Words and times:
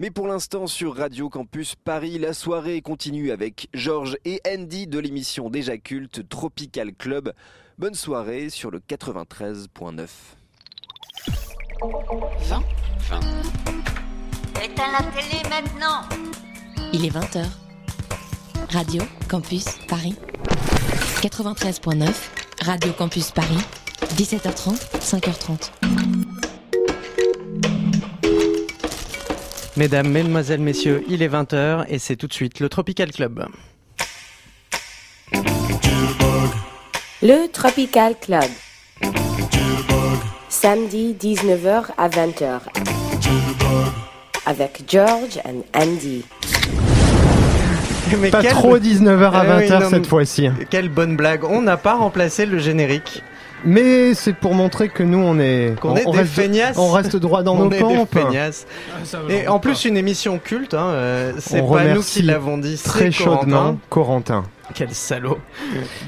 Mais 0.00 0.10
pour 0.10 0.28
l'instant, 0.28 0.68
sur 0.68 0.96
Radio 0.96 1.28
Campus 1.28 1.74
Paris, 1.74 2.18
la 2.20 2.32
soirée 2.32 2.82
continue 2.82 3.32
avec 3.32 3.68
Georges 3.74 4.16
et 4.24 4.40
Andy 4.46 4.86
de 4.86 5.00
l'émission 5.00 5.50
déjà 5.50 5.76
culte 5.76 6.28
Tropical 6.28 6.94
Club. 6.94 7.32
Bonne 7.78 7.94
soirée 7.94 8.48
sur 8.48 8.70
le 8.70 8.78
93.9. 8.78 10.06
20 11.80 12.62
20 13.08 13.20
Éteins 14.62 14.92
la 14.92 15.02
télé 15.10 15.42
maintenant 15.50 16.02
Il 16.92 17.04
est 17.04 17.10
20h. 17.10 17.44
Radio 18.70 19.02
Campus 19.28 19.64
Paris. 19.88 20.14
93.9. 21.22 22.08
Radio 22.64 22.92
Campus 22.92 23.32
Paris. 23.32 23.58
17h30, 24.14 24.78
5h30. 25.00 25.70
Mesdames, 29.78 30.08
Mesdemoiselles, 30.08 30.60
Messieurs, 30.60 31.04
il 31.08 31.22
est 31.22 31.28
20h 31.28 31.84
et 31.88 32.00
c'est 32.00 32.16
tout 32.16 32.26
de 32.26 32.32
suite 32.32 32.58
le 32.58 32.68
Tropical 32.68 33.12
Club. 33.12 33.46
Le 37.22 37.46
Tropical 37.46 38.16
Club. 38.20 38.42
Samedi 40.48 41.14
19h 41.20 41.84
à 41.96 42.08
20h. 42.08 42.58
Avec 44.46 44.82
George 44.88 45.38
and 45.44 45.62
Andy. 45.72 46.24
Mais 48.18 48.30
Pas 48.30 48.42
trop 48.42 48.78
19h 48.78 49.30
à 49.30 49.44
Eh 49.44 49.62
oui, 49.62 49.70
20h 49.70 49.80
non, 49.80 49.90
cette 49.90 50.06
fois-ci. 50.08 50.48
Quelle 50.70 50.88
bonne 50.88 51.14
blague. 51.16 51.44
On 51.44 51.62
n'a 51.62 51.76
pas 51.76 51.94
remplacé 51.94 52.46
le 52.46 52.58
générique. 52.58 53.22
Mais 53.64 54.14
c'est 54.14 54.34
pour 54.34 54.54
montrer 54.54 54.88
que 54.88 55.02
nous 55.02 55.18
on 55.18 55.38
est. 55.38 55.78
Qu'on 55.80 55.90
on, 55.90 55.96
est 55.96 56.06
on 56.06 56.12
des 56.12 56.18
reste, 56.18 56.32
feignasses. 56.32 56.78
on 56.78 56.90
reste 56.90 57.16
droit 57.16 57.42
dans 57.42 57.54
On 57.58 57.64
nos 57.64 57.68
des 57.70 58.06
feignasses. 58.10 58.66
Et 59.28 59.48
en 59.48 59.58
plus, 59.58 59.84
une 59.84 59.96
émission 59.96 60.38
culte, 60.38 60.74
hein, 60.74 60.88
euh, 60.88 61.32
c'est 61.38 61.60
On 61.60 61.72
pas 61.72 61.82
nous 61.82 61.90
remercie 61.90 62.20
qui 62.20 62.26
l'avons 62.26 62.58
dit, 62.58 62.80
Très 62.82 63.10
chaudement, 63.10 63.78
Corentin. 63.88 64.44
Quel 64.74 64.94
salaud. 64.94 65.38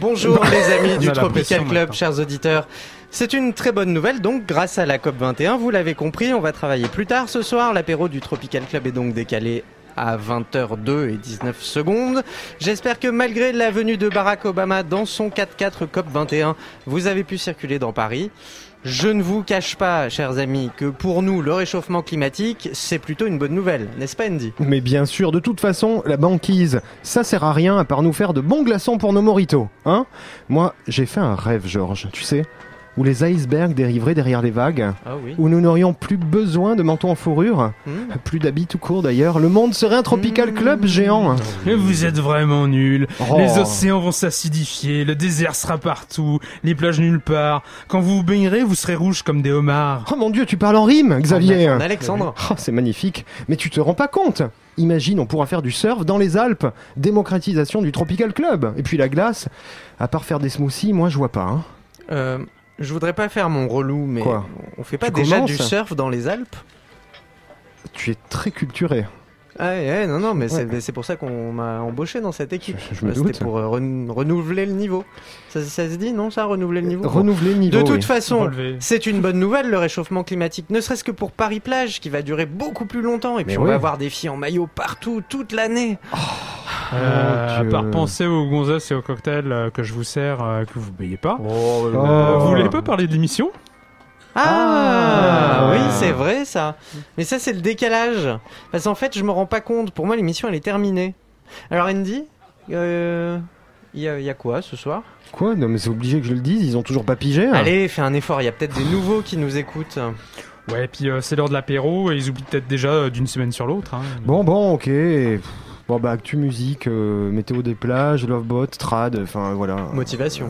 Bonjour 0.00 0.38
les 0.44 0.74
amis 0.74 0.98
du 0.98 1.10
Tropical 1.10 1.60
Club, 1.60 1.72
maintenant. 1.72 1.92
chers 1.92 2.18
auditeurs. 2.18 2.68
C'est 3.12 3.32
une 3.32 3.54
très 3.54 3.72
bonne 3.72 3.92
nouvelle, 3.92 4.20
donc 4.20 4.46
grâce 4.46 4.78
à 4.78 4.86
la 4.86 4.98
COP21, 4.98 5.58
vous 5.58 5.70
l'avez 5.70 5.94
compris, 5.94 6.32
on 6.32 6.40
va 6.40 6.52
travailler 6.52 6.86
plus 6.86 7.06
tard 7.06 7.28
ce 7.28 7.42
soir. 7.42 7.72
L'apéro 7.72 8.08
du 8.08 8.20
Tropical 8.20 8.62
Club 8.70 8.86
est 8.86 8.92
donc 8.92 9.14
décalé 9.14 9.64
à 10.00 10.16
20h02 10.16 11.10
et 11.10 11.16
19 11.16 11.62
secondes. 11.62 12.22
J'espère 12.58 12.98
que 12.98 13.08
malgré 13.08 13.52
la 13.52 13.70
venue 13.70 13.98
de 13.98 14.08
Barack 14.08 14.46
Obama 14.46 14.82
dans 14.82 15.04
son 15.04 15.28
4x4 15.28 15.86
COP21, 15.86 16.54
vous 16.86 17.06
avez 17.06 17.22
pu 17.22 17.36
circuler 17.36 17.78
dans 17.78 17.92
Paris. 17.92 18.30
Je 18.82 19.08
ne 19.08 19.22
vous 19.22 19.42
cache 19.42 19.76
pas, 19.76 20.08
chers 20.08 20.38
amis, 20.38 20.70
que 20.74 20.86
pour 20.86 21.20
nous, 21.20 21.42
le 21.42 21.52
réchauffement 21.52 22.00
climatique, 22.00 22.70
c'est 22.72 22.98
plutôt 22.98 23.26
une 23.26 23.36
bonne 23.36 23.52
nouvelle, 23.52 23.88
n'est-ce 23.98 24.16
pas 24.16 24.24
Andy? 24.26 24.54
Mais 24.58 24.80
bien 24.80 25.04
sûr, 25.04 25.32
de 25.32 25.38
toute 25.38 25.60
façon, 25.60 26.02
la 26.06 26.16
banquise, 26.16 26.80
ça 27.02 27.22
sert 27.22 27.44
à 27.44 27.52
rien 27.52 27.76
à 27.76 27.84
part 27.84 28.02
nous 28.02 28.14
faire 28.14 28.32
de 28.32 28.40
bons 28.40 28.62
glaçons 28.62 28.96
pour 28.96 29.12
nos 29.12 29.20
moritos. 29.20 29.68
Hein? 29.84 30.06
Moi, 30.48 30.74
j'ai 30.88 31.04
fait 31.04 31.20
un 31.20 31.34
rêve, 31.34 31.66
Georges, 31.66 32.08
tu 32.10 32.22
sais, 32.22 32.46
où 32.96 33.04
les 33.04 33.24
icebergs 33.24 33.72
dériveraient 33.74 34.14
derrière 34.14 34.42
les 34.42 34.50
vagues, 34.50 34.92
Ah 35.06 35.14
oui. 35.24 35.34
où 35.38 35.48
nous 35.48 35.60
n'aurions 35.60 35.92
plus 35.94 36.16
besoin 36.16 36.74
de 36.76 36.82
manteaux 36.82 37.08
en 37.08 37.14
fourrure, 37.14 37.72
Hmm. 37.86 37.90
plus 38.24 38.38
d'habits 38.38 38.66
tout 38.66 38.78
court 38.78 39.02
d'ailleurs. 39.02 39.38
Le 39.38 39.48
monde 39.48 39.74
serait 39.74 39.96
un 39.96 40.02
tropical 40.02 40.52
club 40.52 40.84
géant. 40.86 41.36
Mais 41.66 41.74
vous 41.74 42.04
êtes 42.04 42.18
vraiment 42.18 42.66
nuls. 42.66 43.06
Oh. 43.20 43.36
Les 43.38 43.58
océans 43.58 44.00
vont 44.00 44.12
s'acidifier, 44.12 45.04
le 45.04 45.14
désert 45.14 45.54
sera 45.54 45.78
partout, 45.78 46.38
les 46.64 46.74
plages 46.74 47.00
nulle 47.00 47.20
part. 47.20 47.62
Quand 47.88 48.00
vous 48.00 48.16
vous 48.18 48.22
baignerez, 48.24 48.62
vous 48.62 48.74
serez 48.74 48.94
rouges 48.96 49.22
comme 49.22 49.40
des 49.42 49.52
homards. 49.52 50.04
Oh 50.12 50.16
mon 50.16 50.30
dieu, 50.30 50.44
tu 50.46 50.56
parles 50.56 50.76
en 50.76 50.84
rime, 50.84 51.18
Xavier 51.20 51.70
En 51.70 51.80
Alexandre 51.80 52.34
Oh, 52.50 52.54
c'est 52.56 52.72
magnifique. 52.72 53.24
Mais 53.48 53.56
tu 53.56 53.70
te 53.70 53.80
rends 53.80 53.94
pas 53.94 54.08
compte 54.08 54.42
Imagine, 54.76 55.20
on 55.20 55.26
pourra 55.26 55.46
faire 55.46 55.62
du 55.62 55.70
surf 55.72 56.04
dans 56.06 56.16
les 56.16 56.36
Alpes. 56.36 56.66
Démocratisation 56.96 57.82
du 57.82 57.92
Tropical 57.92 58.32
Club. 58.32 58.72
Et 58.76 58.82
puis 58.82 58.96
la 58.96 59.08
glace, 59.08 59.48
à 59.98 60.08
part 60.08 60.24
faire 60.24 60.38
des 60.38 60.48
smoothies, 60.48 60.92
moi 60.92 61.08
je 61.08 61.18
vois 61.18 61.28
pas. 61.30 61.42
hein. 61.42 61.62
Euh, 62.12 62.38
je 62.80 62.92
voudrais 62.92 63.12
pas 63.12 63.28
faire 63.28 63.48
mon 63.50 63.68
relou, 63.68 64.06
mais 64.06 64.22
Quoi 64.22 64.46
on 64.78 64.82
fait 64.84 64.98
pas 64.98 65.06
Tu 65.08 65.12
déjà 65.12 65.36
commences 65.36 65.50
du 65.50 65.56
surf 65.58 65.94
dans 65.94 66.08
les 66.08 66.26
Alpes 66.28 66.56
Tu 67.92 68.10
es 68.12 68.16
très 68.28 68.50
culturé. 68.50 69.06
Ah 69.58 69.70
ouais, 69.70 69.90
ouais, 69.90 70.06
non, 70.06 70.20
non, 70.20 70.32
mais 70.32 70.48
c'est- 70.48 70.64
mais 70.64 70.80
c'est 70.80 70.92
pour 70.92 71.04
ça 71.04 71.16
qu'on 71.16 71.52
m'a 71.52 71.80
embauché 71.80 72.20
dans 72.22 72.32
cette 72.32 72.52
équipe. 72.52 72.78
Je- 72.92 72.94
je 73.00 73.04
me 73.04 73.12
Bah, 73.12 73.20
C'était 73.26 73.44
pour 73.44 73.58
euh, 73.58 73.66
ren- 73.66 74.06
renouveler 74.08 74.64
le 74.64 74.72
niveau. 74.72 75.04
Ça, 75.50 75.62
ça 75.62 75.86
se 75.90 75.96
dit, 75.96 76.12
non, 76.14 76.30
ça, 76.30 76.44
renouveler 76.44 76.80
le 76.80 76.86
niveau? 76.86 77.06
Renouveler 77.06 77.52
le 77.54 77.58
niveau. 77.58 77.76
De 77.76 77.82
toute 77.82 77.96
oui. 77.96 78.02
façon, 78.02 78.50
c'est 78.78 79.04
une 79.06 79.20
bonne 79.20 79.38
nouvelle 79.38 79.68
le 79.68 79.76
réchauffement 79.76 80.24
climatique, 80.24 80.70
ne 80.70 80.80
serait-ce 80.80 81.04
que 81.04 81.10
pour 81.10 81.32
Paris-Plage, 81.32 82.00
qui 82.00 82.08
va 82.08 82.22
durer 82.22 82.46
beaucoup 82.46 82.86
plus 82.86 83.02
longtemps. 83.02 83.38
Et 83.38 83.44
puis 83.44 83.54
Mais 83.54 83.58
on 83.58 83.62
oui. 83.64 83.68
va 83.68 83.74
avoir 83.74 83.98
des 83.98 84.08
filles 84.08 84.30
en 84.30 84.36
maillot 84.36 84.68
partout, 84.74 85.20
toute 85.28 85.52
l'année. 85.52 85.98
Euh, 86.92 87.60
à 87.60 87.64
part 87.64 87.90
penser 87.90 88.26
aux 88.26 88.46
gonzesses 88.48 88.90
et 88.90 88.94
aux 88.94 89.02
cocktails 89.02 89.50
euh, 89.52 89.70
que 89.70 89.82
je 89.82 89.92
vous 89.94 90.04
sers, 90.04 90.42
euh, 90.42 90.64
que 90.64 90.78
vous 90.78 90.92
payez 90.92 91.16
pas. 91.16 91.38
Oh. 91.42 91.86
Euh, 91.86 92.36
vous 92.38 92.48
voulez 92.48 92.68
pas 92.68 92.82
parler 92.82 93.06
de 93.06 93.12
l'émission 93.12 93.50
Ah, 94.34 94.42
Ah. 94.44 95.70
oui, 95.72 95.78
c'est 95.90 96.12
vrai 96.12 96.44
ça. 96.44 96.76
Mais 97.18 97.24
ça, 97.24 97.38
c'est 97.38 97.52
le 97.52 97.60
décalage. 97.60 98.28
Parce 98.72 98.84
qu'en 98.84 98.94
fait, 98.94 99.16
je 99.16 99.22
me 99.24 99.30
rends 99.30 99.46
pas 99.46 99.60
compte. 99.60 99.90
Pour 99.92 100.06
moi, 100.06 100.16
l'émission, 100.16 100.48
elle 100.48 100.54
est 100.54 100.60
terminée. 100.64 101.14
Alors, 101.70 101.86
Andy, 101.88 102.24
euh, 102.70 103.38
il 103.94 104.00
y, 104.02 104.08
a- 104.08 104.18
il 104.18 104.24
y 104.24 104.30
a 104.30 104.34
quoi 104.34 104.62
ce 104.62 104.76
soir? 104.76 105.02
Quoi? 105.32 105.54
Non 105.54 105.68
mais 105.68 105.78
c'est 105.78 105.90
obligé 105.90 106.20
que 106.20 106.26
je 106.26 106.34
le 106.34 106.40
dise, 106.40 106.64
ils 106.66 106.76
ont 106.76 106.82
toujours 106.82 107.04
pas 107.04 107.14
pigé. 107.16 107.46
hein. 107.46 107.52
Allez, 107.54 107.86
fais 107.88 108.02
un 108.02 108.14
effort. 108.14 108.40
Il 108.42 108.44
y 108.44 108.48
a 108.48 108.52
peut-être 108.52 108.74
des 108.76 108.84
nouveaux 108.84 109.20
qui 109.22 109.36
nous 109.36 109.56
écoutent. 109.56 109.98
Ouais, 110.70 110.88
puis 110.88 111.08
euh, 111.08 111.20
c'est 111.20 111.34
l'heure 111.36 111.48
de 111.48 111.52
l'apéro 111.54 112.10
et 112.12 112.16
ils 112.16 112.28
oublient 112.30 112.42
peut-être 112.48 112.66
déjà 112.68 112.88
euh, 112.88 113.10
d'une 113.10 113.26
semaine 113.28 113.50
sur 113.52 113.66
l'autre. 113.66 113.94
hein. 113.94 114.02
Bon 114.24 114.42
bon 114.44 114.72
ok. 114.72 114.88
Bon 115.90 115.98
bah 115.98 116.12
actu 116.12 116.36
musique, 116.36 116.86
euh, 116.86 117.32
météo 117.32 117.62
des 117.62 117.74
plages, 117.74 118.24
lovebot, 118.24 118.66
trad, 118.68 119.18
enfin 119.20 119.54
voilà. 119.54 119.74
Motivation. 119.92 120.48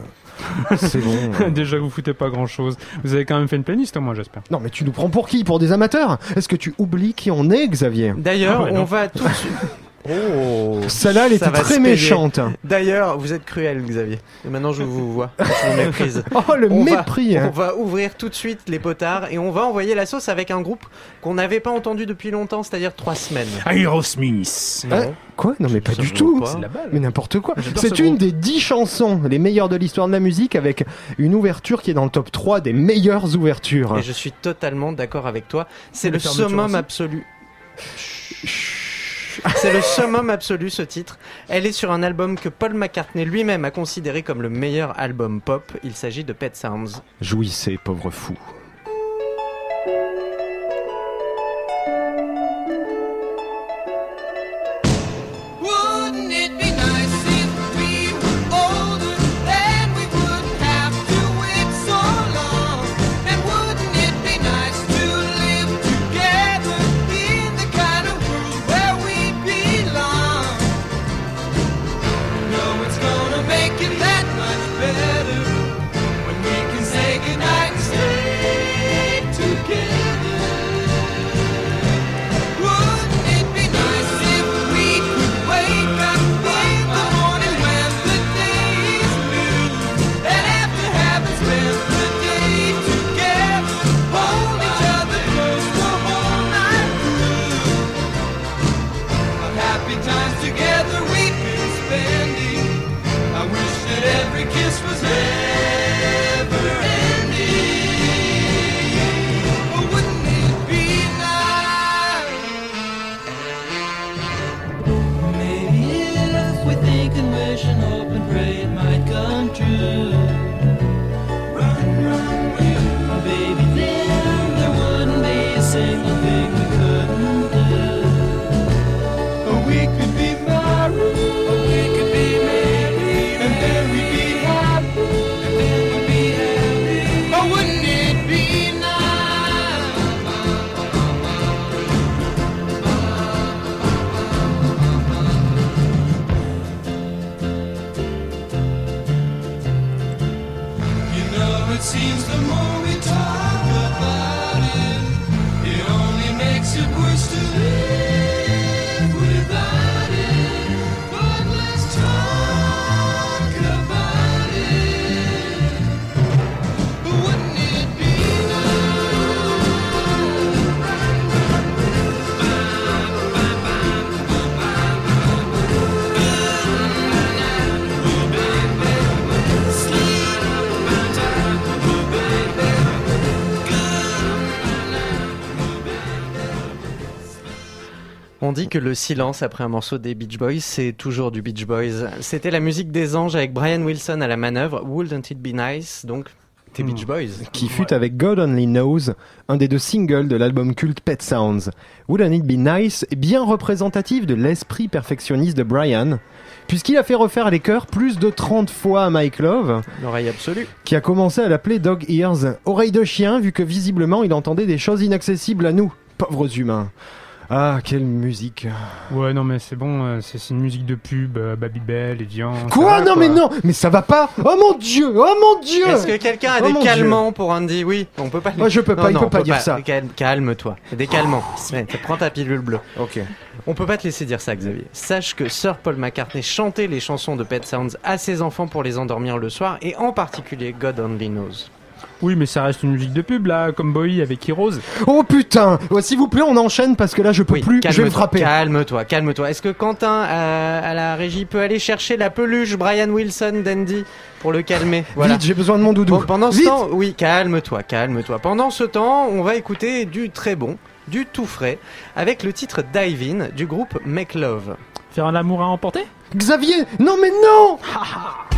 C'est 0.77 1.01
bon. 1.01 1.49
déjà 1.51 1.79
vous 1.79 1.89
foutez 1.89 2.13
pas 2.13 2.29
grand 2.29 2.45
chose. 2.47 2.77
Vous 3.05 3.15
avez 3.15 3.25
quand 3.25 3.39
même 3.39 3.49
fait 3.49 3.57
une 3.57 3.65
playlist, 3.65 3.97
au 3.97 4.03
moins, 4.03 4.13
j'espère. 4.13 4.43
non 4.51 4.61
mais 4.63 4.69
tu 4.69 4.85
nous 4.85 4.93
prends 4.93 5.09
pour 5.09 5.27
qui? 5.29 5.43
Pour 5.43 5.59
des 5.59 5.73
amateurs? 5.73 6.19
Est-ce 6.37 6.47
que 6.47 6.57
tu 6.57 6.75
oublies 6.77 7.15
qui 7.15 7.31
on 7.31 7.49
est 7.49 7.67
Xavier? 7.69 8.13
D'ailleurs, 8.19 8.67
Ah 8.67 8.71
on 8.71 8.75
non. 8.81 8.85
va 8.85 9.09
tout 9.09 9.25
de 9.25 9.33
suite. 9.33 9.53
Oh, 10.09 10.81
Celle-là 10.89 11.27
elle 11.27 11.39
ça 11.39 11.49
était 11.49 11.61
très 11.61 11.79
méchante. 11.79 12.41
D'ailleurs, 12.65 13.19
vous 13.19 13.35
êtes 13.35 13.45
cruel, 13.45 13.83
Xavier. 13.85 14.19
Et 14.47 14.49
maintenant, 14.49 14.73
je 14.73 14.83
vous 14.83 15.13
vois. 15.13 15.31
Je 15.39 15.71
vous 15.71 15.77
méprise. 15.77 16.25
Oh 16.35 16.55
le 16.57 16.69
On 16.71 16.85
va- 16.85 16.97
mépris 16.97 17.37
On 17.37 17.43
hein. 17.43 17.51
va 17.55 17.77
ouvrir 17.77 18.15
tout 18.17 18.29
de 18.31 18.35
suite 18.35 18.61
les 18.69 18.79
potards 18.79 19.31
et 19.31 19.39
on 19.39 19.51
va 19.51 19.65
envoyer 19.65 19.95
la 19.95 20.07
sauce 20.07 20.29
avec 20.31 20.51
un 20.51 20.63
groupe 20.63 20.85
qu'on 21.21 21.35
n'avait 21.35 21.61
pas 21.61 21.71
entendu 21.71 22.07
depuis 22.07 22.31
longtemps, 22.31 22.63
c'est-à-dire 22.63 22.95
trois 22.97 23.15
semaines. 23.15 23.49
Aerosmith 23.67 24.87
Hein 24.91 25.09
Quoi 25.37 25.55
Non 25.61 25.69
mais 25.71 25.81
pas 25.83 25.93
du 25.95 26.13
tout 26.13 26.41
pas. 26.41 26.47
C'est 26.47 26.61
la 26.61 26.69
balle. 26.69 26.89
Mais 26.93 27.01
n'importe 27.01 27.39
quoi. 27.41 27.55
C'est 27.77 27.95
ce 27.95 28.03
une 28.03 28.09
groupe. 28.11 28.19
des 28.21 28.33
dix 28.33 28.61
chansons 28.61 29.21
les 29.29 29.39
meilleures 29.39 29.69
de 29.69 29.77
l'histoire 29.77 30.07
de 30.07 30.13
la 30.13 30.21
musique 30.21 30.57
avec 30.57 30.85
une 31.19 31.35
ouverture 31.35 31.83
qui 31.83 31.91
est 31.91 31.95
dans 31.95 32.05
le 32.05 32.11
top 32.11 32.33
3 32.33 32.61
des 32.61 32.73
meilleures 32.73 33.37
ouvertures. 33.37 33.99
Et 33.99 34.03
je 34.03 34.13
suis 34.13 34.33
totalement 34.33 34.93
d'accord 34.93 35.27
avec 35.27 35.47
toi. 35.49 35.67
C'est 35.93 36.11
le 36.11 36.19
summum 36.19 36.75
absolu. 36.75 37.25
C'est 39.57 39.73
le 39.73 39.81
summum 39.81 40.31
absolu 40.31 40.71
ce 40.71 40.83
titre. 40.83 41.19
Elle 41.49 41.67
est 41.67 41.73
sur 41.73 41.91
un 41.91 42.03
album 42.03 42.39
que 42.39 42.49
Paul 42.49 42.75
McCartney 42.75 43.25
lui-même 43.25 43.65
a 43.65 43.71
considéré 43.71 44.23
comme 44.23 44.43
le 44.43 44.51
meilleur 44.51 44.99
album 44.99 45.41
pop. 45.41 45.73
Il 45.83 45.95
s'agit 45.95 46.25
de 46.25 46.33
Pet 46.33 46.55
Sounds. 46.57 47.03
Jouissez, 47.21 47.79
pauvre 47.83 48.11
fou. 48.11 48.37
On 188.51 188.53
dit 188.53 188.67
que 188.67 188.79
le 188.81 188.97
silence 188.97 189.45
après 189.45 189.63
un 189.63 189.69
morceau 189.69 189.99
des 189.99 190.17
Beach 190.17 190.37
Boys, 190.37 190.59
c'est 190.59 190.93
toujours 190.93 191.31
du 191.31 191.41
Beach 191.41 191.65
Boys. 191.69 192.11
C'était 192.21 192.51
la 192.51 192.59
musique 192.59 192.91
des 192.91 193.15
anges 193.15 193.37
avec 193.37 193.53
Brian 193.53 193.81
Wilson 193.81 194.21
à 194.23 194.27
la 194.27 194.37
manœuvre. 194.37 194.83
Wouldn't 194.85 195.31
it 195.31 195.41
be 195.41 195.55
nice? 195.55 196.05
Donc, 196.05 196.31
tes 196.73 196.83
Beach 196.83 197.07
Boys. 197.07 197.45
qui 197.53 197.69
fut 197.69 197.93
avec 197.95 198.17
God 198.17 198.41
Only 198.41 198.67
Knows, 198.67 199.13
un 199.49 199.57
des 199.57 199.69
deux 199.69 199.79
singles 199.79 200.27
de 200.27 200.35
l'album 200.35 200.75
culte 200.75 200.99
Pet 200.99 201.23
Sounds. 201.23 201.71
Wouldn't 202.09 202.35
It 202.35 202.45
Be 202.45 202.57
Nice? 202.57 203.07
Est 203.13 203.15
bien 203.15 203.45
représentatif 203.45 204.27
de 204.27 204.35
l'esprit 204.35 204.89
perfectionniste 204.89 205.57
de 205.57 205.63
Brian, 205.63 206.19
puisqu'il 206.67 206.97
a 206.97 207.05
fait 207.05 207.15
refaire 207.15 207.53
les 207.53 207.61
chœurs 207.61 207.87
plus 207.87 208.19
de 208.19 208.31
30 208.31 208.69
fois 208.69 209.05
à 209.05 209.11
Mike 209.11 209.39
Love, 209.39 209.81
L'oreille 210.03 210.29
absolue. 210.29 210.67
qui 210.85 210.97
a 210.97 211.01
commencé 211.01 211.41
à 211.41 211.49
l'appeler 211.49 211.79
Dog 211.79 212.05
Ears, 212.09 212.57
oreille 212.65 212.91
de 212.91 213.05
chien, 213.05 213.39
vu 213.39 213.53
que 213.53 213.63
visiblement 213.63 214.25
il 214.25 214.35
entendait 214.35 214.67
des 214.67 214.79
choses 214.79 215.03
inaccessibles 215.03 215.67
à 215.67 215.73
nous, 215.73 215.95
pauvres 216.19 216.59
humains. 216.59 216.91
Ah, 217.53 217.79
quelle 217.83 218.05
musique. 218.05 218.69
Ouais, 219.11 219.33
non, 219.33 219.43
mais 219.43 219.59
c'est 219.59 219.75
bon, 219.75 220.05
euh, 220.05 220.21
c'est 220.21 220.51
une 220.51 220.61
musique 220.61 220.87
de 220.87 220.95
pub, 220.95 221.37
euh, 221.37 221.57
Babybel, 221.57 222.23
Evian. 222.23 222.53
Quoi 222.71 223.01
va, 223.01 223.05
Non 223.05 223.17
mais 223.17 223.29
non 223.29 223.51
Mais 223.65 223.73
ça 223.73 223.91
va 223.91 224.03
pas 224.03 224.31
Oh 224.39 224.55
mon 224.57 224.79
dieu 224.79 225.11
Oh 225.13 225.35
mon 225.41 225.61
dieu 225.61 225.85
Est-ce 225.89 226.07
que 226.07 226.17
quelqu'un 226.17 226.53
a 226.53 226.59
Oh 226.63 226.67
des 226.69 226.73
Dieu. 226.75 226.83
calmants 226.85 227.33
pour 227.33 227.51
Andy 227.51 227.83
Oui, 227.83 228.07
on 228.19 228.29
peut 228.29 228.41
pas. 228.41 228.53
Moi, 228.57 228.69
je 228.69 228.81
peux 228.81 228.95
pas, 228.95 229.03
Non, 229.03 229.09
il 229.09 229.13
non, 229.15 229.21
peut 229.23 229.27
on 229.27 229.31
pas 229.31 229.43
dire 229.43 229.61
ça. 229.61 229.81
Cal- 229.83 230.07
Calme-toi. 230.15 230.77
Des 230.93 231.09
calmants. 231.09 231.43
Ouais, 231.73 231.87
prends 232.05 232.17
ta 232.17 232.31
pilule 232.31 232.61
bleue. 232.61 232.79
Ok. 232.97 233.19
On 233.67 233.75
peut 233.75 233.85
pas 233.87 233.97
te 233.97 234.05
laisser 234.05 234.25
dire 234.27 234.41
ça, 234.41 234.55
Xavier. 234.55 234.87
Sache 234.93 235.35
que 235.35 235.49
Sir 235.49 235.77
Paul 235.79 235.97
McCartney 235.97 236.43
chantait 236.43 236.87
les 236.87 237.01
chansons 237.01 237.35
de 237.35 237.43
Pet 237.43 237.67
Sounds 237.67 237.97
à 238.05 238.17
ses 238.17 238.43
enfants 238.43 238.69
pour 238.69 238.85
les 238.85 238.97
endormir 238.97 239.39
le 239.39 239.51
soir, 239.51 239.77
et 239.83 239.97
en 239.97 240.13
particulier 240.13 240.73
God 240.79 241.01
Only 241.01 241.29
Knows. 241.29 241.67
Oui, 242.23 242.37
mais 242.37 242.47
ça 242.47 242.65
reste 242.65 242.83
une 242.83 242.93
musique 242.93 243.13
de 243.13 243.23
pub, 243.23 243.47
là, 243.47 243.73
comme 243.73 243.93
Bowie 243.93 244.21
avec 244.21 244.47
Heroes. 244.49 244.73
Oh 245.07 245.23
putain 245.23 245.79
Ouais, 245.91 246.03
S'il 246.03 246.19
vous 246.19 246.29
plaît, 246.29 246.43
on 246.43 246.57
enchaîne 246.57 246.97
parce 246.97 247.15
que 247.15 247.23
là 247.23 247.33
je 247.33 247.43
peux 247.43 247.55
Oui, 247.55 247.61
plus, 247.63 247.81
je 247.83 247.89
vais 247.89 247.89
me 247.89 247.95
calme-toi, 247.97 248.11
frapper. 248.19 248.41
Calme-toi, 248.41 249.05
calme-toi. 249.05 249.51
Est-ce 249.51 249.63
que 249.63 249.71
Quentin, 249.71 250.25
euh, 250.25 250.81
à 250.91 250.95
la 250.95 251.15
régie, 251.17 251.45
peut 251.47 251.61
aller 251.61 251.79
chercher 251.79 252.17
la 252.17 252.29
peluche 252.31 252.77
Brian 252.77 253.09
Wilson 253.09 253.63
d'Andy 253.65 254.05
pour 254.41 254.53
le 254.53 254.63
calmer 254.63 255.05
Voilà. 255.17 255.35
Vite, 255.35 255.43
j'ai 255.47 255.55
besoin 255.55 255.79
de 255.79 255.83
mon 255.83 255.93
doudou. 255.93 256.19
Bon, 256.19 256.27
pendant 256.27 256.53
ce 256.53 256.59
Vite 256.59 256.67
temps, 256.67 256.89
oui, 256.93 257.15
calme-toi, 257.15 257.83
calme-toi. 257.85 258.39
Pendant 258.39 258.71
ce 258.71 258.85
temps, 258.85 259.27
on 259.31 259.43
va 259.43 259.55
écouter 259.55 260.05
du 260.05 260.29
très 260.31 260.57
bon, 260.57 260.77
du 261.09 261.25
tout 261.27 261.47
frais, 261.47 261.79
avec 262.17 262.43
le 262.43 262.53
titre 262.53 262.83
Dive 262.93 263.23
In 263.43 263.49
du 263.57 263.67
groupe 263.67 263.99
Make 264.05 264.35
Love. 264.35 264.77
Faire 265.13 265.25
un 265.27 265.35
amour 265.35 265.63
à 265.63 265.67
emporter? 265.67 266.07
Xavier 266.37 266.85
Non 266.99 267.17
mais 267.21 267.31
non 267.31 267.79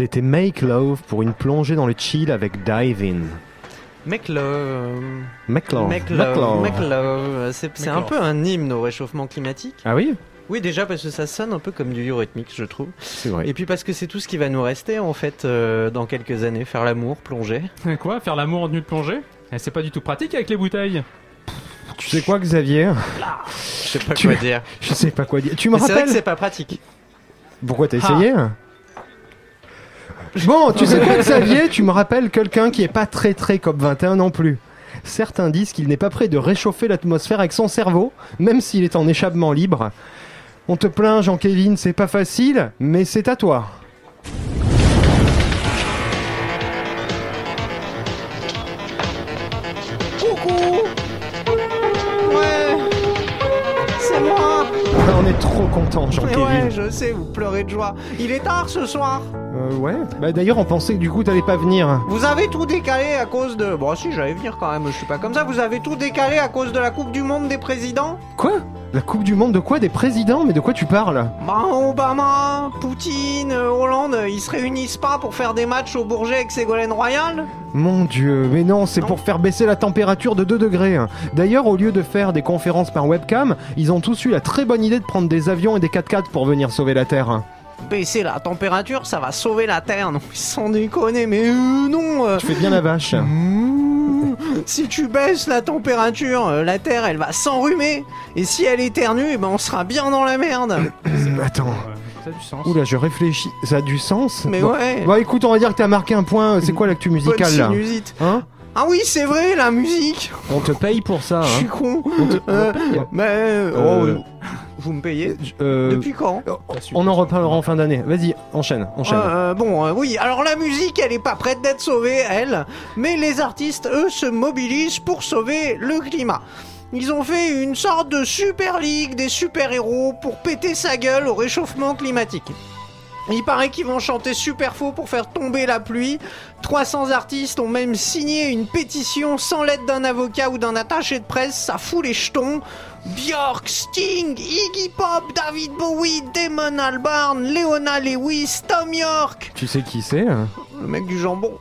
C'était 0.00 0.22
Make 0.22 0.62
Love 0.62 1.02
pour 1.08 1.20
une 1.20 1.34
plongée 1.34 1.74
dans 1.74 1.86
le 1.86 1.92
chill 1.94 2.32
avec 2.32 2.64
Dive 2.64 3.02
In. 3.02 3.18
Make 4.06 4.28
Love. 4.28 4.98
Make 5.46 5.70
Love. 5.72 5.88
Make 5.90 6.08
Love. 6.08 6.62
Make 6.62 6.78
Love. 6.80 7.52
C'est 7.52 7.88
un 7.88 8.00
peu 8.00 8.18
un 8.18 8.42
hymne 8.42 8.72
au 8.72 8.80
réchauffement 8.80 9.26
climatique. 9.26 9.74
Ah 9.84 9.94
oui 9.94 10.14
Oui, 10.48 10.62
déjà 10.62 10.86
parce 10.86 11.02
que 11.02 11.10
ça 11.10 11.26
sonne 11.26 11.52
un 11.52 11.58
peu 11.58 11.70
comme 11.70 11.92
du 11.92 12.08
eurythmique, 12.08 12.50
je 12.56 12.64
trouve. 12.64 12.88
C'est 12.98 13.28
vrai. 13.28 13.46
Et 13.46 13.52
puis 13.52 13.66
parce 13.66 13.84
que 13.84 13.92
c'est 13.92 14.06
tout 14.06 14.20
ce 14.20 14.26
qui 14.26 14.38
va 14.38 14.48
nous 14.48 14.62
rester 14.62 14.98
en 14.98 15.12
fait 15.12 15.44
euh, 15.44 15.90
dans 15.90 16.06
quelques 16.06 16.44
années. 16.44 16.64
Faire 16.64 16.84
l'amour, 16.86 17.18
plonger. 17.18 17.64
Quoi 18.00 18.20
Faire 18.20 18.36
l'amour 18.36 18.62
en 18.62 18.68
tenue 18.68 18.80
de 18.80 18.86
plongée 18.86 19.20
Eh, 19.52 19.58
C'est 19.58 19.70
pas 19.70 19.82
du 19.82 19.90
tout 19.90 20.00
pratique 20.00 20.34
avec 20.34 20.48
les 20.48 20.56
bouteilles. 20.56 21.02
Tu 21.98 22.08
sais 22.08 22.22
quoi, 22.22 22.38
Xavier? 22.38 22.92
Je 23.84 23.88
sais 23.90 23.98
pas 23.98 24.14
Tu- 24.14 24.28
quoi 24.28 24.36
dire. 24.36 24.62
Je 24.80 24.94
sais 24.94 25.10
pas 25.10 25.26
quoi 25.26 25.42
dire. 25.42 25.54
Tu 25.56 25.68
me 25.68 25.74
Mais 25.74 25.80
C'est 25.80 25.84
vrai 25.92 25.94
que 25.94 25.98
rappelles? 26.06 26.14
c'est 26.16 26.22
pas 26.22 26.36
pratique. 26.36 26.80
Pourquoi 27.66 27.86
t'as 27.86 27.98
essayé? 27.98 28.32
Bon, 30.46 30.70
tu 30.72 30.86
sais 30.86 31.00
quoi, 31.00 31.16
Xavier 31.16 31.68
Tu 31.68 31.82
me 31.82 31.90
rappelles 31.90 32.30
quelqu'un 32.30 32.70
qui 32.70 32.82
est 32.82 32.88
pas 32.88 33.06
très 33.06 33.34
très 33.34 33.56
COP21 33.56 34.14
non 34.14 34.30
plus. 34.30 34.58
Certains 35.02 35.50
disent 35.50 35.72
qu'il 35.72 35.88
n'est 35.88 35.96
pas 35.96 36.10
prêt 36.10 36.28
de 36.28 36.38
réchauffer 36.38 36.86
l'atmosphère 36.86 37.40
avec 37.40 37.52
son 37.52 37.66
cerveau, 37.66 38.12
même 38.38 38.60
s'il 38.60 38.84
est 38.84 38.96
en 38.96 39.08
échappement 39.08 39.52
libre. 39.52 39.90
On 40.68 40.76
te 40.76 40.86
plaint, 40.86 41.22
Jean-Kévin, 41.22 41.74
c'est 41.76 41.92
pas 41.92 42.06
facile, 42.06 42.70
mais 42.78 43.04
c'est 43.04 43.26
à 43.26 43.34
toi. 43.34 43.66
Coucou 50.20 50.79
trop 55.40 55.66
content, 55.66 56.06
Mais 56.06 56.12
Jean-Kévin. 56.12 56.44
ouais, 56.44 56.70
je 56.70 56.90
sais, 56.90 57.10
vous 57.12 57.24
pleurez 57.24 57.64
de 57.64 57.70
joie. 57.70 57.94
Il 58.18 58.30
est 58.30 58.40
tard 58.44 58.68
ce 58.68 58.86
soir. 58.86 59.22
Euh, 59.34 59.74
ouais. 59.76 59.96
Bah 60.20 60.30
d'ailleurs, 60.32 60.58
on 60.58 60.64
pensait 60.64 60.94
que 60.94 60.98
du 60.98 61.10
coup 61.10 61.24
t'allais 61.24 61.42
pas 61.42 61.56
venir. 61.56 62.00
Vous 62.08 62.24
avez 62.24 62.48
tout 62.48 62.66
décalé 62.66 63.14
à 63.20 63.26
cause 63.26 63.56
de... 63.56 63.74
Bon 63.74 63.94
si, 63.96 64.12
j'allais 64.12 64.34
venir 64.34 64.56
quand 64.58 64.70
même, 64.70 64.86
je 64.86 64.92
suis 64.92 65.06
pas 65.06 65.18
comme 65.18 65.34
ça. 65.34 65.42
Vous 65.44 65.58
avez 65.58 65.80
tout 65.80 65.96
décalé 65.96 66.38
à 66.38 66.48
cause 66.48 66.72
de 66.72 66.78
la 66.78 66.90
Coupe 66.90 67.10
du 67.10 67.22
Monde 67.22 67.48
des 67.48 67.58
présidents? 67.58 68.18
Quoi? 68.36 68.52
La 68.92 69.00
Coupe 69.00 69.22
du 69.22 69.36
Monde 69.36 69.52
de 69.52 69.60
quoi 69.60 69.78
Des 69.78 69.88
présidents 69.88 70.42
Mais 70.44 70.52
de 70.52 70.58
quoi 70.58 70.72
tu 70.72 70.84
parles 70.84 71.30
Bah 71.46 71.62
Obama, 71.72 72.70
Poutine, 72.80 73.52
Hollande, 73.52 74.16
ils 74.28 74.40
se 74.40 74.50
réunissent 74.50 74.96
pas 74.96 75.18
pour 75.20 75.32
faire 75.32 75.54
des 75.54 75.64
matchs 75.64 75.94
au 75.94 76.04
Bourget 76.04 76.34
avec 76.34 76.50
Ségolène 76.50 76.90
Royal 76.92 77.46
Mon 77.72 78.04
dieu, 78.04 78.48
mais 78.50 78.64
non, 78.64 78.86
c'est 78.86 79.00
pour 79.00 79.20
faire 79.20 79.38
baisser 79.38 79.64
la 79.64 79.76
température 79.76 80.34
de 80.34 80.42
2 80.42 80.58
degrés. 80.58 80.98
D'ailleurs, 81.34 81.68
au 81.68 81.76
lieu 81.76 81.92
de 81.92 82.02
faire 82.02 82.32
des 82.32 82.42
conférences 82.42 82.90
par 82.90 83.06
webcam, 83.06 83.54
ils 83.76 83.92
ont 83.92 84.00
tous 84.00 84.24
eu 84.24 84.30
la 84.30 84.40
très 84.40 84.64
bonne 84.64 84.82
idée 84.82 84.98
de 84.98 85.04
prendre 85.04 85.28
des 85.28 85.48
avions 85.48 85.76
et 85.76 85.80
des 85.80 85.88
4x4 85.88 86.24
pour 86.32 86.44
venir 86.44 86.72
sauver 86.72 86.94
la 86.94 87.04
Terre. 87.04 87.42
Baisser 87.88 88.22
la 88.22 88.38
température, 88.38 89.06
ça 89.06 89.18
va 89.18 89.32
sauver 89.32 89.66
la 89.66 89.80
Terre. 89.80 90.12
Non, 90.12 90.20
sans 90.32 90.68
déconner, 90.68 91.26
mais 91.26 91.48
euh, 91.48 91.88
non 91.88 92.26
euh, 92.26 92.36
Tu 92.38 92.46
fais 92.46 92.54
bien 92.54 92.70
la 92.70 92.80
vache. 92.80 93.14
Mmh. 93.14 94.34
Si 94.66 94.86
tu 94.88 95.06
baisses 95.08 95.46
la 95.48 95.60
température, 95.62 96.46
euh, 96.48 96.62
la 96.64 96.78
Terre 96.78 97.04
elle 97.06 97.16
va 97.16 97.32
s'enrhumer. 97.32 98.04
Et 98.36 98.44
si 98.44 98.64
elle 98.64 98.80
éternue, 98.80 99.24
eh 99.32 99.36
ben 99.36 99.48
on 99.48 99.58
sera 99.58 99.84
bien 99.84 100.10
dans 100.10 100.24
la 100.24 100.38
merde. 100.38 100.76
Attends. 101.44 101.74
Ça 102.24 102.30
a 102.30 102.32
du 102.32 102.44
sens. 102.44 102.66
Oula, 102.66 102.84
je 102.84 102.96
réfléchis. 102.96 103.48
Ça 103.64 103.76
a 103.76 103.80
du 103.80 103.98
sens? 103.98 104.44
Mais 104.44 104.60
Bon. 104.60 104.72
ouais. 104.72 105.02
Bon, 105.06 105.14
écoute, 105.16 105.44
on 105.44 105.50
va 105.52 105.58
dire 105.58 105.70
que 105.70 105.74
t'as 105.74 105.88
marqué 105.88 106.14
un 106.14 106.22
point. 106.22 106.60
C'est 106.60 106.72
quoi 106.72 106.86
l'actu 106.86 107.10
musicale 107.10 107.56
là? 107.56 107.68
sinusite. 107.70 108.14
Hein? 108.20 108.42
Ah 108.74 108.84
oui, 108.88 109.00
c'est 109.04 109.24
vrai, 109.24 109.56
la 109.56 109.70
musique. 109.70 110.30
On 110.54 110.60
te 110.60 110.72
paye 110.72 111.00
pour 111.00 111.22
ça. 111.22 111.42
Je 111.42 111.48
suis 111.48 111.64
Hein 111.64 111.68
con. 111.70 112.02
On 112.18 112.26
te- 112.26 112.36
Euh, 112.48 112.72
mais 113.10 113.72
oh, 113.74 113.78
Euh, 114.06 114.18
vous 114.80 114.92
me 114.92 115.00
payez 115.00 115.36
Euh, 115.60 115.90
Depuis 115.92 116.12
quand 116.12 116.42
on 116.94 117.06
en 117.06 117.14
reparlera 117.14 117.54
en 117.54 117.62
fin 117.62 117.76
d'année. 117.76 118.02
Vas-y, 118.04 118.34
enchaîne, 118.52 118.88
enchaîne. 118.96 119.18
Euh, 119.22 119.54
bon, 119.54 119.86
euh, 119.86 119.92
oui, 119.92 120.16
alors 120.18 120.42
la 120.42 120.56
musique, 120.56 120.98
elle 120.98 121.12
est 121.12 121.22
pas 121.22 121.36
prête 121.36 121.60
d'être 121.62 121.80
sauvée, 121.80 122.22
elle, 122.28 122.66
mais 122.96 123.16
les 123.16 123.40
artistes, 123.40 123.88
eux, 123.92 124.10
se 124.10 124.26
mobilisent 124.26 124.98
pour 124.98 125.22
sauver 125.22 125.76
le 125.78 126.00
climat. 126.00 126.40
Ils 126.92 127.12
ont 127.12 127.22
fait 127.22 127.62
une 127.62 127.76
sorte 127.76 128.08
de 128.08 128.24
super 128.24 128.80
ligue 128.80 129.14
des 129.14 129.28
super-héros 129.28 130.14
pour 130.20 130.38
péter 130.38 130.74
sa 130.74 130.96
gueule 130.96 131.28
au 131.28 131.34
réchauffement 131.34 131.94
climatique. 131.94 132.50
Il 133.32 133.44
paraît 133.44 133.70
qu'ils 133.70 133.86
vont 133.86 133.98
chanter 133.98 134.34
super 134.34 134.74
faux 134.74 134.92
pour 134.92 135.08
faire 135.08 135.28
tomber 135.28 135.66
la 135.66 135.80
pluie. 135.80 136.18
300 136.62 137.10
artistes 137.10 137.60
ont 137.60 137.68
même 137.68 137.94
signé 137.94 138.48
une 138.48 138.66
pétition 138.66 139.38
sans 139.38 139.62
l'aide 139.62 139.84
d'un 139.86 140.04
avocat 140.04 140.50
ou 140.50 140.58
d'un 140.58 140.76
attaché 140.76 141.18
de 141.18 141.24
presse. 141.24 141.54
Ça 141.56 141.78
fout 141.78 142.04
les 142.04 142.12
jetons. 142.12 142.60
Björk, 143.06 143.68
Sting, 143.68 144.38
Iggy 144.38 144.90
Pop, 144.96 145.32
David 145.34 145.72
Bowie, 145.72 146.22
Damon 146.34 146.78
Albarn, 146.78 147.42
Leona 147.44 147.98
Lewis, 148.00 148.60
Tom 148.68 148.92
York. 148.92 149.52
Tu 149.54 149.66
sais 149.66 149.82
qui 149.82 150.02
c'est 150.02 150.26
hein? 150.26 150.48
Le 150.80 150.86
mec 150.86 151.06
du 151.06 151.18
jambon. 151.18 151.58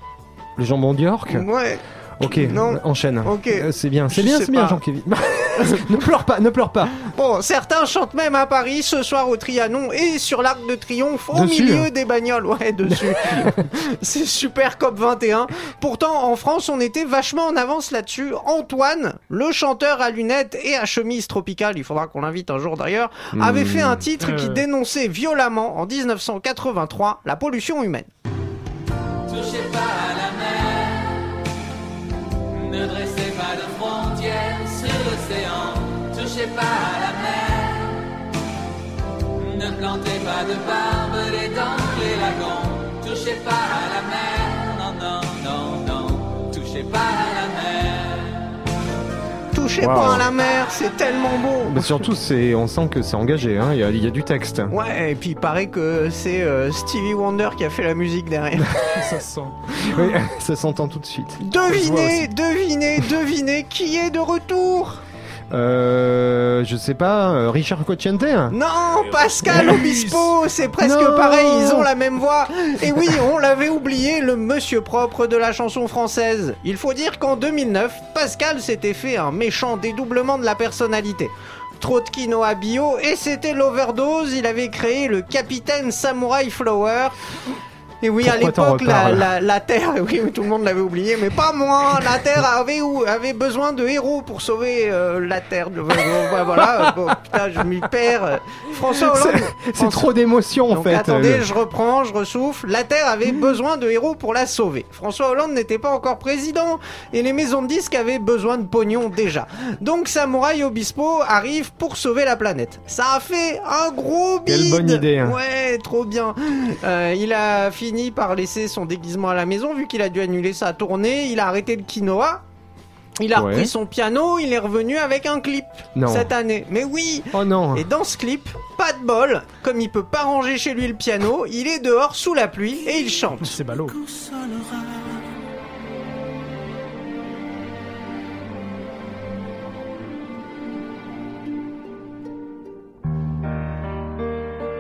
Le 0.57 0.65
jambon 0.65 0.93
d'York 0.93 1.35
Ouais. 1.45 1.79
Ok, 2.21 2.37
Non. 2.51 2.79
enchaîne. 2.83 3.19
Ok. 3.25 3.47
Euh, 3.47 3.71
c'est 3.71 3.89
bien, 3.89 4.09
c'est 4.09 4.23
bien, 4.23 4.39
c'est 4.39 4.51
bien. 4.51 4.67
Jean-Kévin. 4.67 5.01
ne 5.89 5.95
pleure 5.97 6.23
pas, 6.25 6.39
ne 6.39 6.49
pleure 6.49 6.71
pas. 6.71 6.87
Bon, 7.17 7.41
certains 7.41 7.85
chantent 7.85 8.13
même 8.13 8.35
à 8.35 8.45
Paris 8.45 8.81
ce 8.83 9.03
soir 9.03 9.29
au 9.29 9.37
Trianon 9.37 9.91
et 9.91 10.17
sur 10.19 10.41
l'Arc 10.41 10.59
de 10.67 10.75
Triomphe 10.75 11.29
au 11.29 11.39
Dessus, 11.45 11.63
milieu 11.63 11.85
hein. 11.85 11.89
des 11.89 12.05
bagnoles. 12.05 12.45
Ouais, 12.45 12.71
dessus. 12.73 13.07
C'est 14.01 14.25
super 14.25 14.77
COP 14.77 14.97
21. 14.99 15.47
Pourtant, 15.81 16.23
en 16.29 16.35
France, 16.35 16.69
on 16.69 16.79
était 16.79 17.05
vachement 17.05 17.47
en 17.47 17.55
avance 17.55 17.91
là-dessus. 17.91 18.33
Antoine, 18.45 19.13
le 19.29 19.51
chanteur 19.51 20.01
à 20.01 20.09
lunettes 20.09 20.57
et 20.63 20.75
à 20.75 20.85
chemise 20.85 21.27
tropicale, 21.27 21.77
il 21.77 21.83
faudra 21.83 22.07
qu'on 22.07 22.21
l'invite 22.21 22.49
un 22.51 22.57
jour 22.59 22.75
d'ailleurs, 22.77 23.09
avait 23.41 23.65
fait 23.65 23.81
un 23.81 23.95
titre 23.95 24.35
qui 24.35 24.45
Euh. 24.47 24.53
dénonçait 24.53 25.07
violemment 25.07 25.77
en 25.79 25.85
1983 25.85 27.21
la 27.25 27.35
pollution 27.35 27.83
humaine. 27.83 28.03
Touchez 29.27 29.61
pas 29.71 29.79
à 29.79 30.15
la 30.17 30.28
ne 32.71 32.85
dressez 32.87 33.31
pas 33.39 33.55
de 33.61 33.67
frontières 33.77 34.65
sur 34.79 34.97
l'océan. 35.05 35.73
Touchez 36.15 36.47
pas 36.47 36.75
à 36.91 36.99
la 37.03 37.11
mer, 37.25 37.69
ne 39.57 39.69
plantez 39.79 40.19
pas 40.27 40.43
de 40.49 40.55
barbelés 40.67 41.49
dans 41.49 41.79
les 41.99 42.15
lagons. 42.23 42.67
Touchez 43.05 43.37
pas 43.47 43.65
à 43.79 43.85
la 43.93 44.01
mer, 44.13 44.39
non, 44.79 44.93
non, 45.03 45.21
non, 45.45 45.63
non. 45.89 46.07
Touchez 46.51 46.83
pas 46.83 46.99
à 46.99 46.99
la 47.01 47.33
mer. 47.33 47.38
Touchez 49.69 49.85
Wow. 49.85 49.93
pas 49.93 50.15
à 50.15 50.17
la 50.17 50.31
mer, 50.31 50.65
c'est 50.69 50.97
tellement 50.97 51.37
beau. 51.37 51.69
Mais 51.75 51.81
surtout, 51.81 52.15
c'est, 52.15 52.55
on 52.55 52.65
sent 52.65 52.87
que 52.89 53.03
c'est 53.03 53.15
engagé, 53.15 53.59
hein. 53.59 53.69
il 53.73 53.79
y, 53.79 53.83
a- 53.83 53.89
il 53.91 54.03
y 54.03 54.07
a 54.07 54.09
du 54.09 54.23
texte. 54.23 54.61
Ouais, 54.71 55.11
et 55.11 55.15
puis 55.15 55.29
il 55.31 55.35
paraît 55.35 55.67
que 55.67 56.09
c'est 56.09 56.41
euh, 56.41 56.71
Stevie 56.71 57.13
Wonder 57.13 57.49
qui 57.55 57.65
a 57.65 57.69
fait 57.69 57.83
la 57.83 57.93
musique 57.93 58.27
derrière. 58.29 58.59
Ça 59.11 59.19
se 59.19 59.35
sent. 59.35 59.41
Oui, 59.97 60.11
ça 60.39 60.55
s'entend 60.55 60.87
tout 60.87 60.97
de 60.99 61.05
suite. 61.05 61.37
Devinez, 61.41 62.27
devinez, 62.29 62.99
devinez 62.99 63.65
qui 63.69 63.95
est 63.97 64.09
de 64.09 64.19
retour 64.19 64.95
Euh, 65.51 66.63
je 66.63 66.75
sais 66.75 66.93
pas, 66.93 67.31
euh, 67.31 67.49
Richard 67.49 67.83
Cocciante 67.85 68.23
Non, 68.51 68.65
Pascal 69.11 69.69
Obispo, 69.69 70.43
c'est 70.47 70.67
presque 70.69 70.99
Non. 70.99 71.15
pareil, 71.15 71.47
ils 71.61 71.73
ont 71.73 71.81
la 71.81 71.95
même 71.95 72.19
voix. 72.19 72.47
Et 72.81 72.91
oui, 72.91 73.09
on 73.33 73.37
l'avait 73.37 73.69
oublié, 73.69 74.21
le 74.21 74.35
monsieur 74.35 74.81
propre 74.81 75.25
de 75.27 75.37
la 75.37 75.51
chanson 75.51 75.87
française. 75.87 76.55
Il 76.63 76.77
faut 76.77 76.93
dire 76.93 77.17
qu'en 77.19 77.35
2009, 77.35 77.91
Pascal 78.13 78.59
s'était 78.61 78.93
fait 78.93 79.17
un 79.17 79.31
méchant 79.31 79.77
dédoublement 79.77 80.37
de 80.37 80.45
la 80.45 80.55
personnalité. 80.55 81.29
Trop 81.79 82.01
de 82.01 82.09
quinoa 82.09 82.55
bio 82.55 82.97
et 82.99 83.15
c'était 83.15 83.53
l'overdose, 83.53 84.33
il 84.33 84.45
avait 84.45 84.69
créé 84.69 85.07
le 85.07 85.21
Capitaine 85.21 85.91
Samurai 85.91 86.49
Flower. 86.49 87.07
Et 88.01 88.09
oui, 88.09 88.29
à 88.29 88.33
Pourquoi 88.39 88.65
l'époque, 88.77 88.81
la, 88.87 89.11
la- 89.11 89.41
la 89.41 89.59
Terre, 89.59 89.93
oui, 90.07 90.21
tout 90.33 90.41
le 90.43 90.47
monde 90.47 90.63
l'avait 90.63 90.79
oublié, 90.81 91.17
mais 91.21 91.29
pas 91.29 91.51
moi. 91.53 91.99
La 92.03 92.17
Terre 92.19 92.45
avait, 92.45 92.79
avait 93.07 93.33
besoin 93.33 93.73
de 93.73 93.85
héros 93.87 94.21
pour 94.21 94.41
sauver 94.41 94.89
euh, 94.89 95.19
la 95.19 95.41
Terre. 95.41 95.67
Voilà, 95.69 96.93
bon, 96.95 97.07
putain, 97.23 97.49
je 97.53 97.59
m'y 97.61 97.81
perds. 97.81 98.23
Euh, 98.23 98.37
François 98.73 99.13
Hollande. 99.13 99.41
C'est 99.73 99.89
trop 99.89 100.13
d'émotion 100.13 100.71
en 100.71 100.81
fait. 100.81 100.95
attendez, 100.95 101.37
Le- 101.37 101.43
je 101.43 101.53
reprends, 101.53 102.03
je 102.05 102.13
ressouffle. 102.13 102.67
La 102.69 102.83
Terre 102.83 103.07
avait 103.07 103.31
besoin 103.33 103.75
de 103.77 103.89
héros 103.89 104.15
pour 104.15 104.33
la 104.33 104.45
sauver. 104.45 104.85
François 104.91 105.29
Hollande 105.31 105.51
n'était 105.51 105.77
pas 105.79 105.89
encore 105.89 106.19
président 106.19 106.79
et 107.11 107.21
les 107.21 107.33
maisons 107.33 107.61
de 107.61 107.67
disques 107.67 107.95
avaient 107.95 108.19
besoin 108.19 108.57
de 108.57 108.65
pognon 108.65 109.09
déjà. 109.09 109.47
Donc 109.81 110.07
Samurai 110.07 110.63
Obispo 110.63 111.21
arrive 111.27 111.71
pour 111.73 111.97
sauver 111.97 112.23
la 112.25 112.35
planète. 112.35 112.79
Ça 112.87 113.03
a 113.15 113.19
fait 113.19 113.59
un 113.65 113.91
gros 113.91 114.39
bide. 114.39 114.55
Quelle 114.55 114.69
bonne 114.71 114.89
idée, 114.89 115.17
hein. 115.17 115.29
Ouais, 115.33 115.77
trop 115.83 116.05
bien. 116.05 116.33
Euh, 116.83 117.13
il 117.17 117.33
a 117.33 117.71
fini 117.71 117.88
par 118.15 118.35
laisser 118.35 118.67
son 118.67 118.85
déguisement 118.85 119.29
à 119.29 119.33
la 119.33 119.45
maison 119.45 119.73
vu 119.73 119.87
qu'il 119.87 120.01
a 120.01 120.09
dû 120.09 120.21
annuler 120.21 120.53
sa 120.53 120.73
tournée. 120.73 121.27
Il 121.27 121.39
a 121.39 121.47
arrêté 121.47 121.75
le 121.75 121.83
quinoa. 121.83 122.41
Il 123.21 123.33
a 123.33 123.43
Ouais. 123.43 123.51
repris 123.51 123.67
son 123.67 123.85
piano, 123.85 124.39
il 124.39 124.53
est 124.53 124.59
revenu 124.59 124.97
avec 124.97 125.25
un 125.25 125.41
clip 125.41 125.65
Non. 125.95 126.07
cette 126.07 126.31
année. 126.31 126.65
Mais 126.69 126.85
oui, 126.85 127.21
Oh 127.33 127.43
non. 127.43 127.75
et 127.75 127.83
dans 127.83 128.05
ce 128.05 128.17
clip, 128.17 128.47
pas 128.77 128.93
de 128.93 129.05
bol, 129.05 129.41
comme 129.61 129.81
il 129.81 129.89
peut 129.91 130.05
pas 130.05 130.23
ranger 130.23 130.57
chez 130.57 130.73
lui 130.73 130.87
le 130.87 130.93
piano, 130.93 131.45
il 131.45 131.67
est 131.67 131.79
dehors 131.79 132.15
sous 132.15 132.33
la 132.33 132.47
pluie 132.47 132.79
et 132.87 132.99
il 133.01 133.09
chante. 133.09 133.39
C'est 133.43 133.65
ballot. 133.65 133.87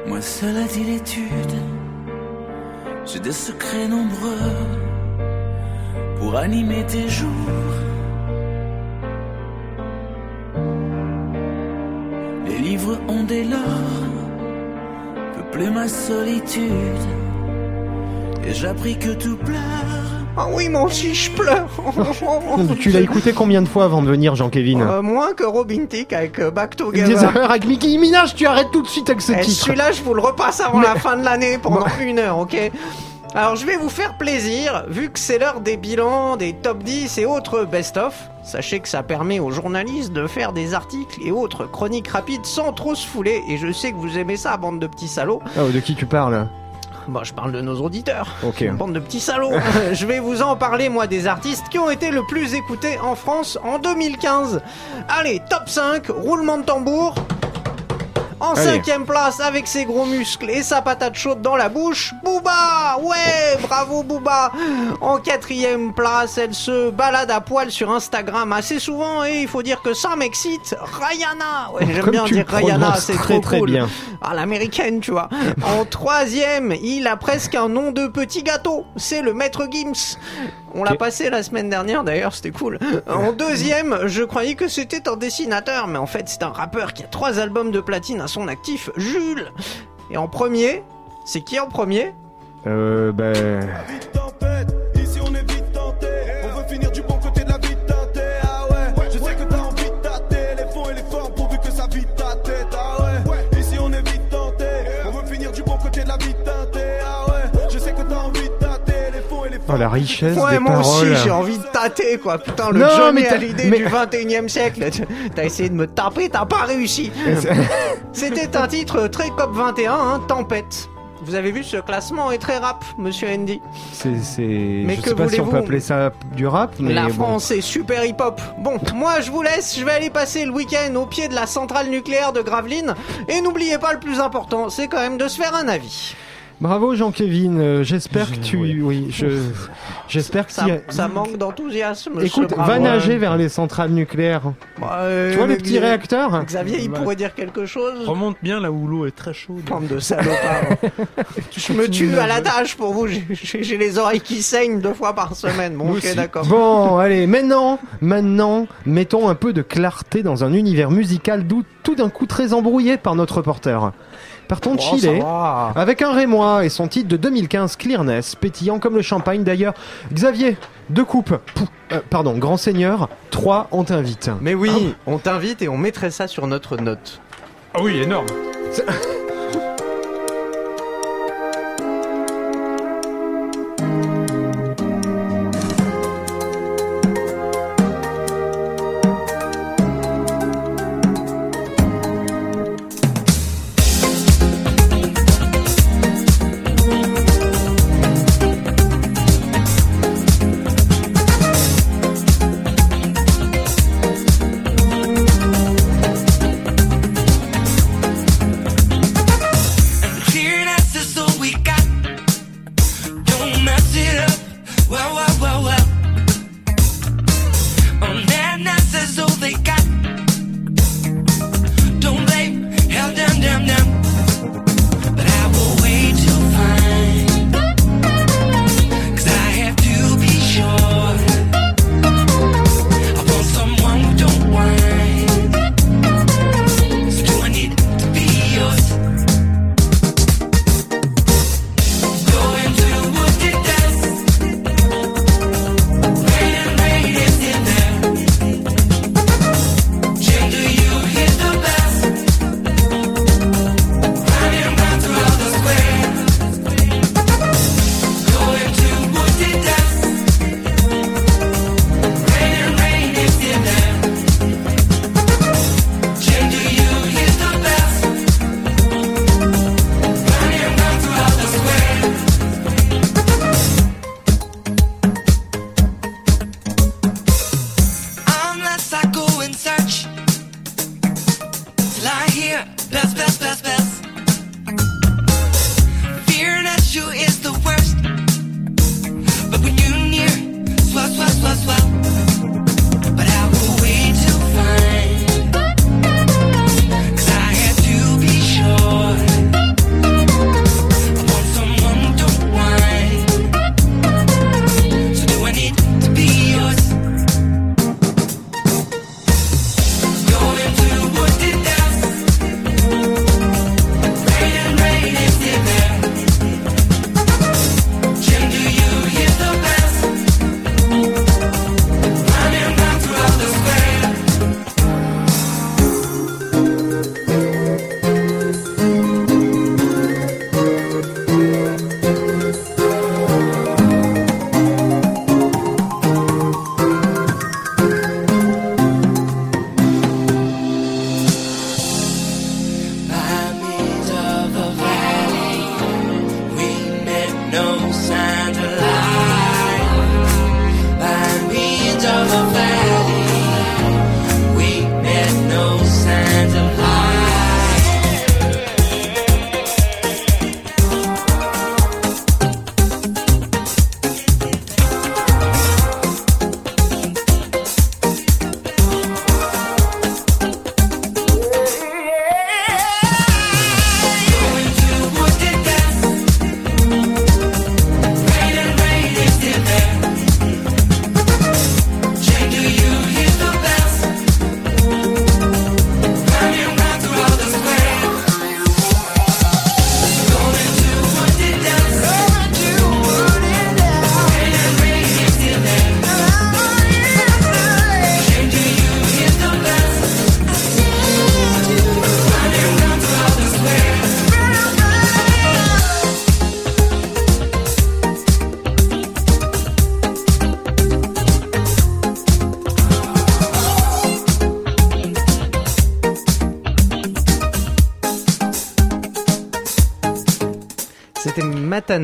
Moi 0.07 0.21
seul 0.21 0.57
a 0.57 0.63
dit 0.63 0.83
l'étude, 0.83 1.53
j'ai 3.11 3.19
des 3.19 3.31
secrets 3.31 3.87
nombreux 3.87 4.55
pour 6.19 6.35
animer 6.35 6.85
tes 6.85 7.07
jours. 7.09 7.73
Les 12.45 12.59
livres 12.59 12.99
ont 13.07 13.23
dès 13.23 13.43
lors 13.43 13.99
peuplé 15.35 15.69
ma 15.69 15.87
solitude. 15.87 17.05
Et 18.45 18.53
j'appris 18.53 18.97
que 18.97 19.13
tout 19.13 19.37
pleure 19.37 20.08
Ah 20.37 20.47
oui, 20.53 20.69
moi 20.69 20.83
aussi, 20.83 21.13
je 21.13 21.31
pleure. 21.31 21.67
Tu 22.79 22.89
l'as 22.91 23.01
écouté 23.01 23.33
combien 23.33 23.61
de 23.61 23.67
fois 23.67 23.85
avant 23.85 24.01
de 24.01 24.07
venir, 24.09 24.35
Jean-Kévin 24.35 24.79
Euh, 24.81 25.01
moins 25.01 25.33
que 25.33 25.43
Robin 25.43 25.85
Thicke 25.85 26.13
avec 26.13 26.39
euh, 26.39 26.51
Back 26.51 26.71
Des 26.77 26.83
Together. 26.83 27.35
heures 27.37 27.51
avec 27.51 27.65
Mickey 27.65 27.97
Minaj, 27.97 28.35
tu 28.35 28.45
arrêtes 28.45 28.71
tout 28.71 28.81
de 28.81 28.87
suite 28.87 29.09
avec 29.09 29.21
ce 29.21 29.33
Eh, 29.33 29.41
titre. 29.41 29.65
Celui-là, 29.65 29.91
je 29.91 30.01
vous 30.01 30.13
le 30.13 30.21
repasse 30.21 30.61
avant 30.61 30.79
la 30.79 30.95
fin 30.95 31.17
de 31.17 31.23
l'année 31.23 31.57
pendant 31.57 31.85
une 32.01 32.19
heure, 32.19 32.37
ok 32.37 32.55
Alors, 33.35 33.55
je 33.57 33.65
vais 33.65 33.75
vous 33.75 33.89
faire 33.89 34.17
plaisir, 34.17 34.85
vu 34.87 35.09
que 35.09 35.19
c'est 35.19 35.39
l'heure 35.39 35.59
des 35.59 35.75
bilans, 35.77 36.37
des 36.37 36.53
top 36.53 36.83
10 36.83 37.17
et 37.17 37.25
autres 37.25 37.65
best-of. 37.65 38.29
Sachez 38.43 38.79
que 38.79 38.87
ça 38.87 39.03
permet 39.03 39.39
aux 39.39 39.51
journalistes 39.51 40.13
de 40.13 40.25
faire 40.25 40.53
des 40.53 40.73
articles 40.73 41.19
et 41.23 41.31
autres 41.31 41.65
chroniques 41.65 42.07
rapides 42.07 42.45
sans 42.45 42.71
trop 42.71 42.95
se 42.95 43.05
fouler. 43.05 43.41
Et 43.49 43.57
je 43.57 43.71
sais 43.71 43.91
que 43.91 43.97
vous 43.97 44.17
aimez 44.17 44.37
ça, 44.37 44.55
bande 44.57 44.79
de 44.79 44.87
petits 44.87 45.07
salauds. 45.09 45.41
Oh, 45.59 45.67
de 45.69 45.79
qui 45.79 45.95
tu 45.95 46.05
parles 46.05 46.47
Bon, 47.09 47.23
je 47.23 47.33
parle 47.33 47.51
de 47.51 47.61
nos 47.61 47.81
auditeurs. 47.81 48.35
Ok. 48.43 48.63
Bande 48.73 48.93
de 48.93 48.99
petits 48.99 49.19
salauds. 49.19 49.53
je 49.93 50.05
vais 50.05 50.19
vous 50.19 50.43
en 50.43 50.55
parler, 50.55 50.89
moi, 50.89 51.07
des 51.07 51.25
artistes 51.25 51.67
qui 51.69 51.79
ont 51.79 51.89
été 51.89 52.11
le 52.11 52.21
plus 52.27 52.53
écoutés 52.53 52.99
en 52.99 53.15
France 53.15 53.57
en 53.63 53.79
2015. 53.79 54.61
Allez, 55.07 55.41
top 55.49 55.67
5, 55.67 56.07
roulement 56.07 56.59
de 56.59 56.63
tambour. 56.63 57.15
En 58.39 58.53
Allez. 58.53 58.63
cinquième 58.71 59.05
place, 59.05 59.39
avec 59.41 59.67
ses 59.67 59.85
gros 59.85 60.05
muscles 60.05 60.49
et 60.49 60.63
sa 60.63 60.81
patate 60.81 61.15
chaude 61.15 61.41
dans 61.41 61.55
la 61.57 61.67
bouche, 61.69 62.13
Booba 62.23 62.97
Ouais, 63.01 63.57
bravo 63.61 64.03
Booba 64.03 64.51
En 65.01 65.17
quatrième 65.17 65.93
place, 65.93 66.37
elle 66.37 66.53
se 66.53 66.89
balade 66.89 67.31
à 67.31 67.41
poil 67.41 67.69
sur 67.69 67.91
Instagram 67.91 68.53
assez 68.53 68.79
souvent 68.79 69.25
et 69.25 69.41
il 69.41 69.47
faut 69.47 69.61
dire 69.61 69.81
que 69.81 69.93
ça 69.93 70.15
m'excite. 70.15 70.75
Rihanna 70.81 71.71
Ouais, 71.73 71.85
j'aime 71.93 72.11
bien 72.11 72.23
dire 72.25 72.45
prononces 72.45 72.99
c'est 73.05 73.13
très, 73.13 73.33
trop 73.35 73.39
très 73.41 73.59
cool. 73.59 73.71
bien. 73.71 73.89
À 74.21 74.33
l'américaine, 74.33 74.99
tu 75.01 75.11
vois. 75.11 75.29
En 75.63 75.83
troisième, 75.85 76.73
il 76.81 77.07
a 77.07 77.17
presque 77.17 77.55
un 77.55 77.67
nom 77.69 77.91
de 77.91 78.07
petit 78.07 78.43
gâteau. 78.43 78.85
C'est 78.95 79.21
le 79.21 79.33
maître 79.33 79.67
Gims. 79.69 80.17
On 80.75 80.83
l'a 80.83 80.95
passé 80.95 81.29
la 81.29 81.43
semaine 81.43 81.69
dernière 81.69 82.03
d'ailleurs, 82.03 82.33
c'était 82.33 82.51
cool. 82.51 82.79
En 83.07 83.31
deuxième, 83.31 84.07
je 84.07 84.23
croyais 84.23 84.55
que 84.55 84.67
c'était 84.67 85.07
un 85.09 85.17
dessinateur, 85.17 85.87
mais 85.87 85.97
en 85.97 86.05
fait 86.05 86.29
c'est 86.29 86.43
un 86.43 86.49
rappeur 86.49 86.93
qui 86.93 87.03
a 87.03 87.07
trois 87.07 87.39
albums 87.39 87.71
de 87.71 87.79
platine 87.79 88.21
à 88.21 88.27
son 88.27 88.47
actif, 88.47 88.89
Jules. 88.95 89.51
Et 90.11 90.17
en 90.17 90.27
premier, 90.27 90.83
c'est 91.25 91.41
qui 91.41 91.59
en 91.59 91.67
premier? 91.67 92.13
Euh, 92.67 93.11
ben... 93.11 93.67
Oh, 109.71 109.77
la 109.77 109.89
richesse 109.89 110.35
Ouais, 110.37 110.53
des 110.53 110.59
moi 110.59 110.71
paroles. 110.77 111.11
aussi 111.11 111.23
j'ai 111.23 111.31
envie 111.31 111.57
de 111.57 111.63
tâter 111.63 112.17
quoi. 112.17 112.37
Putain, 112.37 112.71
le 112.71 112.79
Non, 112.79 112.87
Johnny 112.95 113.23
mais 113.69 113.77
du 113.77 113.85
21 113.85 114.45
e 114.45 114.47
siècle. 114.47 114.89
T'as 115.35 115.43
essayé 115.43 115.69
de 115.69 115.75
me 115.75 115.87
taper, 115.87 116.29
t'as 116.29 116.45
pas 116.45 116.63
réussi. 116.65 117.11
C'était 118.13 118.55
un 118.57 118.67
titre 118.67 119.07
très 119.07 119.29
COP 119.29 119.53
21, 119.53 119.93
hein, 119.93 120.21
Tempête. 120.27 120.89
Vous 121.21 121.35
avez 121.35 121.51
vu 121.51 121.63
ce 121.63 121.77
classement 121.77 122.31
est 122.31 122.37
très 122.37 122.57
rap, 122.57 122.83
monsieur 122.97 123.27
Andy. 123.27 123.61
C'est, 123.91 124.17
c'est... 124.23 124.41
Mais 124.41 124.95
je 124.95 125.01
que 125.01 125.09
sais 125.09 125.15
pas 125.15 125.27
si 125.27 125.41
on 125.41 125.47
peut 125.47 125.57
appeler 125.57 125.81
ça 125.81 126.11
du 126.35 126.47
rap, 126.47 126.75
mais 126.79 126.93
La 126.93 127.07
bon. 127.07 127.13
France 127.13 127.51
est 127.51 127.61
super 127.61 128.05
hip-hop. 128.05 128.39
Bon, 128.59 128.79
moi 128.95 129.19
je 129.19 129.29
vous 129.29 129.41
laisse, 129.41 129.77
je 129.77 129.83
vais 129.83 129.91
aller 129.91 130.09
passer 130.09 130.45
le 130.45 130.51
week-end 130.51 130.95
au 130.95 131.05
pied 131.05 131.27
de 131.27 131.35
la 131.35 131.45
centrale 131.45 131.89
nucléaire 131.89 132.31
de 132.31 132.41
Gravelines. 132.41 132.95
Et 133.27 133.41
n'oubliez 133.41 133.77
pas 133.77 133.91
le 133.93 133.99
plus 133.99 134.19
important, 134.19 134.69
c'est 134.69 134.87
quand 134.87 135.01
même 135.01 135.17
de 135.17 135.27
se 135.27 135.39
faire 135.41 135.53
un 135.53 135.67
avis. 135.67 136.15
Bravo 136.61 136.93
Jean-Kévin, 136.93 137.57
euh, 137.57 137.83
j'espère 137.83 138.31
que 138.31 138.37
tu... 138.37 138.57
Oui, 138.57 139.07
je... 139.11 139.27
J'espère 140.09 140.47
que 140.47 140.51
Ça, 140.51 140.65
si... 140.65 140.71
ça 140.95 141.07
manque 141.07 141.37
d'enthousiasme. 141.37 142.19
Écoute, 142.21 142.53
va 142.57 142.79
nager 142.79 143.17
vers 143.17 143.37
les 143.37 143.47
centrales 143.47 143.91
nucléaires. 143.91 144.41
Bah, 144.81 145.01
euh, 145.01 145.31
tu 145.31 145.37
vois 145.37 145.45
les 145.47 145.55
petits 145.55 145.73
Xavier- 145.73 145.79
réacteurs 145.79 146.43
Xavier, 146.45 146.79
il 146.81 146.89
pourrait 146.89 147.15
dire 147.15 147.33
quelque 147.35 147.65
chose. 147.65 148.07
Remonte 148.07 148.35
bien 148.41 148.59
là 148.59 148.71
où 148.71 148.87
l'eau 148.87 149.05
est 149.05 149.15
très 149.15 149.33
chaude. 149.33 149.61
Bande 149.69 149.87
de 149.87 149.99
salopards. 149.99 150.77
Je 151.55 151.73
me 151.73 151.87
tue 151.87 152.17
à 152.17 152.25
la 152.27 152.41
tâche 152.41 152.75
pour 152.75 152.91
vous. 152.93 153.07
J'ai 153.07 153.77
les 153.77 153.97
oreilles 153.99 154.19
qui 154.19 154.41
saignent 154.41 154.81
deux 154.81 154.93
fois 154.95 155.13
par 155.13 155.35
semaine. 155.35 155.75
Bon, 155.75 155.91
ok, 155.93 156.15
d'accord. 156.15 156.45
Bon, 156.47 156.97
allez, 156.97 157.27
maintenant, 157.27 157.79
maintenant, 158.01 158.65
mettons 158.87 159.29
un 159.29 159.35
peu 159.35 159.53
de 159.53 159.61
clarté 159.61 160.23
dans 160.23 160.43
un 160.43 160.53
univers 160.53 160.89
musical 160.89 161.45
d'où 161.45 161.63
tout 161.83 161.93
d'un 161.95 162.09
coup 162.09 162.25
très 162.25 162.53
embrouillé 162.53 162.97
par 162.97 163.13
notre 163.15 163.37
reporter. 163.37 163.91
Partons 164.49 164.73
de 164.75 164.81
Oh, 164.81 164.97
Chile, 164.97 165.21
va. 165.21 165.71
avec 165.75 166.01
un 166.01 166.11
Rémois 166.11 166.65
et 166.65 166.69
son 166.69 166.87
titre 166.89 167.07
de 167.07 167.15
2015 167.17 167.77
Clearness, 167.77 168.35
pétillant 168.35 168.79
comme 168.79 168.95
le 168.95 169.01
champagne 169.03 169.43
d'ailleurs. 169.43 169.75
Xavier, 170.11 170.57
deux 170.89 171.05
coupes, 171.05 171.35
Pou- 171.55 171.67
euh, 171.93 171.99
pardon, 172.09 172.35
grand 172.37 172.57
seigneur, 172.57 173.09
trois, 173.29 173.67
on 173.71 173.83
t'invite. 173.83 174.31
Mais 174.41 174.55
oui, 174.55 174.95
on 175.05 175.19
t'invite 175.19 175.61
et 175.61 175.69
on 175.69 175.77
mettrait 175.77 176.09
ça 176.11 176.27
sur 176.27 176.47
notre 176.47 176.77
note. 176.77 177.21
Ah 177.75 177.79
oui, 177.81 177.99
énorme. 178.01 178.25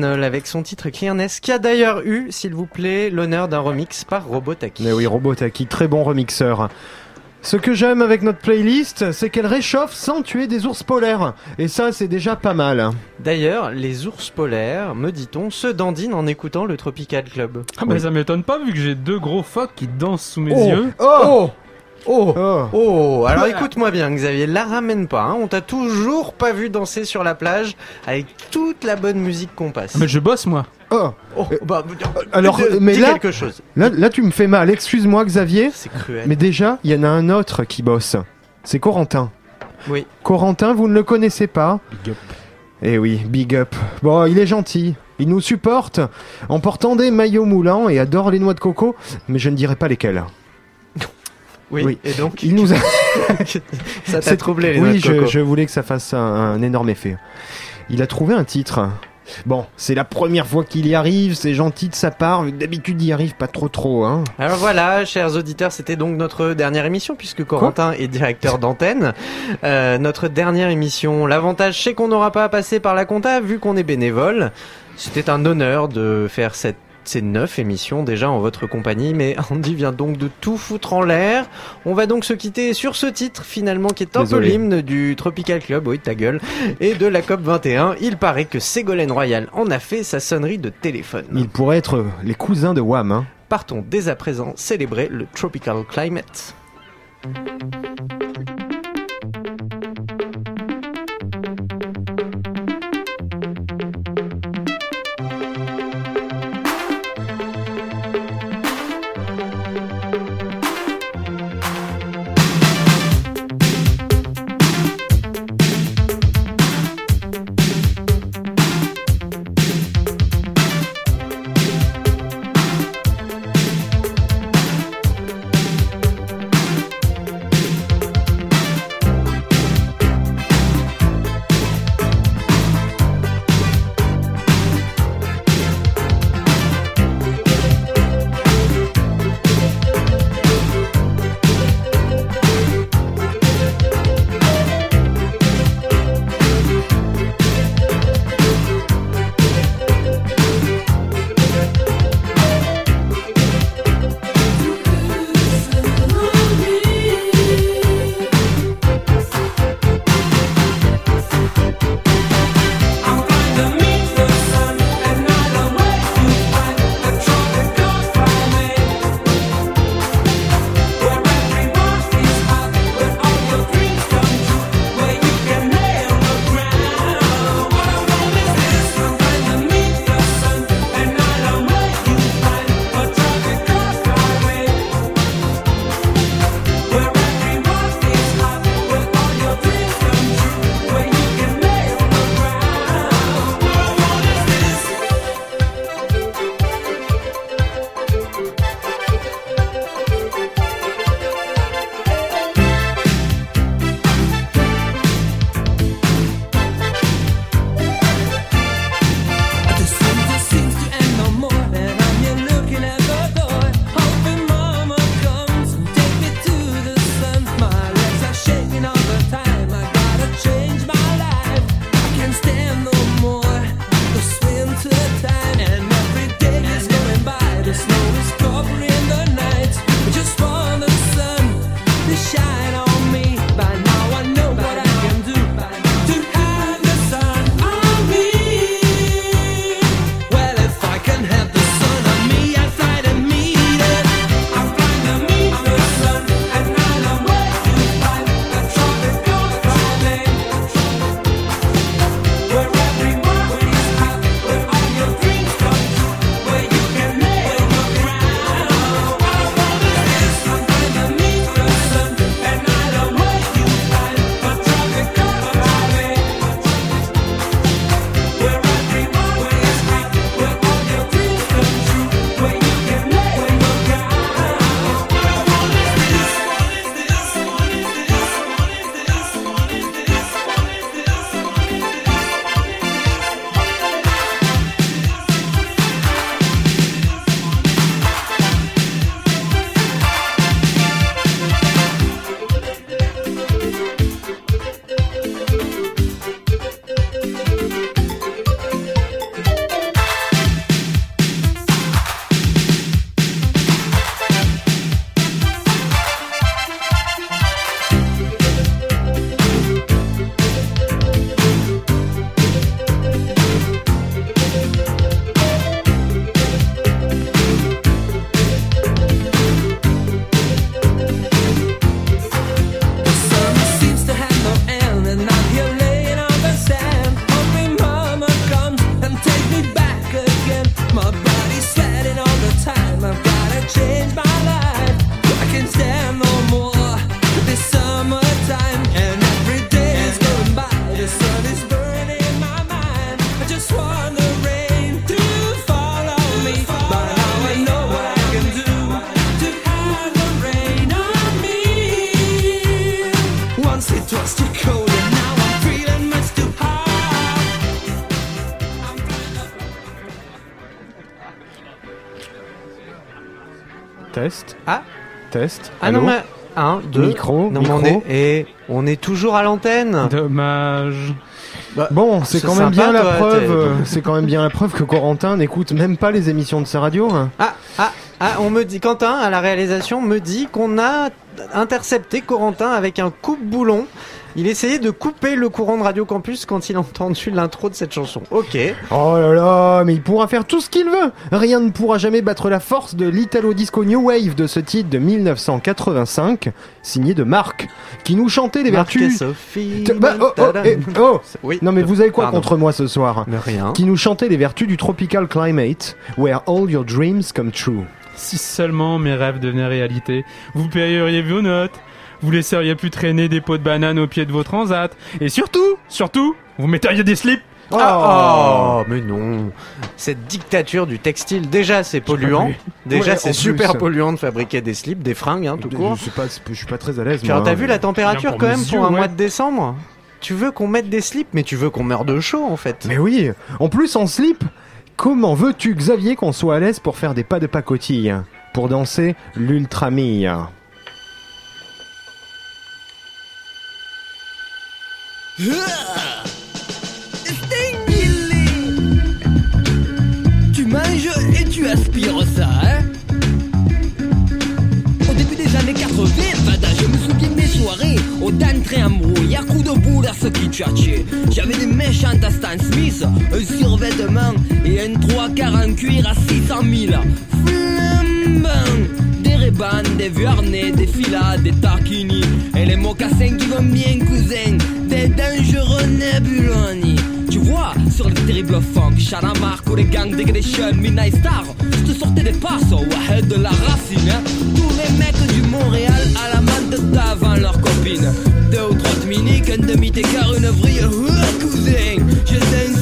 Avec 0.04 0.46
son 0.46 0.62
titre 0.62 0.90
Clearness, 0.90 1.40
qui 1.40 1.52
a 1.52 1.58
d'ailleurs 1.58 2.00
eu, 2.04 2.26
s'il 2.30 2.54
vous 2.54 2.66
plaît, 2.66 3.10
l'honneur 3.10 3.48
d'un 3.48 3.60
remix 3.60 4.04
par 4.04 4.26
Robotaki. 4.26 4.82
Mais 4.84 4.92
oui, 4.92 5.06
Robotaki, 5.06 5.66
très 5.66 5.88
bon 5.88 6.02
remixeur. 6.04 6.68
Ce 7.42 7.56
que 7.56 7.74
j'aime 7.74 8.02
avec 8.02 8.22
notre 8.22 8.38
playlist, 8.40 9.12
c'est 9.12 9.30
qu'elle 9.30 9.46
réchauffe 9.46 9.92
sans 9.92 10.22
tuer 10.22 10.48
des 10.48 10.66
ours 10.66 10.82
polaires. 10.82 11.34
Et 11.58 11.68
ça, 11.68 11.92
c'est 11.92 12.08
déjà 12.08 12.34
pas 12.34 12.54
mal. 12.54 12.90
D'ailleurs, 13.20 13.70
les 13.70 14.06
ours 14.08 14.30
polaires, 14.30 14.96
me 14.96 15.12
dit-on, 15.12 15.50
se 15.50 15.68
dandinent 15.68 16.14
en 16.14 16.26
écoutant 16.26 16.64
le 16.64 16.76
Tropical 16.76 17.24
Club. 17.24 17.62
Ah 17.78 17.84
bah 17.86 17.98
ça 18.00 18.10
m'étonne 18.10 18.42
pas 18.42 18.58
vu 18.58 18.72
que 18.72 18.78
j'ai 18.80 18.96
deux 18.96 19.20
gros 19.20 19.44
phoques 19.44 19.74
qui 19.76 19.86
dansent 19.86 20.24
sous 20.26 20.40
mes 20.40 20.54
Oh. 20.56 20.68
yeux. 20.68 20.92
Oh 20.98 21.06
Oh 21.24 21.50
Oh. 22.08 22.34
Oh 22.72 23.24
Alors 23.28 23.46
écoute-moi 23.46 23.90
bien 23.90 24.10
Xavier, 24.10 24.46
la 24.46 24.64
ramène 24.64 25.08
pas, 25.08 25.22
hein. 25.22 25.36
on 25.40 25.48
t'a 25.48 25.60
toujours 25.60 26.32
pas 26.34 26.52
vu 26.52 26.70
danser 26.70 27.04
sur 27.04 27.24
la 27.24 27.34
plage 27.34 27.76
avec 28.06 28.26
toute 28.50 28.84
la 28.84 28.96
bonne 28.96 29.18
musique 29.18 29.54
qu'on 29.54 29.70
passe. 29.72 29.92
Ah, 29.94 29.98
Mais 30.00 30.08
je 30.08 30.18
bosse 30.20 30.46
moi. 30.46 30.66
Oh. 30.90 31.10
Oh, 31.36 31.46
bah, 31.64 31.84
alors, 32.32 32.56
dis- 32.58 32.64
mais 32.80 32.92
dis 32.94 33.00
là- 33.00 33.14
quelque 33.14 33.32
chose. 33.32 33.60
Là, 33.74 33.88
là, 33.88 34.08
tu 34.08 34.22
me 34.22 34.30
fais 34.30 34.46
mal. 34.46 34.70
Excuse-moi, 34.70 35.24
Xavier. 35.24 35.70
C'est 35.74 35.88
cruel. 35.92 36.24
Mais 36.28 36.36
déjà, 36.36 36.78
il 36.84 36.92
y 36.92 36.94
en 36.96 37.02
a 37.02 37.08
un 37.08 37.28
autre 37.28 37.64
qui 37.64 37.82
bosse. 37.82 38.16
C'est 38.62 38.78
Corentin. 38.78 39.30
Oui. 39.88 40.06
Corentin, 40.22 40.74
vous 40.74 40.86
ne 40.88 40.94
le 40.94 41.02
connaissez 41.02 41.48
pas 41.48 41.80
Big 42.04 42.12
up. 42.12 42.16
Eh 42.82 42.98
oui, 42.98 43.22
big 43.26 43.54
up. 43.56 43.74
Bon, 44.02 44.26
il 44.26 44.38
est 44.38 44.46
gentil. 44.46 44.94
Il 45.18 45.28
nous 45.28 45.40
supporte 45.40 46.00
en 46.48 46.60
portant 46.60 46.94
des 46.94 47.10
maillots 47.10 47.46
moulants 47.46 47.88
et 47.88 47.98
adore 47.98 48.30
les 48.30 48.38
noix 48.38 48.52
de 48.54 48.60
coco, 48.60 48.94
mais 49.28 49.38
je 49.38 49.48
ne 49.50 49.56
dirai 49.56 49.74
pas 49.74 49.88
lesquelles. 49.88 50.22
Oui, 51.70 51.82
Oui. 51.84 51.98
et 52.04 52.12
donc 52.12 52.42
Il 52.42 52.54
nous 52.54 52.72
a... 52.72 52.76
ça 53.46 53.60
t'a 54.12 54.22
C'est- 54.22 54.36
troublé 54.36 54.74
les 54.74 54.80
Oui, 54.80 54.98
je, 54.98 55.26
je 55.26 55.40
voulais 55.40 55.66
que 55.66 55.72
ça 55.72 55.82
fasse 55.82 56.14
un, 56.14 56.18
un 56.18 56.62
énorme 56.62 56.90
effet. 56.90 57.16
Il 57.90 58.02
a 58.02 58.06
trouvé 58.06 58.34
un 58.34 58.44
titre. 58.44 58.88
Bon, 59.44 59.66
c'est 59.76 59.96
la 59.96 60.04
première 60.04 60.46
fois 60.46 60.62
qu'il 60.64 60.86
y 60.86 60.94
arrive, 60.94 61.34
c'est 61.34 61.52
gentil 61.52 61.88
de 61.88 61.96
sa 61.96 62.12
part, 62.12 62.42
mais 62.42 62.52
d'habitude 62.52 63.02
il 63.02 63.08
y 63.08 63.12
arrive 63.12 63.34
pas 63.34 63.48
trop 63.48 63.68
trop, 63.68 64.04
hein. 64.04 64.22
Alors 64.38 64.58
voilà, 64.58 65.04
chers 65.04 65.34
auditeurs, 65.34 65.72
c'était 65.72 65.96
donc 65.96 66.16
notre 66.16 66.52
dernière 66.52 66.84
émission 66.84 67.16
puisque 67.16 67.42
Corentin 67.44 67.90
est 67.98 68.06
directeur 68.06 68.58
d'antenne. 68.58 69.14
Euh, 69.64 69.98
notre 69.98 70.28
dernière 70.28 70.68
émission. 70.70 71.26
L'avantage, 71.26 71.82
c'est 71.82 71.92
qu'on 71.94 72.06
n'aura 72.06 72.30
pas 72.30 72.44
à 72.44 72.48
passer 72.48 72.78
par 72.78 72.94
la 72.94 73.04
compta 73.04 73.40
vu 73.40 73.58
qu'on 73.58 73.76
est 73.76 73.82
bénévole. 73.82 74.52
C'était 74.96 75.28
un 75.28 75.44
honneur 75.44 75.88
de 75.88 76.28
faire 76.30 76.54
cette 76.54 76.76
ces 77.08 77.22
neuf 77.22 77.58
émissions 77.58 78.02
déjà 78.02 78.30
en 78.30 78.38
votre 78.40 78.66
compagnie, 78.66 79.14
mais 79.14 79.36
Andy 79.50 79.74
vient 79.74 79.92
donc 79.92 80.16
de 80.16 80.28
tout 80.40 80.56
foutre 80.56 80.92
en 80.92 81.02
l'air. 81.02 81.46
On 81.84 81.94
va 81.94 82.06
donc 82.06 82.24
se 82.24 82.32
quitter 82.32 82.74
sur 82.74 82.96
ce 82.96 83.06
titre 83.06 83.44
finalement 83.44 83.88
qui 83.88 84.02
est 84.02 84.16
un 84.16 84.20
Désolé. 84.20 84.46
peu 84.46 84.52
l'hymne 84.52 84.82
du 84.82 85.14
Tropical 85.16 85.60
Club, 85.60 85.86
oui 85.88 85.98
ta 85.98 86.14
gueule, 86.14 86.40
et 86.80 86.94
de 86.94 87.06
la 87.06 87.22
COP 87.22 87.40
21. 87.40 87.96
Il 88.00 88.16
paraît 88.16 88.44
que 88.44 88.58
Ségolène 88.58 89.12
Royal 89.12 89.48
en 89.52 89.70
a 89.70 89.78
fait 89.78 90.02
sa 90.02 90.20
sonnerie 90.20 90.58
de 90.58 90.70
téléphone. 90.70 91.26
Ils 91.34 91.48
pourraient 91.48 91.78
être 91.78 92.04
les 92.22 92.34
cousins 92.34 92.74
de 92.74 92.80
Wham, 92.80 93.12
hein. 93.12 93.26
Partons 93.48 93.84
dès 93.88 94.08
à 94.08 94.16
présent 94.16 94.52
célébrer 94.56 95.08
le 95.10 95.26
Tropical 95.32 95.84
Climate. 95.88 96.54
Ah 365.86 365.88
Allô 365.88 366.00
non, 366.00 366.06
mais. 366.06 366.22
Un, 366.58 366.80
deux. 366.90 367.06
Micro, 367.08 367.50
Non, 367.50 367.60
mais 367.60 367.70
on 367.70 367.78
micro. 367.78 368.02
est, 368.08 368.14
et 368.40 368.46
on 368.70 368.86
est 368.86 368.98
toujours 369.00 369.36
à 369.36 369.42
l'antenne. 369.42 370.08
Dommage. 370.10 371.14
Bon, 371.90 372.24
c'est 372.24 372.40
quand 372.40 372.54
même 372.54 372.72
sympa, 372.72 372.90
bien 372.90 372.92
la 372.92 373.00
toi, 373.02 373.12
preuve. 373.12 373.50
euh, 373.50 373.74
c'est 373.84 374.00
quand 374.00 374.14
même 374.14 374.24
bien 374.24 374.42
la 374.42 374.48
preuve 374.48 374.72
que 374.72 374.82
Corentin 374.82 375.36
n'écoute 375.36 375.72
même 375.72 375.98
pas 375.98 376.10
les 376.10 376.30
émissions 376.30 376.62
de 376.62 376.66
sa 376.66 376.80
radio. 376.80 377.10
Ah, 377.38 377.52
ah, 377.78 377.92
ah, 378.20 378.30
on 378.40 378.48
me 378.48 378.64
dit, 378.64 378.80
Quentin, 378.80 379.12
à 379.12 379.28
la 379.28 379.40
réalisation, 379.40 380.00
me 380.00 380.18
dit 380.18 380.48
qu'on 380.50 380.78
a 380.78 381.10
intercepté 381.54 382.20
Corentin 382.20 382.70
avec 382.70 382.98
un 382.98 383.10
coupe-boulon. 383.10 383.86
Il 384.38 384.46
essayait 384.46 384.78
de 384.78 384.90
couper 384.90 385.34
le 385.34 385.48
courant 385.48 385.78
de 385.78 385.82
Radio 385.82 386.04
Campus 386.04 386.44
quand 386.44 386.68
il 386.68 386.76
a 386.76 386.80
entendu 386.80 387.30
l'intro 387.30 387.70
de 387.70 387.74
cette 387.74 387.94
chanson. 387.94 388.20
Ok. 388.30 388.58
Oh 388.90 389.14
là 389.16 389.32
là, 389.32 389.84
mais 389.84 389.94
il 389.94 390.02
pourra 390.02 390.28
faire 390.28 390.44
tout 390.44 390.60
ce 390.60 390.68
qu'il 390.68 390.84
veut. 390.84 391.10
Rien 391.32 391.58
ne 391.58 391.70
pourra 391.70 391.96
jamais 391.96 392.20
battre 392.20 392.50
la 392.50 392.60
force 392.60 392.96
de 392.96 393.08
l'Italo 393.08 393.54
Disco 393.54 393.82
New 393.82 394.08
Wave 394.08 394.34
de 394.34 394.46
ce 394.46 394.60
titre 394.60 394.90
de 394.90 394.98
1985, 394.98 396.50
signé 396.82 397.14
de 397.14 397.24
Marc, 397.24 397.66
qui 398.04 398.14
nous 398.14 398.28
chantait 398.28 398.62
les 398.62 398.70
Marc 398.72 398.94
et 398.96 398.98
vertus. 398.98 399.18
Sophie. 399.18 399.84
Bah, 399.96 400.16
oh, 400.20 400.32
oh, 400.38 400.52
eh, 400.64 400.78
oh. 401.00 401.20
Oui. 401.42 401.58
Non 401.62 401.72
mais 401.72 401.82
vous 401.82 402.02
avez 402.02 402.10
quoi 402.10 402.24
Pardon. 402.24 402.40
contre 402.42 402.58
moi 402.58 402.72
ce 402.72 402.86
soir? 402.86 403.24
Mais 403.28 403.38
rien. 403.38 403.72
Qui 403.72 403.84
nous 403.84 403.96
chantait 403.96 404.28
les 404.28 404.36
vertus 404.36 404.68
du 404.68 404.76
tropical 404.76 405.28
climate, 405.28 405.96
where 406.18 406.40
all 406.46 406.70
your 406.70 406.84
dreams 406.84 407.32
come 407.34 407.50
true. 407.50 407.84
Si 408.16 408.38
seulement 408.38 408.98
mes 408.98 409.14
rêves 409.14 409.38
devenaient 409.40 409.66
réalité, 409.66 410.24
vous 410.54 410.68
payeriez 410.68 411.22
vos 411.22 411.42
notes, 411.42 411.78
vous 412.22 412.30
laisseriez 412.30 412.74
plus 412.74 412.90
traîner 412.90 413.28
des 413.28 413.40
pots 413.40 413.58
de 413.58 413.62
banane 413.62 413.98
au 413.98 414.06
pied 414.06 414.24
de 414.26 414.32
vos 414.32 414.42
transats, 414.42 414.88
et 415.20 415.28
surtout, 415.28 415.76
surtout, 415.88 416.34
vous 416.58 416.66
metteriez 416.66 417.04
des 417.04 417.16
slips. 417.16 417.42
Oh, 417.72 417.76
Ah, 417.80 418.78
oh, 418.80 418.84
mais 418.88 419.00
non. 419.00 419.50
Cette 419.96 420.26
dictature 420.26 420.86
du 420.86 421.00
textile, 421.00 421.50
déjà 421.50 421.82
c'est 421.82 422.00
polluant. 422.00 422.52
Déjà 422.86 423.12
Ouais, 423.12 423.16
c'est 423.18 423.32
super 423.32 423.72
plus. 423.72 423.78
polluant 423.80 424.12
de 424.12 424.18
fabriquer 424.18 424.60
des 424.60 424.72
slips, 424.72 425.02
des 425.02 425.14
fringues, 425.14 425.48
hein, 425.48 425.58
tout 425.60 425.68
court. 425.68 425.96
Je 425.96 426.02
suis 426.02 426.10
pas, 426.12 426.26
je 426.48 426.54
suis 426.54 426.66
pas 426.66 426.78
très 426.78 427.00
à 427.00 427.04
l'aise. 427.04 427.22
T'as 427.24 427.54
vu 427.54 427.66
la 427.66 427.78
température 427.78 428.36
quand 428.36 428.46
même 428.46 428.64
pour 428.64 428.84
un 428.84 428.90
ouais. 428.90 428.96
mois 428.96 429.08
de 429.08 429.16
décembre? 429.16 429.76
Tu 430.20 430.32
veux 430.32 430.50
qu'on 430.52 430.68
mette 430.68 430.88
des 430.88 431.00
slips, 431.00 431.28
mais 431.34 431.42
tu 431.42 431.56
veux 431.56 431.68
qu'on 431.68 431.84
meure 431.84 432.04
de 432.04 432.20
chaud 432.20 432.44
en 432.44 432.56
fait. 432.56 432.86
Mais 432.88 432.98
oui, 432.98 433.30
en 433.60 433.68
plus 433.68 433.96
en 433.96 434.06
slip, 434.06 434.42
comment 434.96 435.34
veux-tu 435.34 435.74
Xavier 435.74 436.16
qu'on 436.16 436.32
soit 436.32 436.56
à 436.56 436.58
l'aise 436.60 436.80
pour 436.80 436.96
faire 436.96 437.14
des 437.14 437.24
pas 437.24 437.40
de 437.40 437.46
pacotille 437.46 438.14
Pour 438.52 438.68
danser 438.68 439.14
l'ultramille 439.34 440.30
Tu 450.54 450.64
manges 450.64 451.08
et 451.38 451.44
tu 451.44 451.66
aspires 451.66 452.22
ça, 452.34 452.48
hein? 452.62 452.82
Au 455.10 455.14
début 455.14 455.36
des 455.36 455.56
années 455.56 455.74
80, 455.74 456.08
Fada, 456.46 456.68
je 456.80 456.86
me 456.86 456.96
souviens 456.96 457.35
des 457.56 457.62
soirées 457.62 457.96
Au 458.22 458.30
d'entrée 458.30 458.82
en 458.82 458.90
brouille, 458.90 459.36
à 459.36 459.42
coups 459.42 459.64
de 459.64 459.78
boule 459.78 460.06
à 460.06 460.12
ce 460.12 460.28
qui 460.28 460.48
tchatchait 460.48 461.04
J'avais 461.30 461.56
des 461.56 461.66
méchantes 461.66 462.22
à 462.22 462.30
Stan 462.30 462.58
Smith, 462.58 463.04
un 463.04 463.58
survêtement 463.58 464.34
et 464.64 464.80
un 464.80 464.98
trois 465.00 465.28
quarts 465.30 465.54
en 465.54 465.72
cuir 465.74 466.06
à 466.08 466.14
600 466.14 466.54
000 466.88 467.02
Flambant 467.46 468.48
Des 469.22 469.50
des 469.96 470.08
Vuarnet, 470.08 470.72
des 470.72 470.86
filas, 470.86 471.38
des 471.38 471.52
Tarkini. 471.52 472.22
Et 472.56 472.64
les 472.64 472.76
mocassins 472.76 473.36
qui 473.36 473.46
vont 473.46 473.62
bien 473.62 473.98
cousin 474.00 474.56
Des 474.88 475.08
dangereux 475.08 475.86
Nebuloni 475.86 476.96
vois, 477.46 477.72
sur 477.94 478.08
le 478.08 478.14
terrible 478.14 478.60
funk, 478.74 478.96
les 479.76 479.84
gangs 479.84 480.14
Degradation, 480.16 480.74
Midnight 480.74 481.16
Star, 481.16 481.44
je 481.70 481.92
te 481.92 481.98
sortais 481.98 482.22
des 482.22 482.32
passes, 482.32 482.70
Wahed 482.70 483.28
de 483.28 483.36
la 483.36 483.50
racine, 483.50 484.10
hein. 484.10 484.22
Tous 484.54 484.70
les 484.76 484.98
mecs 484.98 485.34
du 485.34 485.42
Montréal 485.42 486.02
à 486.24 486.34
la 486.34 486.40
main 486.40 486.60
d'avant 486.92 487.34
leurs 487.34 487.60
copines. 487.60 488.12
Deux 488.50 488.68
ou 488.70 488.74
trois 488.74 489.06
miniques, 489.06 489.50
un 489.50 489.58
demi 489.58 489.90
d'écart, 489.90 490.34
une 490.34 490.46
vrille, 490.46 490.84
ouais, 490.84 491.40
cousin, 491.40 492.04
je 492.26 492.75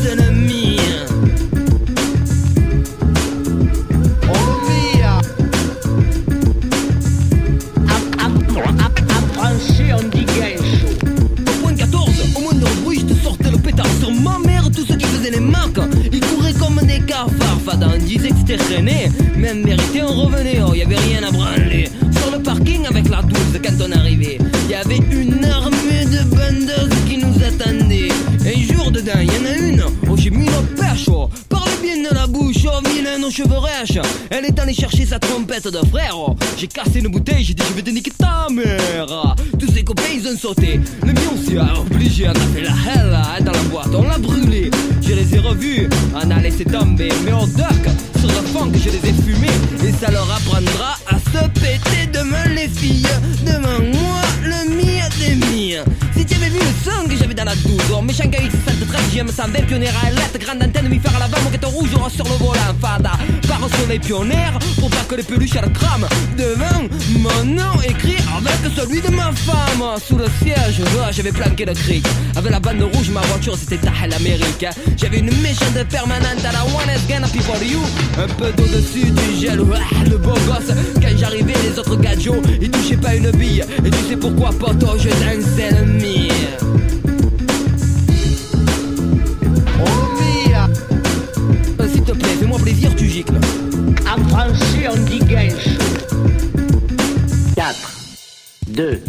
Ils 16.13 16.21
couraient 16.21 16.53
comme 16.55 16.81
des 16.87 17.01
cafards, 17.01 17.61
Fada, 17.65 17.89
on 17.95 17.99
disait 17.99 18.31
que 18.31 18.35
c'était. 18.47 18.55
Même 19.37 19.65
vérité, 19.65 20.03
on 20.03 20.25
revenait, 20.25 20.61
oh, 20.67 20.75
y 20.75 20.83
avait 20.83 20.97
rien 20.97 21.23
à 21.27 21.31
branler. 21.31 21.89
Sur 22.13 22.31
le 22.33 22.43
parking 22.43 22.87
avec 22.87 23.09
la 23.09 23.23
douce, 23.23 23.61
quand 23.63 23.87
on 23.87 23.93
arrivait, 23.93 24.39
y 24.69 24.75
avait 24.75 24.97
une 24.97 25.45
armée 25.45 26.05
de 26.05 26.25
bandeuses 26.35 26.99
qui 27.09 27.19
nous 27.19 27.35
attendaient. 27.45 28.09
Un 28.45 28.75
jour 28.75 28.91
dedans, 28.91 29.21
y 29.21 29.31
en 29.31 29.47
a 29.47 29.57
une, 29.57 29.85
oh, 30.09 30.17
j'ai 30.17 30.31
mis 30.31 30.47
le 30.47 30.77
pêche, 30.77 31.09
oh. 31.09 31.29
Parle 31.49 31.71
bien 31.83 31.97
de 32.09 32.15
la 32.15 32.27
bouche, 32.27 32.65
oh, 32.67 32.89
vilaine 32.89 33.25
aux 33.25 33.31
cheveux 33.31 33.59
rêches. 33.59 33.99
Elle 34.31 34.45
est 34.47 34.59
allée 34.59 34.75
chercher 34.75 35.07
sa 35.07 35.19
trompette 35.19 35.69
de 35.69 35.87
frère, 35.87 36.15
oh. 36.17 36.37
J'ai 36.59 36.67
cassé 36.67 37.01
une 37.01 37.09
bouteille, 37.09 37.45
j'ai 37.45 37.55
dit, 37.55 37.63
je 37.69 37.75
vais 37.75 37.83
te 37.83 37.91
niquer 37.91 38.13
ta 38.17 38.47
mère. 38.51 39.35
Tous 39.59 39.73
ses 39.73 39.83
copains, 39.83 40.03
ils 40.15 40.27
ont 40.29 40.37
sauté. 40.37 40.81
Le 41.03 41.13
mien 41.13 41.31
aussi 41.35 41.57
a 41.57 41.81
obligé, 41.81 42.29
on 42.29 42.33
a 42.33 42.35
fait 42.35 42.63
la 42.63 42.71
hell 42.71 43.15
hein, 43.15 43.43
dans 43.45 43.53
la 43.53 43.63
boîte, 43.63 43.95
on 43.95 44.03
l'a 44.03 44.19
brûlé. 44.19 44.71
On 46.15 46.31
a 46.31 46.41
laissé 46.41 46.65
tomber. 46.65 47.11
Mais 47.25 47.33
au 47.33 47.47
doc, 47.47 47.85
sur 48.19 48.29
le 48.29 48.47
fond 48.49 48.71
que 48.71 48.79
je 48.79 48.89
les 48.89 49.11
ai 49.11 49.13
fumés. 49.13 49.49
Et 49.87 49.93
ça 49.93 50.11
leur 50.11 50.31
apprendra 50.31 50.97
à 51.07 51.19
se 51.19 51.49
péter 51.61 52.07
demain 52.13 52.49
les 52.55 52.69
filles. 52.69 53.07
Demain 53.45 53.94
méchant 58.17 58.31
caïd 58.31 58.51
73, 58.51 59.01
j'aime 59.13 59.29
ça, 59.29 59.47
belle 59.47 59.67
pionnière 59.67 59.95
à 60.05 60.11
lettre, 60.11 60.39
grande 60.39 60.63
antenne, 60.63 60.89
mi 60.89 60.99
faire 60.99 61.15
à 61.17 61.21
l'avant, 61.21 61.43
moquette 61.43 61.65
rouge, 61.65 61.89
aura 61.97 62.09
sur 62.09 62.25
le 62.25 62.33
volant, 62.33 62.75
fada. 62.81 63.13
Par 63.49 63.59
sur 63.59 63.89
les 63.89 63.99
pionnières, 63.99 64.59
pour 64.79 64.91
pas 64.91 65.05
que 65.09 65.17
les 65.17 65.23
peluches 65.23 65.57
elles 65.57 65.73
crament. 65.73 66.07
Devant, 66.37 66.89
mon 67.19 67.45
nom 67.45 67.81
écrit 67.83 68.17
avec 68.37 68.73
celui 68.77 69.01
de 69.01 69.09
ma 69.09 69.33
femme. 69.33 69.99
Sous 70.07 70.17
le 70.17 70.27
siège, 70.43 70.83
j'avais 71.11 71.33
planqué 71.33 71.65
le 71.65 71.75
cric. 71.75 72.07
Avec 72.37 72.51
la 72.51 72.61
bande 72.61 72.83
rouge, 72.83 73.11
ma 73.11 73.21
voiture 73.23 73.57
c'était 73.57 73.79
Tahel 73.79 74.13
Amérique. 74.15 74.67
J'avais 74.97 75.19
une 75.19 75.35
méchante 75.41 75.83
permanente 75.91 76.45
à 76.45 76.53
la 76.53 76.65
One 76.65 76.91
S 76.95 77.01
Gun 77.09 77.23
Happy 77.23 77.41
for 77.41 77.61
You. 77.63 77.81
Un 78.19 78.29
peu 78.35 78.53
d'au-dessus 78.53 79.11
du 79.11 79.41
gel, 79.41 79.59
le 79.59 80.19
beau 80.19 80.35
gosse. 80.47 80.75
Quand 81.01 81.19
j'arrivais, 81.19 81.55
les 81.65 81.79
autres 81.79 81.97
gadgets, 81.97 82.33
ils 82.61 82.71
touchaient 82.71 82.97
pas 82.97 83.15
une 83.15 83.31
bille. 83.33 83.65
Et 83.85 83.91
tu 83.91 83.99
sais 84.09 84.17
pourquoi, 84.17 84.51
poto, 84.51 84.99
je 84.99 85.09
dansais 85.09 85.71
le 85.71 85.85
tu 93.27 93.33
gicles. 93.33 94.07
En 94.07 94.29
français, 94.29 94.89
on 94.93 94.97
dit 95.05 95.19
guinche. 95.21 95.79
4, 97.57 97.75
2, 98.69 99.03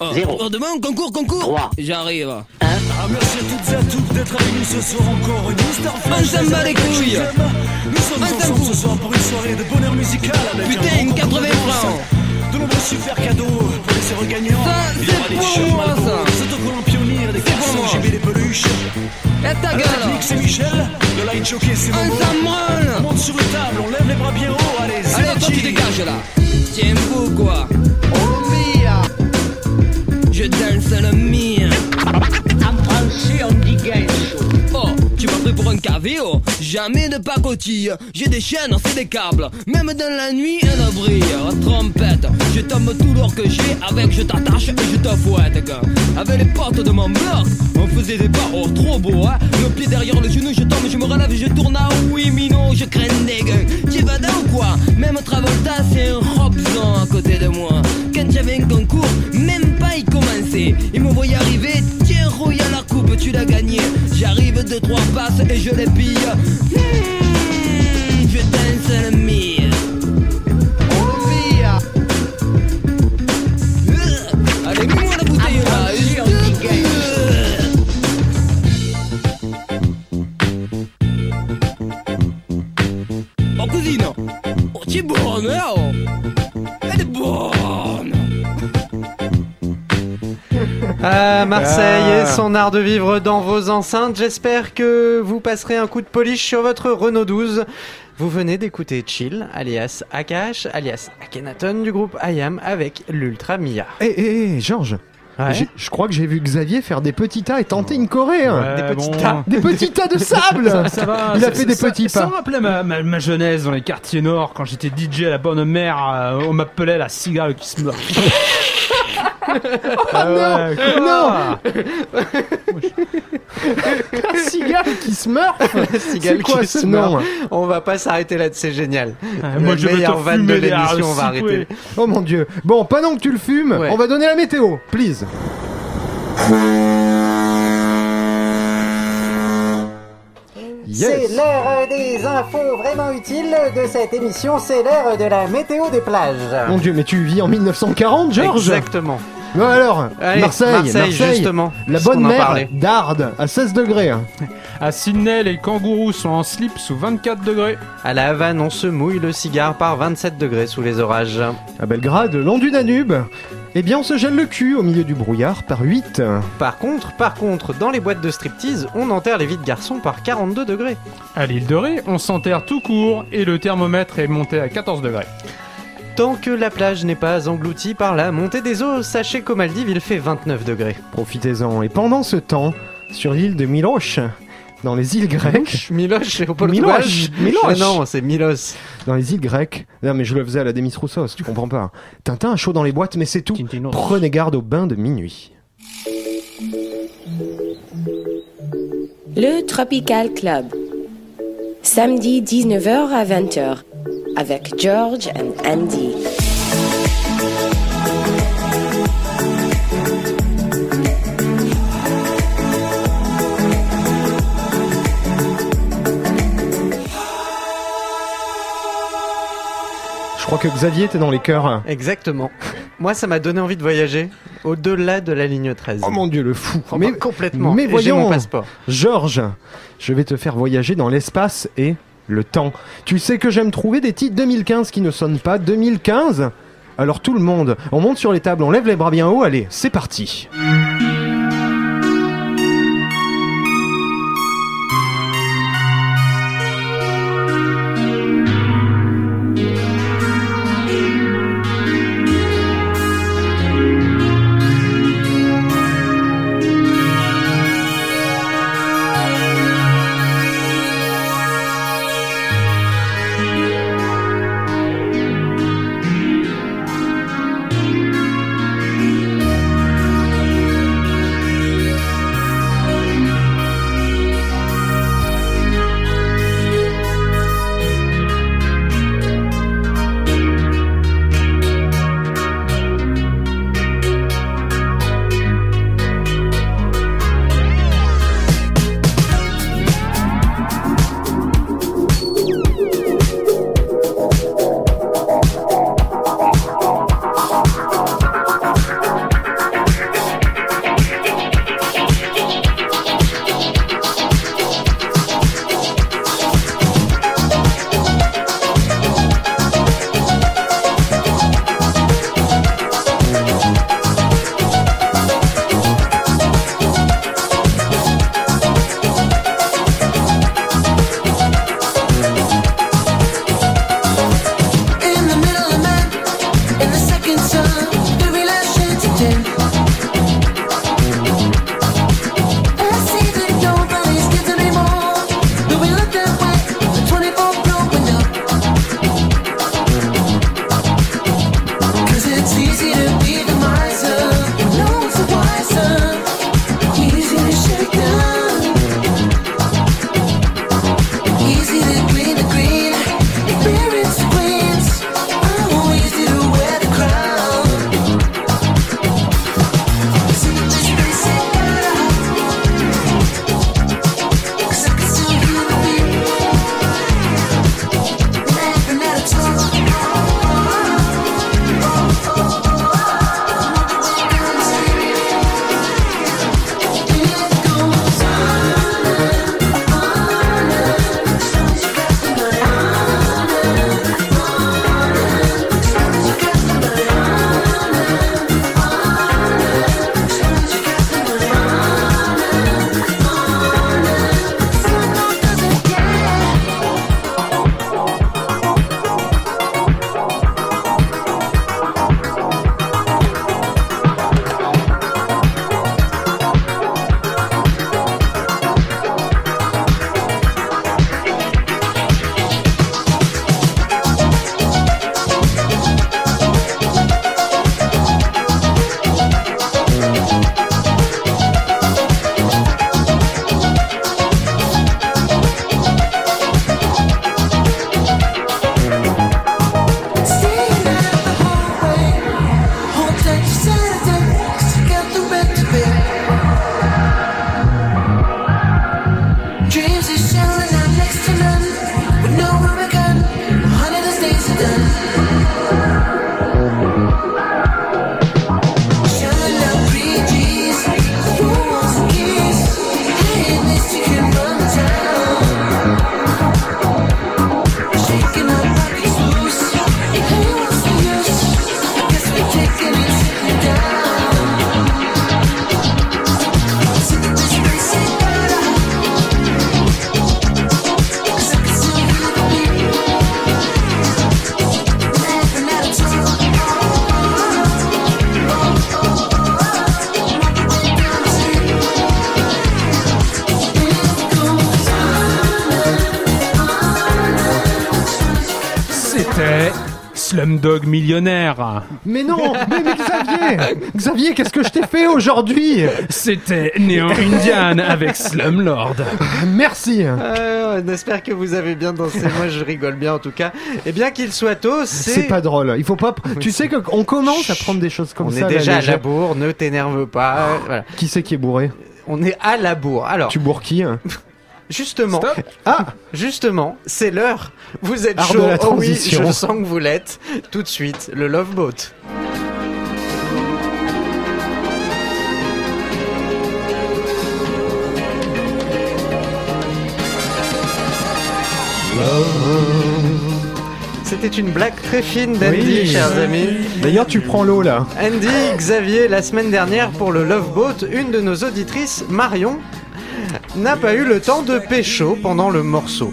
Oh, 0.00 0.06
Zéro. 0.14 0.36
oh, 0.40 0.48
demain, 0.48 0.80
concours, 0.82 1.12
concours 1.12 1.38
Trois. 1.40 1.70
J'arrive. 1.78 2.28
Ah, 2.60 2.66
merci 3.08 3.38
à 3.38 3.40
toutes 3.42 3.72
et 3.72 3.76
à 3.76 3.82
tous 3.84 4.14
d'être 4.14 4.34
avec 4.34 4.52
nous 4.58 4.64
ce 4.64 4.80
soir 4.80 5.08
encore. 5.08 5.50
Une 5.50 5.58
Star 5.58 5.94
On 6.06 6.24
s'en 6.24 6.50
bat 6.50 6.64
les 6.64 6.74
couilles. 6.74 7.20
Nous 7.86 7.96
sommes 7.98 8.22
On 8.22 8.36
ensemble 8.36 8.64
ce 8.64 8.74
soir 8.80 8.96
pour 8.96 9.12
une 9.14 9.20
soirée 9.20 9.54
de 9.54 9.62
bonheur 9.72 9.94
musical 9.94 10.34
avec 10.54 10.66
Putain, 10.68 10.96
un 10.96 11.00
une 11.02 11.08
bon 11.10 11.14
80 11.14 11.30
concours 11.30 11.40
de 11.40 11.70
francs. 11.70 12.00
De 12.52 12.58
nombreux 12.58 12.78
super 12.80 13.14
cadeaux 13.14 13.44
pour 13.44 13.94
les 13.94 14.12
heureux 14.12 14.26
gagnants. 14.26 14.64
Ça, 14.64 14.74
Il 14.96 15.02
y 15.02 15.06
c'est 15.06 15.12
aura 15.18 15.28
des 15.28 15.34
pour 15.36 15.44
shirts 15.44 15.70
moi, 15.70 15.86
Malboro, 15.86 16.24
des 16.24 16.42
autocollants 16.42 16.82
pionniers, 16.84 17.26
des 17.32 17.38
C'est 17.38 17.44
pour 17.44 17.64
cartons 17.64 17.76
moi. 17.78 17.86
GB, 17.92 18.10
des 18.10 18.18
peluches. 18.18 18.64
Et 18.64 19.54
ta 19.62 19.68
À 19.68 19.72
la 19.72 19.78
gueule 19.78 19.86
technique, 19.88 20.22
c'est 20.22 20.36
Michel. 20.36 20.88
Le 21.18 21.26
light 21.26 21.48
jockey, 21.48 21.74
c'est 21.74 21.92
On 21.92 22.04
Momo. 22.04 22.16
On 22.98 23.02
monte 23.02 23.18
sur 23.18 23.36
le 23.36 23.44
table, 23.44 23.76
on 23.84 23.90
lève 23.90 24.06
les 24.08 24.14
bras 24.14 24.32
bien 24.32 24.50
haut. 24.52 24.82
Allez, 24.82 24.94
c'est 25.04 25.14
Allez, 25.16 25.40
toi 25.40 25.48
tu 25.52 25.60
dégages 25.60 25.98
là 26.04 26.12
Tiens 26.74 26.94
vous 27.10 27.30
quoi 27.30 27.66
Je 30.30 30.44
danse 30.44 30.90
le 31.00 31.12
mien 31.12 31.68
En 32.60 32.82
français, 32.84 33.44
on 33.48 33.52
dit 33.64 33.76
guinche. 33.76 34.34
Oh, 34.74 34.88
tu 35.22 35.28
m'as 35.28 35.38
pris 35.38 35.52
pour 35.52 35.70
un 35.70 35.76
cavéo 35.76 36.42
Jamais 36.60 37.08
de 37.08 37.18
pacotille 37.18 37.92
J'ai 38.12 38.26
des 38.26 38.40
chaînes, 38.40 38.74
c'est 38.84 38.96
des 38.96 39.06
câbles. 39.06 39.48
Même 39.68 39.92
dans 39.96 40.16
la 40.16 40.32
nuit, 40.32 40.58
elle 40.62 40.92
brille 40.92 41.22
Trompette, 41.60 42.26
je 42.56 42.60
tombe 42.62 42.96
tout 42.98 43.14
l'or 43.14 43.32
que 43.32 43.48
j'ai 43.48 43.76
Avec 43.88 44.10
je 44.10 44.22
t'attache 44.22 44.70
et 44.70 44.74
je 44.92 44.96
te 44.96 45.08
fouette. 45.16 45.62
Avec 46.16 46.38
les 46.38 46.44
potes 46.46 46.84
de 46.84 46.90
mon 46.90 47.08
bloc 47.08 47.46
On 47.76 47.86
faisait 47.86 48.18
des 48.18 48.28
pas, 48.28 48.50
oh 48.52 48.66
trop 48.74 48.98
beau 48.98 49.26
hein. 49.26 49.38
Le 49.62 49.68
pied 49.68 49.86
derrière 49.86 50.20
le 50.20 50.28
genou, 50.28 50.50
je 50.52 50.64
tombe, 50.64 50.90
je 50.90 50.96
me 50.96 51.04
relève 51.04 51.32
Je 51.32 51.46
tourne 51.46 51.76
à 51.76 51.88
oui, 52.10 52.30
Mino, 52.30 52.74
je 52.74 52.84
crains 52.86 53.06
des 53.24 53.44
gueux 53.44 53.66
Tu 53.92 54.04
vas 54.04 54.16
ou 54.16 54.48
quoi? 54.48 54.76
Même 54.98 55.18
Travolta, 55.24 55.84
c'est 55.92 56.08
un 56.08 56.18
Robson 56.18 56.94
à 57.00 57.06
côté 57.06 57.38
de 57.38 57.46
moi. 57.46 57.80
Quand 58.12 58.30
j'avais 58.30 58.60
un 58.60 58.66
concours, 58.66 59.06
même 59.32 59.76
bataille 59.92 60.04
commençait. 60.04 60.74
Il 60.94 61.02
me 61.02 61.10
voyait 61.10 61.34
arriver, 61.34 61.82
tiens, 62.04 62.28
rouille 62.28 62.60
à 62.60 62.70
la 62.70 62.82
coupe, 62.82 63.16
tu 63.16 63.30
l'as 63.30 63.44
gagné. 63.44 63.80
J'arrive 64.14 64.64
de 64.64 64.78
trois 64.78 65.00
passes 65.14 65.40
et 65.48 65.56
je 65.56 65.70
les 65.70 65.86
pille. 65.86 66.16
Mmh, 66.70 66.78
je 68.28 68.38
danse 68.38 69.10
le 69.10 69.16
mire. 69.16 69.70
Allez, 74.66 74.86
mets-moi 74.86 75.16
la 75.16 75.24
bouteille 75.24 75.58
là. 75.64 75.88
Ah, 83.58 83.64
oh, 83.64 83.66
cousine, 83.70 84.02
oh, 84.74 84.80
tu 84.88 84.98
es 84.98 85.00
hein. 85.00 85.74
Oh. 85.76 85.91
À 91.02 91.44
Marseille 91.46 92.02
Ah. 92.04 92.22
et 92.22 92.26
son 92.26 92.54
art 92.54 92.70
de 92.70 92.78
vivre 92.78 93.18
dans 93.18 93.40
vos 93.40 93.70
enceintes, 93.70 94.16
j'espère 94.16 94.72
que 94.74 95.20
vous 95.20 95.40
passerez 95.40 95.76
un 95.76 95.86
coup 95.86 96.00
de 96.00 96.06
polish 96.06 96.42
sur 96.44 96.62
votre 96.62 96.90
Renault 96.90 97.24
12. 97.24 97.64
Vous 98.18 98.28
venez 98.28 98.56
d'écouter 98.58 99.02
Chill, 99.06 99.48
alias 99.52 100.04
Akash, 100.12 100.68
alias 100.72 101.10
Akhenaton 101.22 101.82
du 101.82 101.90
groupe 101.92 102.16
IAM 102.22 102.60
avec 102.64 103.02
l'Ultra 103.08 103.58
Mia. 103.58 103.86
Eh, 104.00 104.06
eh, 104.16 104.56
eh, 104.56 104.60
Georges, 104.60 104.98
Ouais. 105.38 105.66
je 105.74 105.90
crois 105.90 106.06
que 106.08 106.12
j'ai 106.14 106.26
vu 106.26 106.40
Xavier 106.40 106.82
faire 106.82 107.00
des 107.00 107.12
petits 107.12 107.42
tas 107.42 107.58
et 107.58 107.64
tenter 107.64 107.94
une 107.94 108.06
Corée. 108.06 108.44
hein. 108.46 108.76
Ouais, 108.76 108.82
des 108.82 108.94
petits 108.94 109.10
bon. 109.10 109.16
tas. 109.16 109.44
Des 109.46 109.60
petits 109.60 109.90
tas 109.90 110.06
de 110.06 110.18
sable 110.18 110.70
Ça, 110.70 110.88
ça 110.88 111.04
va, 111.06 111.32
Il 111.36 111.42
a 111.44 111.48
ça- 111.48 111.52
fait 111.52 111.64
des 111.64 111.74
ça- 111.74 111.88
petits 111.88 112.08
Ça 112.10 112.20
pas. 112.20 112.26
me 112.28 112.32
rappelait 112.34 112.60
ma, 112.60 112.82
ma, 112.82 113.02
ma 113.02 113.18
jeunesse 113.18 113.64
dans 113.64 113.70
les 113.70 113.80
quartiers 113.80 114.20
nord 114.20 114.52
quand 114.54 114.66
j'étais 114.66 114.90
DJ 114.94 115.24
à 115.24 115.30
la 115.30 115.38
bonne 115.38 115.64
mère. 115.64 115.96
euh, 116.14 116.40
on 116.46 116.52
m'appelait 116.52 116.98
la 116.98 117.08
cigale 117.08 117.54
qui 117.54 117.66
se 117.68 117.80
meurt. 117.80 117.96
Ah 120.12 120.32
ouais, 120.32 120.76
quoi 120.96 121.58
Un 124.34 124.38
cigale 124.48 124.84
qui 125.00 125.14
se 125.14 125.28
meurt 125.28 125.60
Cigale 125.98 126.42
quoi 126.42 126.60
qui 126.60 126.66
se 126.66 126.86
meurt. 126.86 127.22
On 127.50 127.66
va 127.66 127.80
pas 127.80 127.98
s'arrêter 127.98 128.36
là, 128.38 128.46
c'est 128.52 128.72
génial. 128.72 129.14
Ah, 129.42 129.58
Moi 129.58 129.76
je 129.76 129.86
meilleure 129.88 130.18
vanne 130.18 130.46
de 130.46 130.54
l'émission, 130.54 131.06
on 131.06 131.12
va 131.14 131.24
arrêter. 131.24 131.44
ouais. 131.44 131.66
Oh 131.96 132.06
mon 132.06 132.20
dieu. 132.20 132.46
Bon, 132.64 132.84
pendant 132.84 133.14
que 133.14 133.20
tu 133.20 133.32
le 133.32 133.38
fumes, 133.38 133.72
Ouais. 133.72 133.88
on 133.90 133.96
va 133.96 134.06
donner 134.06 134.26
la 134.26 134.36
météo, 134.36 134.76
please. 134.90 135.26
C'est 140.94 141.28
l'heure 141.28 141.88
des 141.88 142.24
infos 142.24 142.76
vraiment 142.76 143.12
utiles 143.12 143.56
de 143.74 143.86
cette 143.86 144.12
émission, 144.12 144.58
c'est 144.58 144.82
l'heure 144.82 145.16
de 145.16 145.24
la 145.24 145.46
météo 145.48 145.88
des 145.90 146.00
plages. 146.00 146.68
Mon 146.68 146.78
dieu, 146.78 146.92
mais 146.92 147.04
tu 147.04 147.24
vis 147.24 147.40
en 147.40 147.48
1940, 147.48 148.32
Georges 148.32 148.68
Exactement. 148.68 149.18
Bon 149.54 149.66
alors, 149.66 150.08
Allez, 150.18 150.40
Marseille, 150.40 150.72
Marseille, 150.72 151.12
justement, 151.12 151.74
la 151.86 152.00
bonne 152.00 152.22
mer 152.26 152.56
d'Ardes 152.70 153.32
à 153.38 153.46
16 153.46 153.74
degrés. 153.74 154.08
hein. 154.08 154.22
À 154.80 154.92
Sydney, 154.92 155.42
les 155.42 155.58
kangourous 155.58 156.12
sont 156.12 156.30
en 156.30 156.42
slip 156.42 156.78
sous 156.78 156.96
24 156.96 157.44
degrés. 157.44 157.76
À 158.02 158.14
la 158.14 158.28
Havane, 158.30 158.60
on 158.62 158.70
se 158.70 158.86
mouille 158.86 159.18
le 159.18 159.30
cigare 159.30 159.74
par 159.74 159.96
27 159.98 160.38
degrés 160.38 160.66
sous 160.66 160.80
les 160.80 161.00
orages. 161.00 161.42
À 161.78 161.84
Belgrade, 161.84 162.34
long 162.34 162.56
du 162.58 162.70
Danube, 162.70 163.12
eh 163.74 163.82
bien 163.82 163.98
on 163.98 164.02
se 164.02 164.16
gèle 164.16 164.34
le 164.36 164.46
cul 164.46 164.74
au 164.74 164.82
milieu 164.82 165.04
du 165.04 165.14
brouillard 165.14 165.64
par 165.64 165.82
8. 165.82 166.22
Par 166.58 166.78
contre, 166.78 167.12
par 167.16 167.34
contre, 167.34 167.74
dans 167.74 167.90
les 167.90 168.00
boîtes 168.00 168.22
de 168.22 168.30
striptease, 168.30 168.88
on 168.94 169.10
enterre 169.10 169.36
les 169.36 169.46
vides 169.46 169.64
garçons 169.64 169.98
par 169.98 170.22
42 170.22 170.64
degrés. 170.64 170.96
À 171.36 171.44
l'île 171.44 171.66
de 171.66 171.74
Ré, 171.74 172.00
on 172.06 172.16
s'enterre 172.16 172.64
tout 172.64 172.80
court 172.80 173.26
et 173.32 173.44
le 173.44 173.58
thermomètre 173.58 174.18
est 174.18 174.28
monté 174.28 174.58
à 174.60 174.70
14 174.70 175.02
degrés. 175.02 175.26
Tant 176.16 176.34
que 176.36 176.50
la 176.50 176.68
plage 176.70 177.04
n'est 177.04 177.14
pas 177.16 177.48
engloutie 177.48 177.94
par 177.94 178.14
la 178.14 178.32
montée 178.32 178.60
des 178.60 178.82
eaux, 178.82 179.02
sachez 179.02 179.40
qu'au 179.40 179.56
Maldives 179.56 179.88
il 179.88 180.00
fait 180.00 180.18
29 180.18 180.64
degrés. 180.64 180.96
Profitez-en. 181.12 181.80
Et 181.82 181.88
pendant 181.88 182.22
ce 182.22 182.36
temps, 182.36 182.74
sur 183.10 183.32
l'île 183.32 183.56
de 183.56 183.64
Miloche, 183.64 184.20
dans 184.84 184.94
les 184.94 185.16
îles 185.16 185.28
grecques, 185.28 185.88
Miloche, 185.90 186.36
c'est 186.36 186.48
au 186.48 186.54
Portugal 186.54 187.00
Miloche, 187.00 187.30
Miloche. 187.40 187.62
Ah 187.64 187.74
Non, 187.78 188.04
c'est 188.04 188.20
Milos. 188.20 188.74
dans 189.06 189.14
les 189.14 189.32
îles 189.32 189.40
grecques, 189.40 189.86
non 190.02 190.12
mais 190.12 190.24
je 190.24 190.34
le 190.34 190.44
faisais 190.44 190.60
à 190.60 190.64
la 190.64 190.72
Demis 190.74 190.92
Roussos, 190.94 191.34
tu 191.34 191.44
comprends 191.44 191.68
pas. 191.68 191.90
Tintin 192.24 192.52
a 192.52 192.56
chaud 192.56 192.74
dans 192.74 192.82
les 192.82 192.92
boîtes, 192.92 193.16
mais 193.16 193.24
c'est 193.24 193.42
tout. 193.42 193.56
Tintinos. 193.56 193.92
Prenez 193.92 194.28
garde 194.28 194.54
au 194.54 194.62
bain 194.62 194.86
de 194.86 194.96
minuit. 194.96 195.52
Le 199.34 199.64
Tropical 199.66 200.34
Club. 200.34 200.66
Samedi 201.82 202.42
19h 202.42 203.08
à 203.12 203.24
20h 203.24 203.78
avec 204.36 204.74
George 204.78 205.28
and 205.36 205.52
Andy. 205.66 206.14
Je 220.38 220.46
crois 220.46 220.58
que 220.58 220.68
Xavier 220.68 221.04
était 221.04 221.18
dans 221.18 221.30
les 221.30 221.38
cœurs. 221.38 221.82
Exactement. 221.86 222.50
Moi, 222.98 223.14
ça 223.14 223.26
m'a 223.26 223.38
donné 223.38 223.60
envie 223.60 223.76
de 223.76 223.82
voyager 223.82 224.28
au-delà 224.64 225.20
de 225.20 225.32
la 225.32 225.46
ligne 225.46 225.74
13. 225.74 226.02
Oh 226.06 226.10
mon 226.10 226.26
dieu, 226.26 226.42
le 226.42 226.54
fou. 226.54 226.80
Enfin, 226.90 227.12
complètement. 227.14 227.72
Mais 227.72 227.86
voyons, 227.86 228.18
mon 228.18 228.28
passeport. 228.28 228.66
Georges, 228.86 229.42
je 229.98 230.12
vais 230.12 230.24
te 230.24 230.36
faire 230.36 230.56
voyager 230.56 230.94
dans 230.94 231.08
l'espace 231.08 231.68
et 231.76 231.94
le 232.28 232.44
temps. 232.44 232.72
Tu 233.04 233.18
sais 233.18 233.38
que 233.38 233.50
j'aime 233.50 233.70
trouver 233.70 234.00
des 234.00 234.12
titres 234.12 234.36
2015 234.36 234.90
qui 234.90 235.00
ne 235.00 235.10
sonnent 235.10 235.38
pas 235.38 235.58
2015 235.58 236.50
Alors 236.98 237.20
tout 237.20 237.34
le 237.34 237.40
monde, 237.40 237.76
on 237.90 238.00
monte 238.00 238.18
sur 238.18 238.32
les 238.32 238.40
tables, 238.40 238.62
on 238.62 238.70
lève 238.70 238.86
les 238.86 238.96
bras 238.96 239.10
bien 239.10 239.28
haut, 239.28 239.42
allez, 239.42 239.66
c'est 239.70 239.90
parti. 239.90 240.48
Slumdog 490.62 490.86
millionnaire. 490.86 491.82
Mais 492.06 492.22
non, 492.22 492.52
mais, 492.70 492.82
mais 492.84 492.94
Xavier 492.94 493.76
Xavier, 493.96 494.34
qu'est-ce 494.34 494.52
que 494.52 494.62
je 494.62 494.68
t'ai 494.68 494.86
fait 494.86 495.08
aujourd'hui? 495.08 495.80
C'était 496.08 496.72
Néo 496.78 497.08
Indian 497.10 497.78
avec 497.78 498.14
Slumlord. 498.14 498.94
Merci 499.48 500.04
Euh, 500.04 500.80
on 500.86 500.88
espère 500.88 501.22
que 501.24 501.32
vous 501.32 501.54
avez 501.54 501.74
bien 501.74 501.92
dansé. 501.92 502.20
Moi, 502.38 502.46
je 502.48 502.62
rigole 502.64 502.94
bien 502.94 503.14
en 503.14 503.18
tout 503.18 503.32
cas. 503.32 503.50
Et 503.84 503.90
bien 503.92 504.12
qu'il 504.12 504.32
soit 504.32 504.54
tôt, 504.54 504.84
c'est. 504.84 505.10
C'est 505.10 505.22
pas 505.26 505.40
drôle. 505.40 505.74
Il 505.78 505.84
faut 505.84 505.96
pas. 505.96 506.14
Tu 506.38 506.52
sais 506.52 506.68
qu'on 506.68 507.02
commence 507.02 507.50
à 507.50 507.56
prendre 507.56 507.80
des 507.80 507.90
choses 507.90 508.14
comme 508.14 508.28
On 508.28 508.30
ça. 508.30 508.40
est 508.40 508.44
à 508.44 508.48
déjà 508.48 508.76
à 508.76 508.80
la 508.82 508.96
bourre, 508.98 509.34
ne 509.34 509.50
t'énerve 509.50 510.06
pas. 510.06 510.58
Voilà. 510.64 510.84
Qui 510.96 511.08
c'est 511.08 511.22
qui 511.24 511.34
est 511.34 511.38
bourré? 511.38 511.72
On 512.06 512.22
est 512.22 512.36
à 512.40 512.56
la 512.56 512.76
bourre. 512.76 513.06
Alors, 513.06 513.28
Tu 513.30 513.38
bourres 513.40 513.62
qui 513.62 513.82
hein? 513.82 513.98
Justement, 514.72 515.20
Ah 515.64 515.86
justement, 516.12 516.76
c'est 516.86 517.10
l'heure. 517.10 517.52
Vous 517.82 518.06
êtes 518.06 518.18
Art 518.18 518.26
chaud. 518.32 518.46
oh 518.62 518.74
oui, 518.78 518.94
je 519.10 519.30
sens 519.32 519.50
que 519.58 519.64
vous 519.64 519.78
l'êtes. 519.78 520.18
Tout 520.50 520.62
de 520.62 520.68
suite, 520.68 521.10
le 521.14 521.28
Love 521.28 521.54
Boat. 521.54 521.92
C'était 534.04 534.28
une 534.28 534.50
blague 534.50 534.74
très 534.82 535.00
fine 535.02 535.32
d'Andy, 535.38 535.80
Oui. 535.82 535.86
chers 535.86 536.16
amis. 536.18 536.48
D'ailleurs, 536.82 537.06
tu 537.06 537.20
prends 537.20 537.44
l'eau 537.44 537.62
là. 537.62 537.86
Andy, 538.00 538.28
Xavier, 538.56 539.08
la 539.08 539.22
semaine 539.22 539.50
dernière 539.50 539.90
pour 539.90 540.12
le 540.12 540.24
Love 540.24 540.52
Boat, 540.52 540.86
une 540.90 541.10
de 541.10 541.20
nos 541.20 541.34
auditrices, 541.36 542.04
Marion, 542.10 542.58
n'a 543.56 543.76
pas 543.76 543.94
eu 543.94 544.04
le 544.04 544.20
temps 544.20 544.42
de 544.42 544.58
pécho 544.58 545.16
pendant 545.20 545.50
le 545.50 545.62
morceau. 545.62 546.12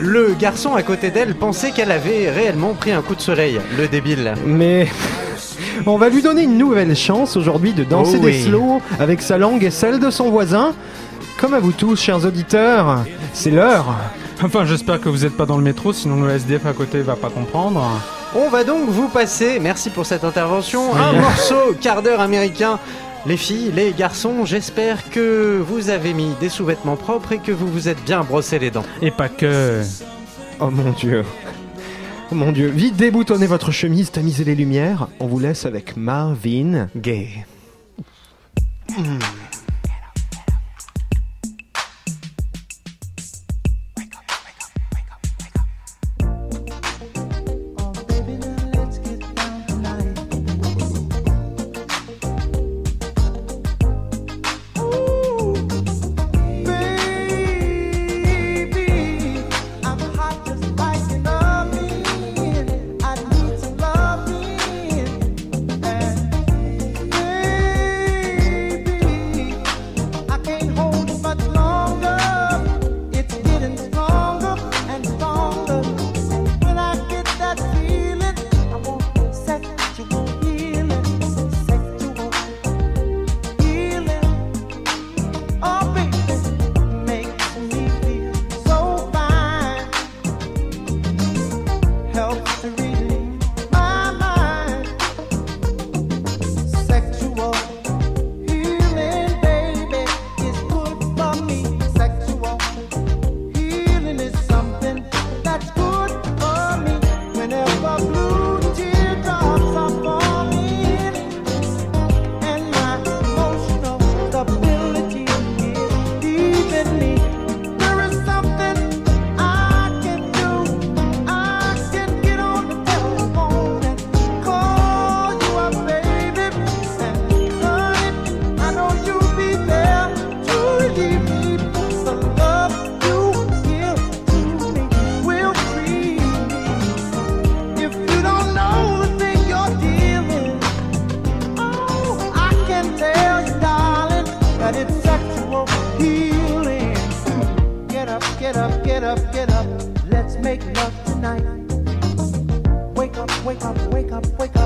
Le 0.00 0.34
garçon 0.38 0.74
à 0.74 0.82
côté 0.82 1.10
d'elle 1.10 1.34
pensait 1.34 1.72
qu'elle 1.72 1.90
avait 1.90 2.30
réellement 2.30 2.74
pris 2.74 2.92
un 2.92 3.02
coup 3.02 3.14
de 3.14 3.20
soleil, 3.20 3.60
le 3.76 3.88
débile. 3.88 4.34
Mais 4.46 4.88
on 5.86 5.96
va 5.96 6.08
lui 6.08 6.22
donner 6.22 6.42
une 6.42 6.58
nouvelle 6.58 6.94
chance 6.94 7.36
aujourd'hui 7.36 7.72
de 7.72 7.84
danser 7.84 8.18
Oh 8.20 8.24
des 8.24 8.42
slows 8.42 8.82
avec 9.00 9.22
sa 9.22 9.38
langue 9.38 9.64
et 9.64 9.70
celle 9.70 9.98
de 9.98 10.10
son 10.10 10.30
voisin. 10.30 10.74
Comme 11.40 11.54
à 11.54 11.60
vous 11.60 11.72
tous, 11.72 11.96
chers 11.96 12.24
auditeurs, 12.24 13.04
c'est 13.32 13.50
l'heure. 13.50 13.96
Enfin, 14.42 14.64
j'espère 14.64 15.00
que 15.00 15.08
vous 15.08 15.24
êtes 15.24 15.36
pas 15.36 15.46
dans 15.46 15.56
le 15.56 15.64
métro, 15.64 15.92
sinon 15.92 16.22
le 16.22 16.30
SDF 16.30 16.66
à 16.66 16.72
côté 16.72 17.00
va 17.00 17.16
pas 17.16 17.28
comprendre. 17.28 17.84
On 18.36 18.48
va 18.50 18.62
donc 18.62 18.88
vous 18.88 19.08
passer, 19.08 19.58
merci 19.58 19.90
pour 19.90 20.06
cette 20.06 20.22
intervention, 20.22 20.94
un 20.94 21.12
morceau 21.12 21.74
quart 21.80 22.02
d'heure 22.02 22.20
américain. 22.20 22.78
Les 23.26 23.36
filles, 23.36 23.72
les 23.74 23.92
garçons, 23.92 24.44
j'espère 24.44 25.10
que 25.10 25.58
vous 25.58 25.90
avez 25.90 26.14
mis 26.14 26.30
des 26.40 26.48
sous-vêtements 26.48 26.96
propres 26.96 27.32
et 27.32 27.38
que 27.38 27.52
vous 27.52 27.66
vous 27.66 27.88
êtes 27.88 28.02
bien 28.04 28.22
brossé 28.22 28.58
les 28.58 28.70
dents. 28.70 28.84
Et 29.02 29.10
pas 29.10 29.28
que. 29.28 29.82
Oh 30.60 30.70
mon 30.70 30.92
dieu. 30.92 31.24
Oh 32.30 32.34
mon 32.34 32.52
dieu. 32.52 32.68
Vite 32.68 32.96
déboutonnez 32.96 33.46
votre 33.46 33.72
chemise, 33.72 34.10
tamisez 34.10 34.44
les 34.44 34.54
lumières. 34.54 35.08
On 35.20 35.26
vous 35.26 35.40
laisse 35.40 35.66
avec 35.66 35.96
Marvin. 35.96 36.88
Gay. 36.96 37.44
Baby, 38.88 39.18
that 144.72 144.86
it's 144.86 145.02
sexual 145.02 145.66
healing. 145.98 146.92
Get 147.88 148.08
up, 148.08 148.22
get 148.38 148.56
up, 148.56 148.84
get 148.84 149.02
up, 149.02 149.18
get 149.32 149.50
up. 149.50 149.66
Let's 150.08 150.36
make 150.36 150.62
love 150.76 150.94
tonight. 151.06 151.44
Wake 152.94 153.16
up, 153.16 153.30
wake 153.44 153.64
up, 153.64 153.78
wake 153.92 154.12
up, 154.12 154.26
wake 154.38 154.56
up. 154.56 154.57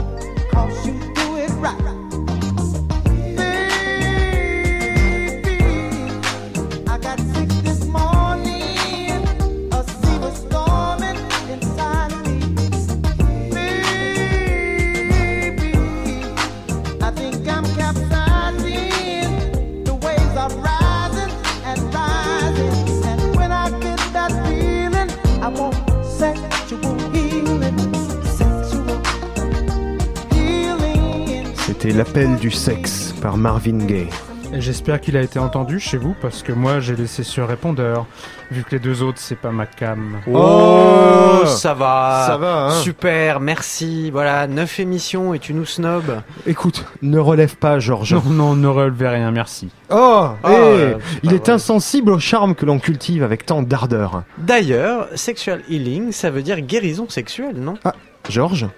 C'était 31.82 31.98
l'appel 31.98 32.36
du 32.36 32.52
sexe 32.52 33.12
par 33.20 33.36
Marvin 33.36 33.78
Gaye. 33.78 34.08
J'espère 34.52 35.00
qu'il 35.00 35.16
a 35.16 35.20
été 35.20 35.40
entendu 35.40 35.80
chez 35.80 35.96
vous 35.96 36.14
parce 36.22 36.44
que 36.44 36.52
moi 36.52 36.78
j'ai 36.78 36.94
laissé 36.94 37.24
sur 37.24 37.48
répondeur. 37.48 38.06
Vu 38.52 38.62
que 38.62 38.70
les 38.70 38.78
deux 38.78 39.02
autres 39.02 39.18
c'est 39.18 39.34
pas 39.34 39.50
ma 39.50 39.66
cam. 39.66 40.20
Oh, 40.32 41.40
ça 41.44 41.74
va. 41.74 42.22
Ça 42.28 42.36
va, 42.36 42.66
hein. 42.66 42.70
Super, 42.70 43.40
merci. 43.40 44.12
Voilà, 44.12 44.46
9 44.46 44.78
émissions 44.78 45.34
et 45.34 45.40
tu 45.40 45.54
nous 45.54 45.64
snobs. 45.64 46.22
Écoute, 46.46 46.84
ne 47.02 47.18
relève 47.18 47.56
pas, 47.56 47.80
Georges. 47.80 48.14
Non, 48.14 48.30
non, 48.30 48.54
ne 48.54 48.68
relevez 48.68 49.08
rien, 49.08 49.32
merci. 49.32 49.68
Oh, 49.90 50.28
Oh, 50.44 50.48
eh, 50.48 50.50
euh, 50.52 50.98
il 51.24 51.34
est 51.34 51.46
vrai. 51.46 51.54
insensible 51.54 52.12
au 52.12 52.20
charme 52.20 52.54
que 52.54 52.64
l'on 52.64 52.78
cultive 52.78 53.24
avec 53.24 53.44
tant 53.44 53.60
d'ardeur. 53.60 54.22
D'ailleurs, 54.38 55.08
sexual 55.16 55.62
healing, 55.68 56.12
ça 56.12 56.30
veut 56.30 56.42
dire 56.42 56.60
guérison 56.60 57.08
sexuelle, 57.08 57.56
non? 57.56 57.74
Ah, 57.82 57.94
Georges, 58.28 58.68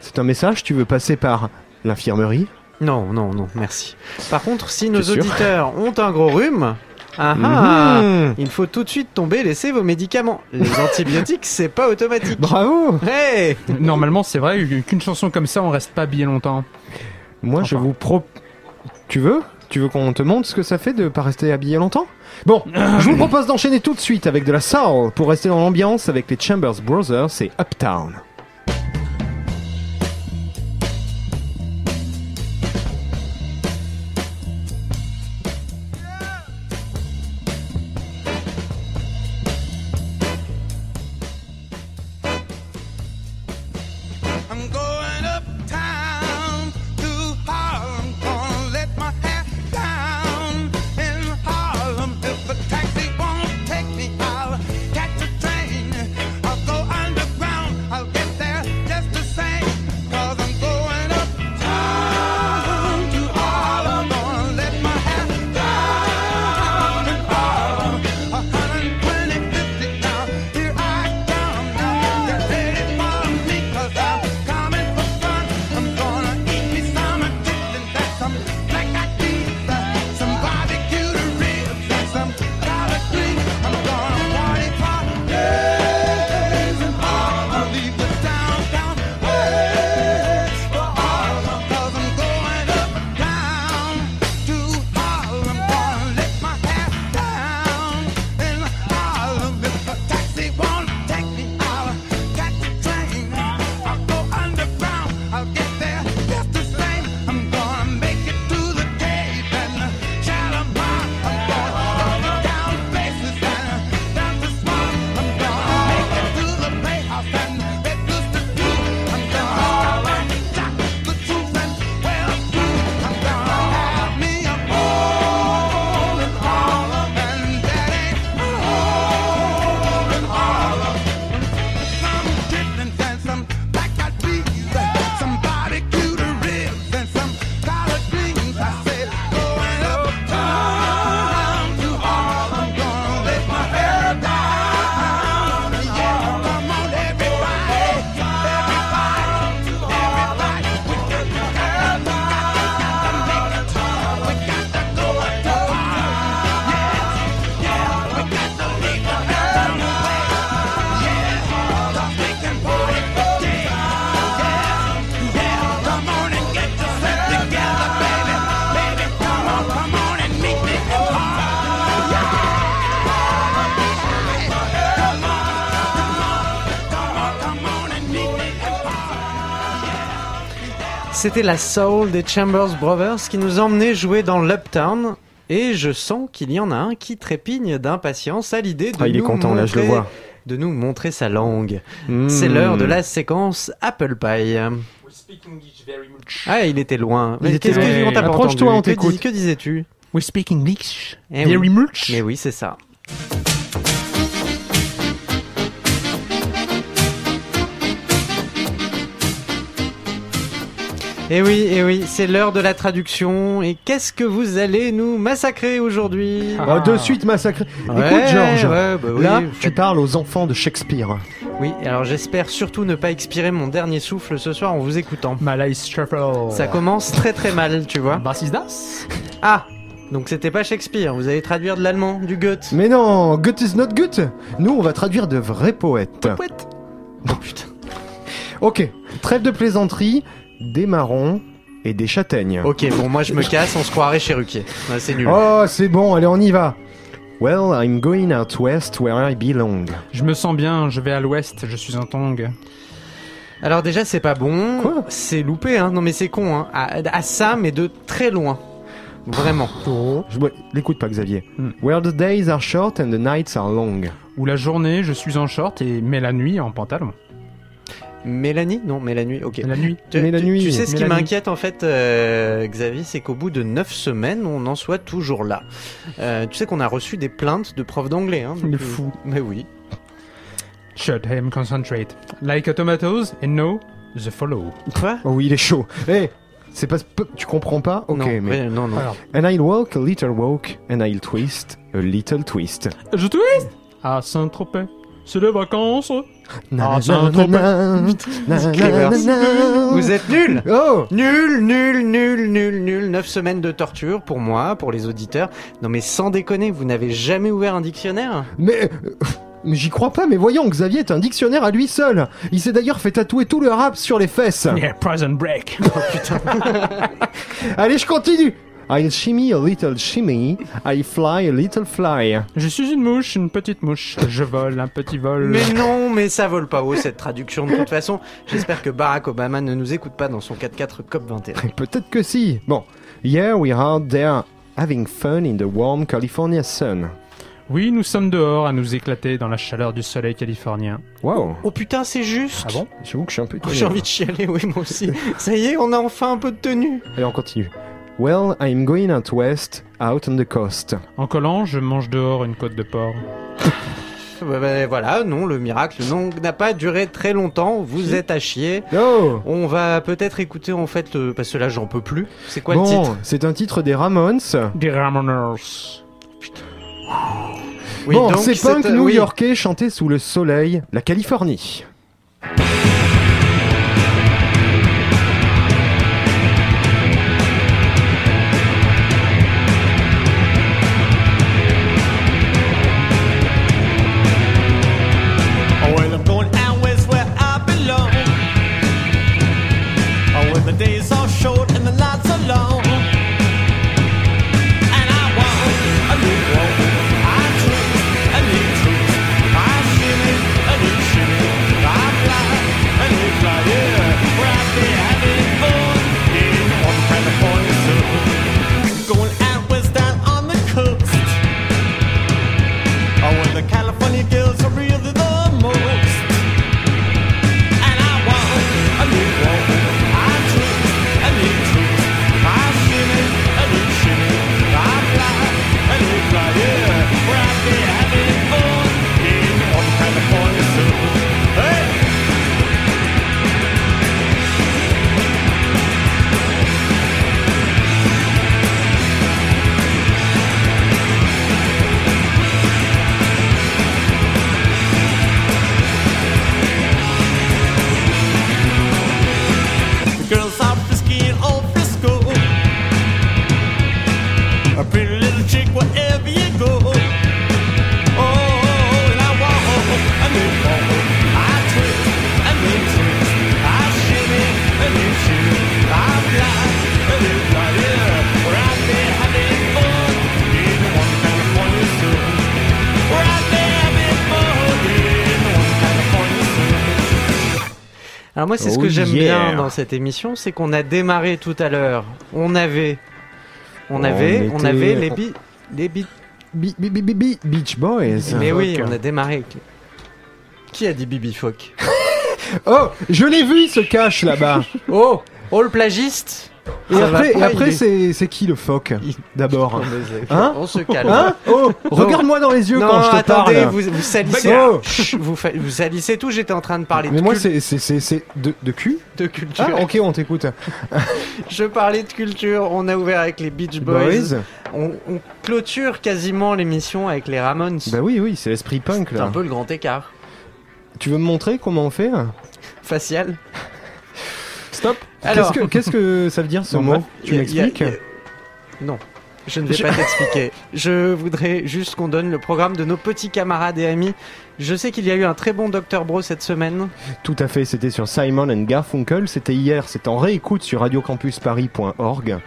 c'est 0.00 0.18
un 0.18 0.24
message, 0.24 0.64
tu 0.64 0.74
veux 0.74 0.84
passer 0.84 1.14
par 1.14 1.50
l'infirmerie 1.84 2.46
Non, 2.80 3.12
non, 3.12 3.32
non, 3.34 3.46
merci. 3.54 3.96
Par 4.30 4.42
contre, 4.42 4.70
si 4.70 4.90
nos 4.90 5.02
auditeurs 5.02 5.72
ont 5.78 5.92
un 5.98 6.10
gros 6.10 6.28
rhume, 6.28 6.74
ah 7.20 7.36
ah, 7.42 8.00
Mhm. 8.00 8.34
il 8.38 8.46
faut 8.48 8.66
tout 8.66 8.84
de 8.84 8.88
suite 8.88 9.08
tomber, 9.12 9.42
laisser 9.42 9.72
vos 9.72 9.82
médicaments. 9.82 10.40
Les 10.52 10.68
antibiotiques, 10.80 11.44
c'est 11.46 11.68
pas 11.68 11.88
automatique. 11.88 12.38
Bravo 12.40 12.98
Hey 13.06 13.56
Normalement 13.80 14.22
c'est 14.22 14.38
vrai 14.38 14.64
qu'une 14.86 15.00
chanson 15.00 15.30
comme 15.30 15.46
ça 15.46 15.62
on 15.62 15.70
reste 15.70 15.90
pas 15.90 16.06
bien 16.06 16.26
longtemps. 16.26 16.62
Moi, 17.42 17.62
je 17.64 17.76
vous 17.76 17.92
pro... 17.92 18.22
Tu 19.08 19.18
veux? 19.20 19.42
Tu 19.68 19.80
veux 19.80 19.88
qu'on 19.88 20.12
te 20.12 20.22
montre 20.22 20.48
ce 20.48 20.54
que 20.54 20.62
ça 20.62 20.78
fait 20.78 20.92
de 20.92 21.08
pas 21.08 21.22
rester 21.22 21.52
habillé 21.52 21.76
longtemps? 21.76 22.06
Bon, 22.46 22.62
je 22.98 23.10
vous 23.10 23.16
propose 23.18 23.46
d'enchaîner 23.46 23.80
tout 23.80 23.94
de 23.94 24.00
suite 24.00 24.26
avec 24.26 24.44
de 24.44 24.52
la 24.52 24.60
soul 24.60 25.10
pour 25.14 25.28
rester 25.28 25.48
dans 25.48 25.58
l'ambiance 25.60 26.08
avec 26.08 26.30
les 26.30 26.36
Chambers 26.40 26.80
Brothers 26.82 27.42
et 27.42 27.50
Uptown. 27.60 28.14
C'était 181.20 181.42
la 181.42 181.58
soul 181.58 182.10
des 182.12 182.24
Chambers 182.24 182.76
Brothers 182.80 183.28
qui 183.28 183.38
nous 183.38 183.58
emmenait 183.58 183.94
jouer 183.94 184.22
dans 184.22 184.40
l'Uptown. 184.40 185.16
Et 185.48 185.74
je 185.74 185.92
sens 185.92 186.28
qu'il 186.32 186.52
y 186.52 186.60
en 186.60 186.70
a 186.70 186.76
un 186.76 186.94
qui 186.94 187.16
trépigne 187.16 187.78
d'impatience 187.78 188.52
à 188.54 188.60
l'idée 188.60 188.92
de 188.92 188.98
Ah, 189.00 189.08
il 189.08 189.16
est 189.16 189.18
nous 189.20 189.24
content, 189.26 189.54
là, 189.54 189.64
je 189.66 189.74
le 189.74 189.82
montrer- 189.82 189.96
vois. 189.96 190.10
de 190.46 190.56
nous 190.56 190.70
montrer 190.70 191.10
sa 191.10 191.28
langue. 191.28 191.80
Mm. 192.08 192.28
C'est 192.28 192.48
l'heure 192.48 192.76
de 192.76 192.84
la 192.84 193.02
séquence 193.02 193.72
Apple 193.80 194.14
Pie. 194.16 194.56
Ah, 196.46 196.66
il 196.66 196.78
était 196.78 196.98
loin. 196.98 197.38
Il 197.40 197.48
Mais 197.48 197.54
était 197.56 197.70
qu'est-ce 197.70 197.80
que- 197.80 198.00
loin. 198.02 198.10
on 198.10 198.12
t'a 198.12 198.22
pas 198.22 198.28
Approche-toi, 198.28 198.72
on 198.74 198.80
Que 198.82 198.90
t'écoute. 198.90 199.12
dis- 199.14 199.18
Que 199.18 199.28
disais-tu 199.28 199.84
We 200.14 200.24
speak 200.24 200.52
English 200.52 201.18
Eh 201.32 201.44
very 201.44 201.56
oui. 201.56 201.68
much. 201.70 202.10
Mais 202.12 202.20
oui, 202.22 202.36
c'est 202.36 202.52
ça. 202.52 202.76
Et 211.30 211.42
oui, 211.42 211.68
et 211.70 211.84
oui, 211.84 212.04
c'est 212.06 212.26
l'heure 212.26 212.52
de 212.52 212.60
la 212.60 212.72
traduction. 212.72 213.60
Et 213.62 213.76
qu'est-ce 213.84 214.14
que 214.14 214.24
vous 214.24 214.56
allez 214.56 214.92
nous 214.92 215.18
massacrer 215.18 215.78
aujourd'hui 215.78 216.56
Ah, 216.58 216.80
de 216.80 216.96
suite 216.96 217.24
massacré. 217.26 217.66
Ouais, 217.86 218.06
Écoute, 218.06 218.28
Georges, 218.32 218.64
ouais, 218.64 218.96
bah 218.96 219.08
oui, 219.14 219.22
là, 219.22 219.40
faites- 219.52 219.60
tu 219.60 219.70
parles 219.72 219.98
aux 219.98 220.16
enfants 220.16 220.46
de 220.46 220.54
Shakespeare. 220.54 221.18
Oui, 221.60 221.72
alors 221.84 222.04
j'espère 222.04 222.48
surtout 222.48 222.84
ne 222.86 222.94
pas 222.94 223.10
expirer 223.10 223.50
mon 223.50 223.66
dernier 223.68 224.00
souffle 224.00 224.38
ce 224.38 224.54
soir 224.54 224.72
en 224.72 224.78
vous 224.78 224.96
écoutant. 224.96 225.36
Ça 226.50 226.66
commence 226.66 227.12
très 227.12 227.34
très 227.34 227.52
mal, 227.52 227.84
tu 227.86 227.98
vois. 227.98 228.20
Was 228.24 228.40
ist 228.42 228.52
das 228.52 229.06
Ah 229.42 229.66
Donc 230.12 230.30
c'était 230.30 230.50
pas 230.50 230.62
Shakespeare, 230.62 231.14
vous 231.14 231.28
allez 231.28 231.42
traduire 231.42 231.76
de 231.76 231.82
l'allemand, 231.82 232.20
du 232.24 232.38
Goethe. 232.38 232.70
Mais 232.72 232.88
non, 232.88 233.36
Goethe 233.36 233.60
is 233.60 233.76
not 233.76 233.88
Goethe. 233.94 234.22
Nous, 234.58 234.70
on 234.72 234.80
va 234.80 234.94
traduire 234.94 235.26
de 235.28 235.36
vrais 235.36 235.74
poètes. 235.74 236.26
Oh 237.28 237.34
putain. 237.34 237.64
Ok, 238.60 238.88
trêve 239.20 239.42
de 239.42 239.50
plaisanterie, 239.50 240.24
des 240.60 240.86
marrons 240.86 241.40
et 241.84 241.94
des 241.94 242.06
châtaignes. 242.06 242.60
Ok, 242.64 242.86
bon, 242.96 243.08
moi 243.08 243.22
je 243.22 243.32
me 243.34 243.42
casse, 243.42 243.76
on 243.76 243.82
se 243.82 243.90
croirait 243.90 244.18
chez 244.18 244.34
Ruquier. 244.34 244.64
Ouais, 244.90 244.98
c'est 244.98 245.14
nul. 245.14 245.28
Oh, 245.30 245.64
c'est 245.66 245.88
bon, 245.88 246.14
allez, 246.14 246.26
on 246.26 246.40
y 246.40 246.50
va. 246.50 246.74
Well, 247.40 247.70
I'm 247.72 248.00
going 248.00 248.32
out 248.32 248.58
west 248.58 248.98
where 248.98 249.30
I 249.30 249.36
belong. 249.36 249.86
Je 250.12 250.24
me 250.24 250.34
sens 250.34 250.56
bien, 250.56 250.90
je 250.90 251.00
vais 251.00 251.12
à 251.12 251.20
l'ouest, 251.20 251.66
je 251.68 251.76
suis 251.76 251.96
un 251.96 252.02
tong. 252.02 252.50
Alors 253.62 253.82
déjà, 253.82 254.04
c'est 254.04 254.20
pas 254.20 254.34
bon. 254.34 254.80
Quoi? 254.82 255.04
C'est 255.08 255.42
loupé, 255.42 255.78
hein. 255.78 255.90
Non 255.92 256.00
mais 256.00 256.12
c'est 256.12 256.28
con, 256.28 256.56
hein. 256.56 256.68
À, 256.72 256.96
à 257.16 257.22
ça, 257.22 257.56
mais 257.56 257.70
de 257.70 257.90
très 258.06 258.30
loin. 258.30 258.58
Vraiment. 259.26 259.68
Je 260.30 260.38
ouais, 260.38 260.52
l'écoute 260.72 260.98
pas, 260.98 261.08
Xavier. 261.08 261.44
Hmm. 261.58 261.70
Where 261.82 262.00
the 262.00 262.14
days 262.14 262.48
are 262.48 262.62
short 262.62 262.98
and 262.98 263.10
the 263.10 263.18
nights 263.18 263.56
are 263.56 263.68
long. 263.68 264.00
Où 264.36 264.46
la 264.46 264.56
journée, 264.56 265.02
je 265.02 265.12
suis 265.12 265.36
en 265.36 265.46
short 265.46 265.82
et 265.82 266.00
mais 266.00 266.20
la 266.20 266.32
nuit 266.32 266.60
en 266.60 266.70
pantalon. 266.70 267.12
Mélanie 268.24 268.80
Non, 268.84 269.00
Mélanie, 269.00 269.42
ok. 269.42 269.58
La 269.64 269.76
nuit. 269.76 269.96
Tu, 270.10 270.20
la 270.30 270.40
tu- 270.40 270.72
sais 270.72 270.86
ce 270.86 270.94
qui 270.94 271.02
Mélanie. 271.04 271.22
m'inquiète 271.22 271.48
en 271.48 271.56
fait, 271.56 271.82
euh, 271.82 272.66
Xavier, 272.66 273.04
c'est 273.04 273.20
qu'au 273.20 273.34
bout 273.34 273.50
de 273.50 273.62
9 273.62 273.92
semaines, 273.92 274.44
on 274.46 274.66
en 274.66 274.74
soit 274.74 274.98
toujours 274.98 275.44
là. 275.44 275.62
Euh, 276.18 276.46
tu 276.46 276.56
sais 276.56 276.66
qu'on 276.66 276.80
a 276.80 276.86
reçu 276.86 277.16
des 277.16 277.28
plaintes 277.28 277.76
de 277.76 277.82
profs 277.82 278.08
d'anglais. 278.08 278.42
Hein, 278.42 278.56
Le 278.62 278.70
depuis- 278.70 278.84
fou. 278.84 279.12
Mais 279.24 279.40
oui. 279.40 279.66
Should 280.96 281.26
him 281.26 281.50
concentrate. 281.50 282.16
Like 282.42 282.66
a 282.68 282.74
tomatoes 282.74 283.34
and 283.42 283.48
no 283.54 283.78
the 284.16 284.30
follow. 284.30 284.72
Quoi? 284.98 285.18
Oh 285.24 285.30
oui, 285.30 285.46
il 285.46 285.52
est 285.52 285.56
chaud. 285.56 285.86
Eh, 286.08 286.28
c'est 286.72 286.88
pas... 286.88 286.96
Tu 287.36 287.46
comprends 287.46 287.80
pas? 287.80 288.04
Ok, 288.08 288.18
non, 288.18 288.26
mais... 288.42 288.68
non, 288.68 288.88
non. 288.88 288.98
Alors, 288.98 289.16
And 289.34 289.48
I'll 289.48 289.60
walk 289.60 289.94
a 289.96 290.00
little 290.00 290.30
walk, 290.30 290.76
and 290.90 291.00
I'll 291.00 291.20
twist 291.20 291.78
a 291.94 291.98
little 291.98 292.42
twist. 292.42 292.88
je 293.14 293.26
twist? 293.28 293.68
À 294.02 294.20
Saint-Tropez. 294.22 294.84
C'est 295.28 295.40
les 295.40 295.50
vacances. 295.52 296.10
Ah. 296.78 296.98
Vous 299.92 300.10
êtes 300.10 300.26
nuls 300.30 300.62
Oh 300.66 301.04
Nul, 301.10 301.60
nul, 301.60 302.06
nul, 302.06 302.50
nul, 302.50 302.82
nul. 302.82 303.10
9 303.10 303.26
semaines 303.26 303.60
de 303.60 303.70
torture 303.70 304.22
pour 304.22 304.38
moi, 304.38 304.74
pour 304.76 304.90
les 304.90 305.06
auditeurs. 305.06 305.50
Non 305.82 305.90
mais 305.90 306.00
sans 306.00 306.30
déconner, 306.30 306.70
vous 306.70 306.86
n'avez 306.86 307.10
jamais 307.10 307.50
ouvert 307.50 307.74
un 307.74 307.82
dictionnaire? 307.82 308.46
Mais... 308.56 308.84
euh, 308.84 309.10
mais 309.64 309.74
j'y 309.74 309.90
crois 309.90 310.14
pas, 310.14 310.26
mais 310.26 310.36
voyons, 310.36 310.66
Xavier 310.66 311.00
est 311.00 311.10
un 311.10 311.18
dictionnaire 311.18 311.62
à 311.62 311.72
lui 311.72 311.88
seul. 311.88 312.28
Il 312.52 312.60
s'est 312.60 312.72
d'ailleurs 312.72 313.00
fait 313.00 313.10
tatouer 313.10 313.44
tout 313.44 313.60
le 313.60 313.68
rap 313.68 313.96
sur 313.96 314.18
les 314.18 314.28
fesses. 314.28 314.66
Yeah, 314.76 314.94
prison 314.94 315.30
break. 315.30 315.78
Allez, 317.76 317.98
je 317.98 318.06
continue. 318.06 318.54
I'll 318.90 319.10
shimmy 319.10 319.52
a 319.52 319.58
little 319.58 319.96
shimmy, 319.96 320.56
I 320.84 321.02
fly 321.02 321.48
a 321.48 321.52
little 321.52 321.84
fly. 321.84 322.40
Je 322.56 322.68
suis 322.68 322.90
une 322.92 323.02
mouche, 323.02 323.36
une 323.36 323.50
petite 323.50 323.82
mouche. 323.82 324.16
Je 324.28 324.44
vole 324.44 324.80
un 324.80 324.88
petit 324.88 325.18
vol. 325.18 325.48
Mais 325.48 325.74
non, 325.74 326.08
mais 326.08 326.30
ça 326.30 326.48
vole 326.48 326.68
pas 326.68 326.82
haut 326.82 326.94
cette 326.96 327.18
traduction 327.18 327.66
de 327.66 327.76
toute 327.76 327.90
façon. 327.90 328.18
J'espère 328.46 328.80
que 328.80 328.88
Barack 328.88 329.28
Obama 329.28 329.60
ne 329.60 329.74
nous 329.74 329.92
écoute 329.92 330.12
pas 330.16 330.28
dans 330.28 330.40
son 330.40 330.54
4x4 330.54 331.02
COP21. 331.10 331.72
Peut-être 331.76 332.08
que 332.08 332.22
si. 332.22 332.60
Bon. 332.66 332.84
Yeah, 333.22 333.56
we're 333.56 333.76
out 333.76 334.08
there 334.08 334.44
having 334.76 335.06
fun 335.06 335.44
in 335.44 335.56
the 335.58 335.66
warm 335.66 336.06
California 336.06 336.62
sun. 336.62 337.10
Oui, 337.70 337.90
nous 337.90 338.02
sommes 338.02 338.30
dehors 338.30 338.66
à 338.66 338.72
nous 338.72 338.94
éclater 338.94 339.36
dans 339.36 339.48
la 339.48 339.58
chaleur 339.58 339.92
du 339.92 340.02
soleil 340.02 340.34
californien. 340.34 341.02
Wow. 341.22 341.56
Oh 341.62 341.70
putain, 341.70 342.02
c'est 342.04 342.22
juste 342.22 342.64
Ah 342.66 342.72
bon? 342.72 342.86
J'avoue 343.04 343.24
que 343.24 343.30
je 343.30 343.34
suis 343.34 343.42
un 343.42 343.46
peu 343.46 343.58
étonné. 343.58 343.74
J'ai 343.74 343.84
envie 343.84 344.00
de 344.00 344.06
chialer, 344.06 344.46
oui, 344.46 344.62
moi 344.64 344.78
aussi. 344.78 345.10
Ça 345.36 345.54
y 345.54 345.66
est, 345.66 345.76
on 345.76 345.92
a 345.92 345.98
enfin 345.98 346.32
un 346.32 346.38
peu 346.38 346.50
de 346.52 346.56
tenue. 346.56 347.02
Allez, 347.14 347.24
on 347.24 347.32
continue. 347.32 347.68
Well, 348.18 348.56
I'm 348.60 348.84
going 348.84 349.10
out 349.10 349.30
west, 349.32 349.84
out 350.00 350.28
on 350.28 350.36
the 350.36 350.44
coast. 350.44 350.96
En 351.16 351.28
collant, 351.28 351.64
je 351.64 351.78
mange 351.78 352.10
dehors 352.10 352.42
une 352.44 352.56
côte 352.56 352.74
de 352.74 352.82
porc. 352.82 353.14
Bah, 354.40 354.60
bah, 354.60 354.86
voilà, 354.86 355.24
non, 355.24 355.46
le 355.46 355.58
miracle 355.58 356.00
non, 356.08 356.30
n'a 356.40 356.52
pas 356.52 356.72
duré 356.72 357.08
très 357.08 357.32
longtemps. 357.32 357.82
Vous 357.82 358.14
êtes 358.14 358.30
à 358.30 358.38
chier. 358.38 358.84
Oh 358.96 359.40
On 359.46 359.66
va 359.66 360.00
peut-être 360.00 360.38
écouter 360.38 360.70
en 360.72 360.86
fait, 360.86 361.12
le... 361.12 361.34
parce 361.34 361.50
que 361.50 361.58
là 361.58 361.68
j'en 361.68 361.86
peux 361.86 362.00
plus. 362.00 362.28
C'est 362.46 362.60
quoi 362.60 362.76
Bon, 362.76 362.82
le 362.82 362.88
titre? 362.88 363.16
c'est 363.24 363.44
un 363.44 363.52
titre 363.52 363.82
des 363.82 363.96
Ramones. 363.96 364.38
Des 364.76 364.92
Ramoners. 364.92 365.56
Oui, 368.06 368.14
bon, 368.14 368.32
c'est 368.36 368.54
punk 368.62 368.86
euh, 368.86 368.90
oui. 368.90 368.96
new-yorkais 368.96 369.56
chanté 369.56 369.90
sous 369.90 370.08
le 370.08 370.20
soleil, 370.20 370.82
la 370.92 371.02
Californie. 371.02 371.84
Alors 478.38 478.46
moi, 478.46 478.56
c'est 478.56 478.70
ce 478.70 478.78
Oh 478.78 478.82
que 478.82 478.88
j'aime 478.88 479.08
yeah. 479.08 479.48
bien 479.48 479.56
dans 479.56 479.68
cette 479.68 479.92
émission, 479.92 480.36
c'est 480.36 480.52
qu'on 480.52 480.72
a 480.72 480.84
démarré 480.84 481.38
tout 481.38 481.56
à 481.58 481.68
l'heure. 481.68 482.04
On 482.32 482.54
avait, 482.54 482.96
on 483.90 484.04
avait, 484.04 484.48
on 484.54 484.58
était- 484.58 484.68
avait 484.68 484.94
les 484.94 485.10
bi, 485.10 485.32
les 485.76 485.88
bi- 485.88 486.06
Bi- 486.54 486.72
bi- 486.78 486.88
bi- 486.90 487.02
bi- 487.02 487.14
bi- 487.14 487.38
Beach 487.44 487.76
Boys. 487.78 488.36
Mais 488.38 488.52
oui, 488.52 488.78
on 488.80 488.92
a 488.92 488.98
démarré. 488.98 489.42
Qui 490.70 490.86
a 490.86 490.92
dit 490.92 491.04
Bibi 491.04 491.34
Phoque 491.34 491.74
Oh, 492.66 492.90
je 493.10 493.26
l'ai 493.26 493.42
vu, 493.42 493.62
il 493.64 493.68
se 493.68 493.80
cache 493.80 494.22
là-bas. 494.22 494.62
Oh, 494.88 495.20
oh 495.50 495.62
le 495.62 495.68
plagiste. 495.68 496.52
Et 496.90 496.94
Ça 496.94 497.06
après, 497.08 497.32
et 497.32 497.42
après 497.42 497.70
c'est 497.72 498.12
c'est 498.12 498.28
qui 498.28 498.46
le 498.46 498.54
phoque 498.54 498.94
D'abord. 499.36 499.80
Hein 500.30 500.54
on 500.56 500.66
se 500.66 500.80
calme. 500.80 501.08
Hein 501.10 501.34
Oh, 501.46 501.72
regarde-moi 501.90 502.40
dans 502.40 502.50
les 502.50 502.70
yeux 502.70 502.78
non, 502.78 502.88
quand 502.88 503.02
je 503.02 503.10
te 503.10 503.16
attendez, 503.16 503.54
parle. 503.54 503.66
vous, 503.68 503.80
vous 503.92 504.02
salissez. 504.02 504.54
Oh. 504.56 504.80
Chut, 504.82 505.18
vous, 505.20 505.36
fa- 505.36 505.50
vous 505.54 505.70
salissez 505.70 506.16
tout. 506.18 506.30
J'étais 506.30 506.52
en 506.52 506.60
train 506.60 506.78
de 506.78 506.84
parler 506.84 507.10
Mais 507.10 507.18
de, 507.18 507.22
moi, 507.24 507.34
cul- 507.34 507.40
c'est 507.40 507.60
c'est- 507.60 507.78
c'est 507.78 508.00
c'est 508.00 508.24
de, 508.36 508.54
de 508.62 508.72
cul 508.72 508.98
de 509.16 509.26
culture. 509.26 509.64
Ah, 509.68 509.82
ok, 509.82 509.98
on 510.02 510.12
t'écoute. 510.12 510.46
Je 511.48 511.64
parlais 511.64 512.02
de 512.02 512.12
culture. 512.12 512.68
On 512.70 512.88
a 512.88 512.96
ouvert 512.96 513.20
avec 513.20 513.40
les 513.40 513.50
Beach 513.50 513.80
Boys. 513.80 514.04
Boys. 514.04 514.38
On, 514.74 514.92
on 515.08 515.20
clôture 515.42 516.00
quasiment 516.00 516.54
l'émission 516.54 517.08
avec 517.08 517.28
les 517.28 517.40
Ramones. 517.40 517.80
Bah 517.90 517.98
oui, 518.02 518.20
oui, 518.20 518.36
c'est 518.36 518.50
l'esprit 518.50 518.80
punk 518.80 519.08
C'est 519.12 519.18
là. 519.18 519.24
un 519.24 519.30
peu 519.30 519.42
le 519.42 519.48
grand 519.48 519.70
écart. 519.70 520.12
Tu 520.98 521.08
veux 521.10 521.18
me 521.18 521.24
montrer 521.24 521.58
comment 521.58 521.84
on 521.86 521.90
fait 521.90 522.10
Facial. 522.82 523.36
Stop. 524.72 524.96
Alors. 525.22 525.52
Qu'est-ce 525.70 525.90
que 525.90 526.28
ça 526.28 526.42
veut 526.42 526.48
dire 526.48 526.64
ce 526.64 526.76
Non, 526.76 526.82
mot 526.82 527.04
Tu 527.24 527.34
m'expliques 527.36 527.84
Non. 528.80 528.98
Je 529.46 529.60
ne 529.60 529.66
vais 529.66 529.74
Je- 529.74 529.82
pas 529.82 529.94
t'expliquer. 529.94 530.52
Je 530.74 531.12
voudrais 531.14 531.66
juste 531.66 531.94
qu'on 531.94 532.08
donne 532.08 532.30
le 532.30 532.38
programme 532.38 532.76
de 532.76 532.84
nos 532.84 532.98
petits 532.98 533.30
camarades 533.30 533.78
et 533.78 533.86
amis. 533.86 534.12
Je 534.58 534.74
sais 534.74 534.90
qu'il 534.90 535.06
y 535.06 535.10
a 535.10 535.14
eu 535.14 535.24
un 535.24 535.32
très 535.34 535.52
bon 535.54 535.70
Dr 535.70 536.04
Bro 536.04 536.20
cette 536.20 536.42
semaine. 536.42 536.88
Tout 537.22 537.36
à 537.38 537.48
fait, 537.48 537.64
c'était 537.64 537.88
sur 537.90 538.06
Simon 538.08 538.50
and 538.50 538.64
Garfunkel, 538.64 539.26
c'était 539.26 539.54
hier, 539.54 539.88
c'est 539.88 540.06
en 540.06 540.18
réécoute 540.18 540.62
sur 540.62 540.80
radiocampusparis.org. 540.80 542.38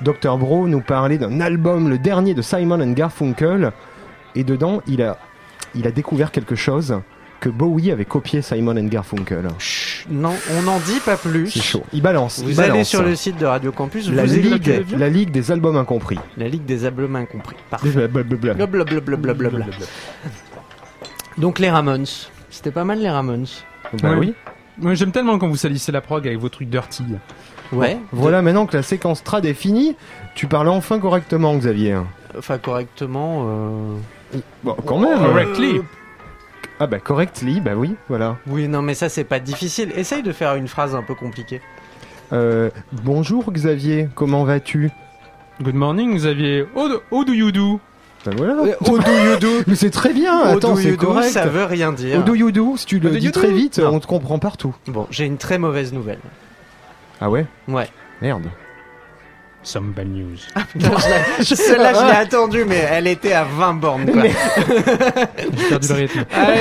Dr 0.00 0.38
Bro 0.38 0.66
nous 0.66 0.80
parlait 0.80 1.18
d'un 1.18 1.40
album, 1.42 1.90
le 1.90 1.98
dernier 1.98 2.32
de 2.32 2.40
Simon 2.42 2.80
and 2.80 2.92
Garfunkel, 2.92 3.72
et 4.34 4.44
dedans, 4.44 4.80
il 4.86 5.02
a, 5.02 5.18
il 5.74 5.86
a 5.86 5.90
découvert 5.90 6.30
quelque 6.30 6.54
chose 6.54 7.00
que 7.40 7.48
Bowie 7.48 7.90
avait 7.90 8.04
copié 8.04 8.42
Simon 8.42 8.76
and 8.76 8.86
Garfunkel. 8.88 9.48
Chut, 9.58 10.06
non, 10.10 10.34
on 10.58 10.62
n'en 10.62 10.78
dit 10.78 11.00
pas 11.04 11.16
plus. 11.16 11.50
C'est 11.50 11.62
chaud. 11.62 11.82
Il 11.92 12.02
balance. 12.02 12.40
Vous 12.42 12.50
il 12.50 12.60
allez 12.60 12.70
balance. 12.70 12.88
sur 12.88 13.02
le 13.02 13.16
site 13.16 13.38
de 13.38 13.46
Radio 13.46 13.72
Campus, 13.72 14.10
la 14.10 14.24
vous 14.26 14.34
ligue, 14.34 14.84
la 14.96 15.08
ligue 15.08 15.30
des 15.30 15.50
albums 15.50 15.76
incompris. 15.76 16.18
La 16.36 16.48
Ligue 16.48 16.64
des 16.66 16.84
albums 16.84 17.16
incompris. 17.16 17.56
Parfait. 17.70 18.08
Blablabla. 18.08 18.54
Blablabla. 18.66 19.66
Donc 21.38 21.58
les 21.58 21.70
Ramones. 21.70 22.06
C'était 22.50 22.70
pas 22.70 22.84
mal 22.84 22.98
les 23.00 23.08
Ramones. 23.10 23.46
Bah 24.02 24.14
oui. 24.18 24.34
Moi 24.78 24.94
j'aime 24.94 25.12
tellement 25.12 25.38
quand 25.38 25.48
vous 25.48 25.56
salissez 25.56 25.92
la 25.92 26.00
prog 26.00 26.26
avec 26.26 26.38
vos 26.38 26.48
trucs 26.48 26.68
dirty. 26.68 27.04
Ouais. 27.72 27.98
Voilà, 28.12 28.42
maintenant 28.42 28.66
que 28.66 28.76
la 28.76 28.82
séquence 28.82 29.22
trad 29.22 29.44
est 29.46 29.54
finie, 29.54 29.94
tu 30.34 30.46
parles 30.48 30.68
enfin 30.68 30.98
correctement, 30.98 31.56
Xavier. 31.56 31.98
Enfin 32.36 32.58
correctement. 32.58 33.46
euh, 34.34 34.38
Bon, 34.64 34.76
quand 34.86 34.98
même. 34.98 35.18
Correctly. 35.18 35.80
Ah 36.82 36.86
bah 36.86 36.98
correctly, 36.98 37.60
bah 37.60 37.72
oui, 37.76 37.94
voilà. 38.08 38.38
Oui, 38.46 38.66
non, 38.66 38.80
mais 38.80 38.94
ça 38.94 39.10
c'est 39.10 39.24
pas 39.24 39.38
difficile. 39.38 39.92
Essaye 39.96 40.22
de 40.22 40.32
faire 40.32 40.54
une 40.54 40.66
phrase 40.66 40.94
un 40.94 41.02
peu 41.02 41.14
compliquée. 41.14 41.60
Euh, 42.32 42.70
bonjour 42.92 43.52
Xavier, 43.52 44.08
comment 44.14 44.44
vas-tu? 44.44 44.90
Good 45.62 45.74
morning 45.74 46.14
Xavier. 46.16 46.64
How 46.74 46.88
do, 46.88 47.02
how 47.10 47.24
do 47.24 47.34
you 47.34 47.52
do? 47.52 47.80
Ben 48.24 48.34
voilà. 48.34 48.54
How 48.80 48.98
do 48.98 49.10
you 49.12 49.36
do? 49.38 49.48
Mais 49.66 49.74
c'est 49.74 49.90
très 49.90 50.14
bien, 50.14 50.34
How 50.40 50.56
attends, 50.56 50.74
do 50.74 50.80
c'est 50.80 50.88
you 50.90 50.96
do, 50.96 51.06
correct. 51.06 51.30
ça 51.32 51.46
veut 51.46 51.64
rien 51.64 51.92
dire. 51.92 52.18
How 52.18 52.22
do 52.22 52.34
you 52.34 52.50
do 52.50 52.76
Si 52.78 52.86
tu 52.86 52.98
le 52.98 53.10
dis 53.18 53.30
très 53.30 53.52
vite, 53.52 53.78
Non. 53.78 53.96
on 53.96 54.00
te 54.00 54.06
comprend 54.06 54.38
partout. 54.38 54.74
Bon, 54.86 55.06
j'ai 55.10 55.26
une 55.26 55.36
très 55.36 55.58
mauvaise 55.58 55.92
nouvelle. 55.92 56.20
Ah 57.20 57.28
ouais? 57.28 57.44
Ouais. 57.68 57.88
Merde. 58.22 58.46
Some 59.62 59.92
bad 59.94 60.08
news. 60.08 60.38
Putain, 60.72 60.90
je 60.98 61.06
l'ai- 61.08 61.44
Celle-là, 61.56 61.92
je 61.92 62.04
l'ai 62.06 62.16
attendue, 62.18 62.64
mais 62.66 62.82
elle 62.90 63.06
était 63.06 63.34
à 63.34 63.44
20 63.44 63.74
bornes. 63.74 64.06
Quoi. 64.10 64.22
Mais- 64.22 64.32
J'ai 65.58 65.68
perdu 65.68 65.88
le 65.88 65.94
rythme. 65.96 66.24
Allez, 66.34 66.60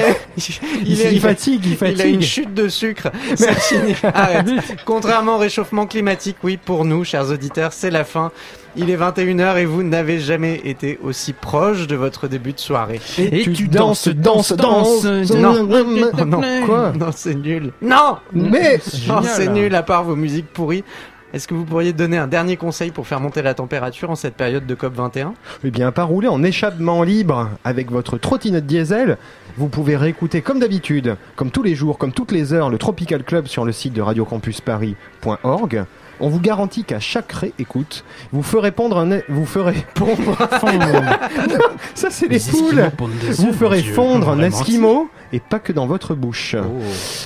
Il, 0.85 1.01
est- 1.01 1.13
il 1.13 1.21
fatigue, 1.21 1.65
il 1.65 1.77
fatigue. 1.77 1.95
Il 1.97 2.01
a 2.01 2.05
une 2.07 2.21
chute 2.21 2.53
de 2.53 2.67
sucre. 2.67 3.09
Arrête. 4.03 4.47
Contrairement 4.85 5.35
au 5.35 5.37
réchauffement 5.37 5.87
climatique, 5.87 6.35
oui, 6.43 6.57
pour 6.57 6.83
nous, 6.83 7.05
chers 7.05 7.29
auditeurs, 7.29 7.71
c'est 7.71 7.89
la 7.91 8.03
fin. 8.03 8.31
Il 8.75 8.89
est 8.89 8.97
21h 8.97 9.57
et 9.57 9.65
vous 9.65 9.81
n'avez 9.83 10.19
jamais 10.19 10.61
été 10.65 10.99
aussi 11.01 11.31
proche 11.33 11.87
de 11.87 11.95
votre 11.95 12.27
début 12.27 12.53
de 12.53 12.59
soirée. 12.59 12.99
Et, 13.17 13.41
tu, 13.43 13.67
danses, 13.67 14.09
danses, 14.09 14.51
danses. 14.53 15.05
Non. 15.31 15.67
Oh 15.71 16.25
non. 16.25 16.41
Quoi 16.65 16.91
Non, 16.99 17.11
c'est 17.15 17.33
nul. 17.33 17.71
Non 17.81 18.17
Mais 18.33 18.79
Non, 19.07 19.21
c'est 19.23 19.47
nul 19.47 19.73
à 19.73 19.83
part 19.83 20.03
vos 20.03 20.15
musiques 20.17 20.47
pourries. 20.53 20.83
Est-ce 21.31 21.47
que 21.47 21.53
vous 21.53 21.65
pourriez 21.65 21.93
donner 21.93 22.17
un 22.17 22.25
dernier 22.25 22.57
conseil 22.57 22.89
pour 22.89 23.05
faire 23.05 23.19
monter 23.19 23.43
la 23.43 23.53
température 23.53 24.09
en 24.09 24.15
cette 24.15 24.33
période 24.33 24.65
de 24.65 24.73
COP21? 24.73 25.33
Eh 25.63 25.69
bien, 25.69 25.91
pas 25.91 26.03
rouler 26.03 26.27
en 26.27 26.41
échappement 26.41 27.03
libre 27.03 27.49
avec 27.63 27.91
votre 27.91 28.17
trottinette 28.17 28.65
diesel. 28.65 29.17
Vous 29.55 29.67
pouvez 29.67 29.95
réécouter 29.95 30.41
comme 30.41 30.59
d'habitude, 30.59 31.17
comme 31.35 31.51
tous 31.51 31.61
les 31.61 31.75
jours, 31.75 31.99
comme 31.99 32.13
toutes 32.13 32.31
les 32.31 32.51
heures, 32.51 32.71
le 32.71 32.79
Tropical 32.79 33.23
Club 33.23 33.45
sur 33.45 33.63
le 33.63 33.71
site 33.71 33.93
de 33.93 34.01
radiocampusparis.org. 34.01 35.85
On 36.19 36.29
vous 36.29 36.39
garantit 36.39 36.83
qu'à 36.83 36.99
chaque 36.99 37.31
réécoute, 37.31 38.03
vous 38.31 38.43
ferez 38.43 38.71
pondre 38.71 38.97
un... 38.97 39.19
Vous 39.29 39.45
ferez 39.45 39.85
pondre... 39.95 40.37
Ça, 41.95 42.09
c'est 42.09 42.27
les 42.27 42.39
poules 42.39 42.91
Vous 43.37 43.53
ferez 43.53 43.81
fondre 43.83 44.29
un 44.29 44.41
esquimau 44.41 45.09
et 45.31 45.39
pas 45.39 45.59
que 45.59 45.71
dans 45.71 45.85
votre 45.85 46.15
bouche. 46.15 46.55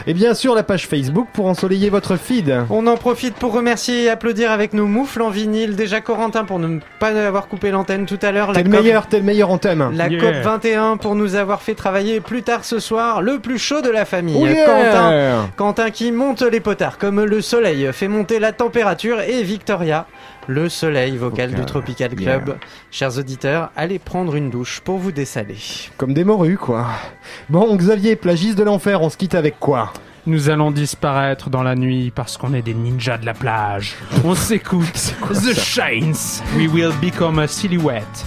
Et 0.08 0.14
bien 0.14 0.34
sûr, 0.34 0.56
la 0.56 0.64
page 0.64 0.88
Facebook 0.88 1.28
pour 1.34 1.48
ensoleiller 1.48 1.90
votre 1.90 2.18
feed. 2.18 2.54
On 2.70 2.86
en 2.88 2.98
profite 2.98 3.36
pour 3.36 3.54
remercier 3.54 4.04
et 4.04 4.10
applaudir 4.10 4.52
avec 4.52 4.74
nos 4.74 4.86
moufles 4.86 5.22
en 5.22 5.30
vinyle. 5.30 5.76
Déjà 5.76 6.02
Corentin 6.02 6.44
pour 6.44 6.60
ne 6.60 6.80
pas 7.00 7.10
avoir 7.10 7.48
coupé 7.48 7.72
l'antenne 7.72 8.06
tout 8.06 8.20
à 8.22 8.32
l'heure. 8.32 8.52
La 8.52 8.62
T'es 8.62 8.64
le 8.64 8.72
COP 8.72 8.82
meilleur, 8.82 9.08
t'es 9.08 9.18
le 9.18 9.24
meilleur 9.24 9.50
en 9.50 9.58
thème. 9.58 9.92
La 9.94 10.04
Yeah. 10.14 10.20
COP 10.20 10.44
21 10.44 10.98
pour 10.98 11.16
nous 11.16 11.36
avoir 11.36 11.62
fait 11.62 11.74
travailler 11.74 12.20
plus 12.20 12.44
tard 12.44 12.66
ce 12.66 12.78
soir 12.78 13.22
le 13.22 13.40
plus 13.40 13.58
chaud 13.58 13.82
de 13.82 13.90
la 13.90 14.06
famille. 14.06 14.38
Oh 14.38 14.46
yeah 14.46 14.66
Quentin, 14.66 15.50
Quentin 15.56 15.90
qui 15.90 16.12
monte 16.12 16.44
les 16.44 16.60
potards 16.60 16.98
comme 17.00 17.24
le 17.24 17.42
soleil 17.42 17.90
fait 17.94 18.08
monter 18.08 18.38
la 18.38 18.52
température 18.52 18.83
et 19.28 19.44
Victoria, 19.44 20.08
le 20.48 20.70
soleil 20.70 21.18
vocal 21.18 21.54
du 21.54 21.66
Tropical 21.66 22.12
Yeah. 22.20 22.40
Club. 22.40 22.58
Chers 22.92 23.18
auditeurs, 23.18 23.72
allez 23.76 24.00
prendre 24.00 24.36
une 24.36 24.50
douche 24.50 24.82
pour 24.82 24.98
vous 24.98 25.12
dessaler. 25.12 25.58
Comme 25.98 26.14
des 26.14 26.24
morues, 26.24 26.58
quoi. 26.58 26.88
Bon, 27.50 27.76
Xavier, 27.76 28.16
plagiste 28.16 28.58
de 28.58 28.64
l'enfer, 28.64 29.02
on 29.02 29.10
se 29.10 29.18
quitte 29.18 29.36
avec 29.36 29.60
quoi? 29.60 29.94
Nous 30.26 30.50
allons 30.50 30.72
disparaître 30.72 31.50
dans 31.50 31.64
la 31.64 31.76
nuit 31.76 32.12
parce 32.16 32.38
qu'on 32.38 32.54
est 32.54 32.62
des 32.62 32.74
ninjas 32.74 33.18
de 33.18 33.26
la 33.26 33.34
plage. 33.34 33.96
On 34.24 34.36
s'écoute. 34.36 35.16
The 35.32 35.54
Shines. 35.54 36.42
We 36.58 36.68
will 36.68 36.94
become 37.02 37.40
a 37.40 37.48
silhouette. 37.48 38.26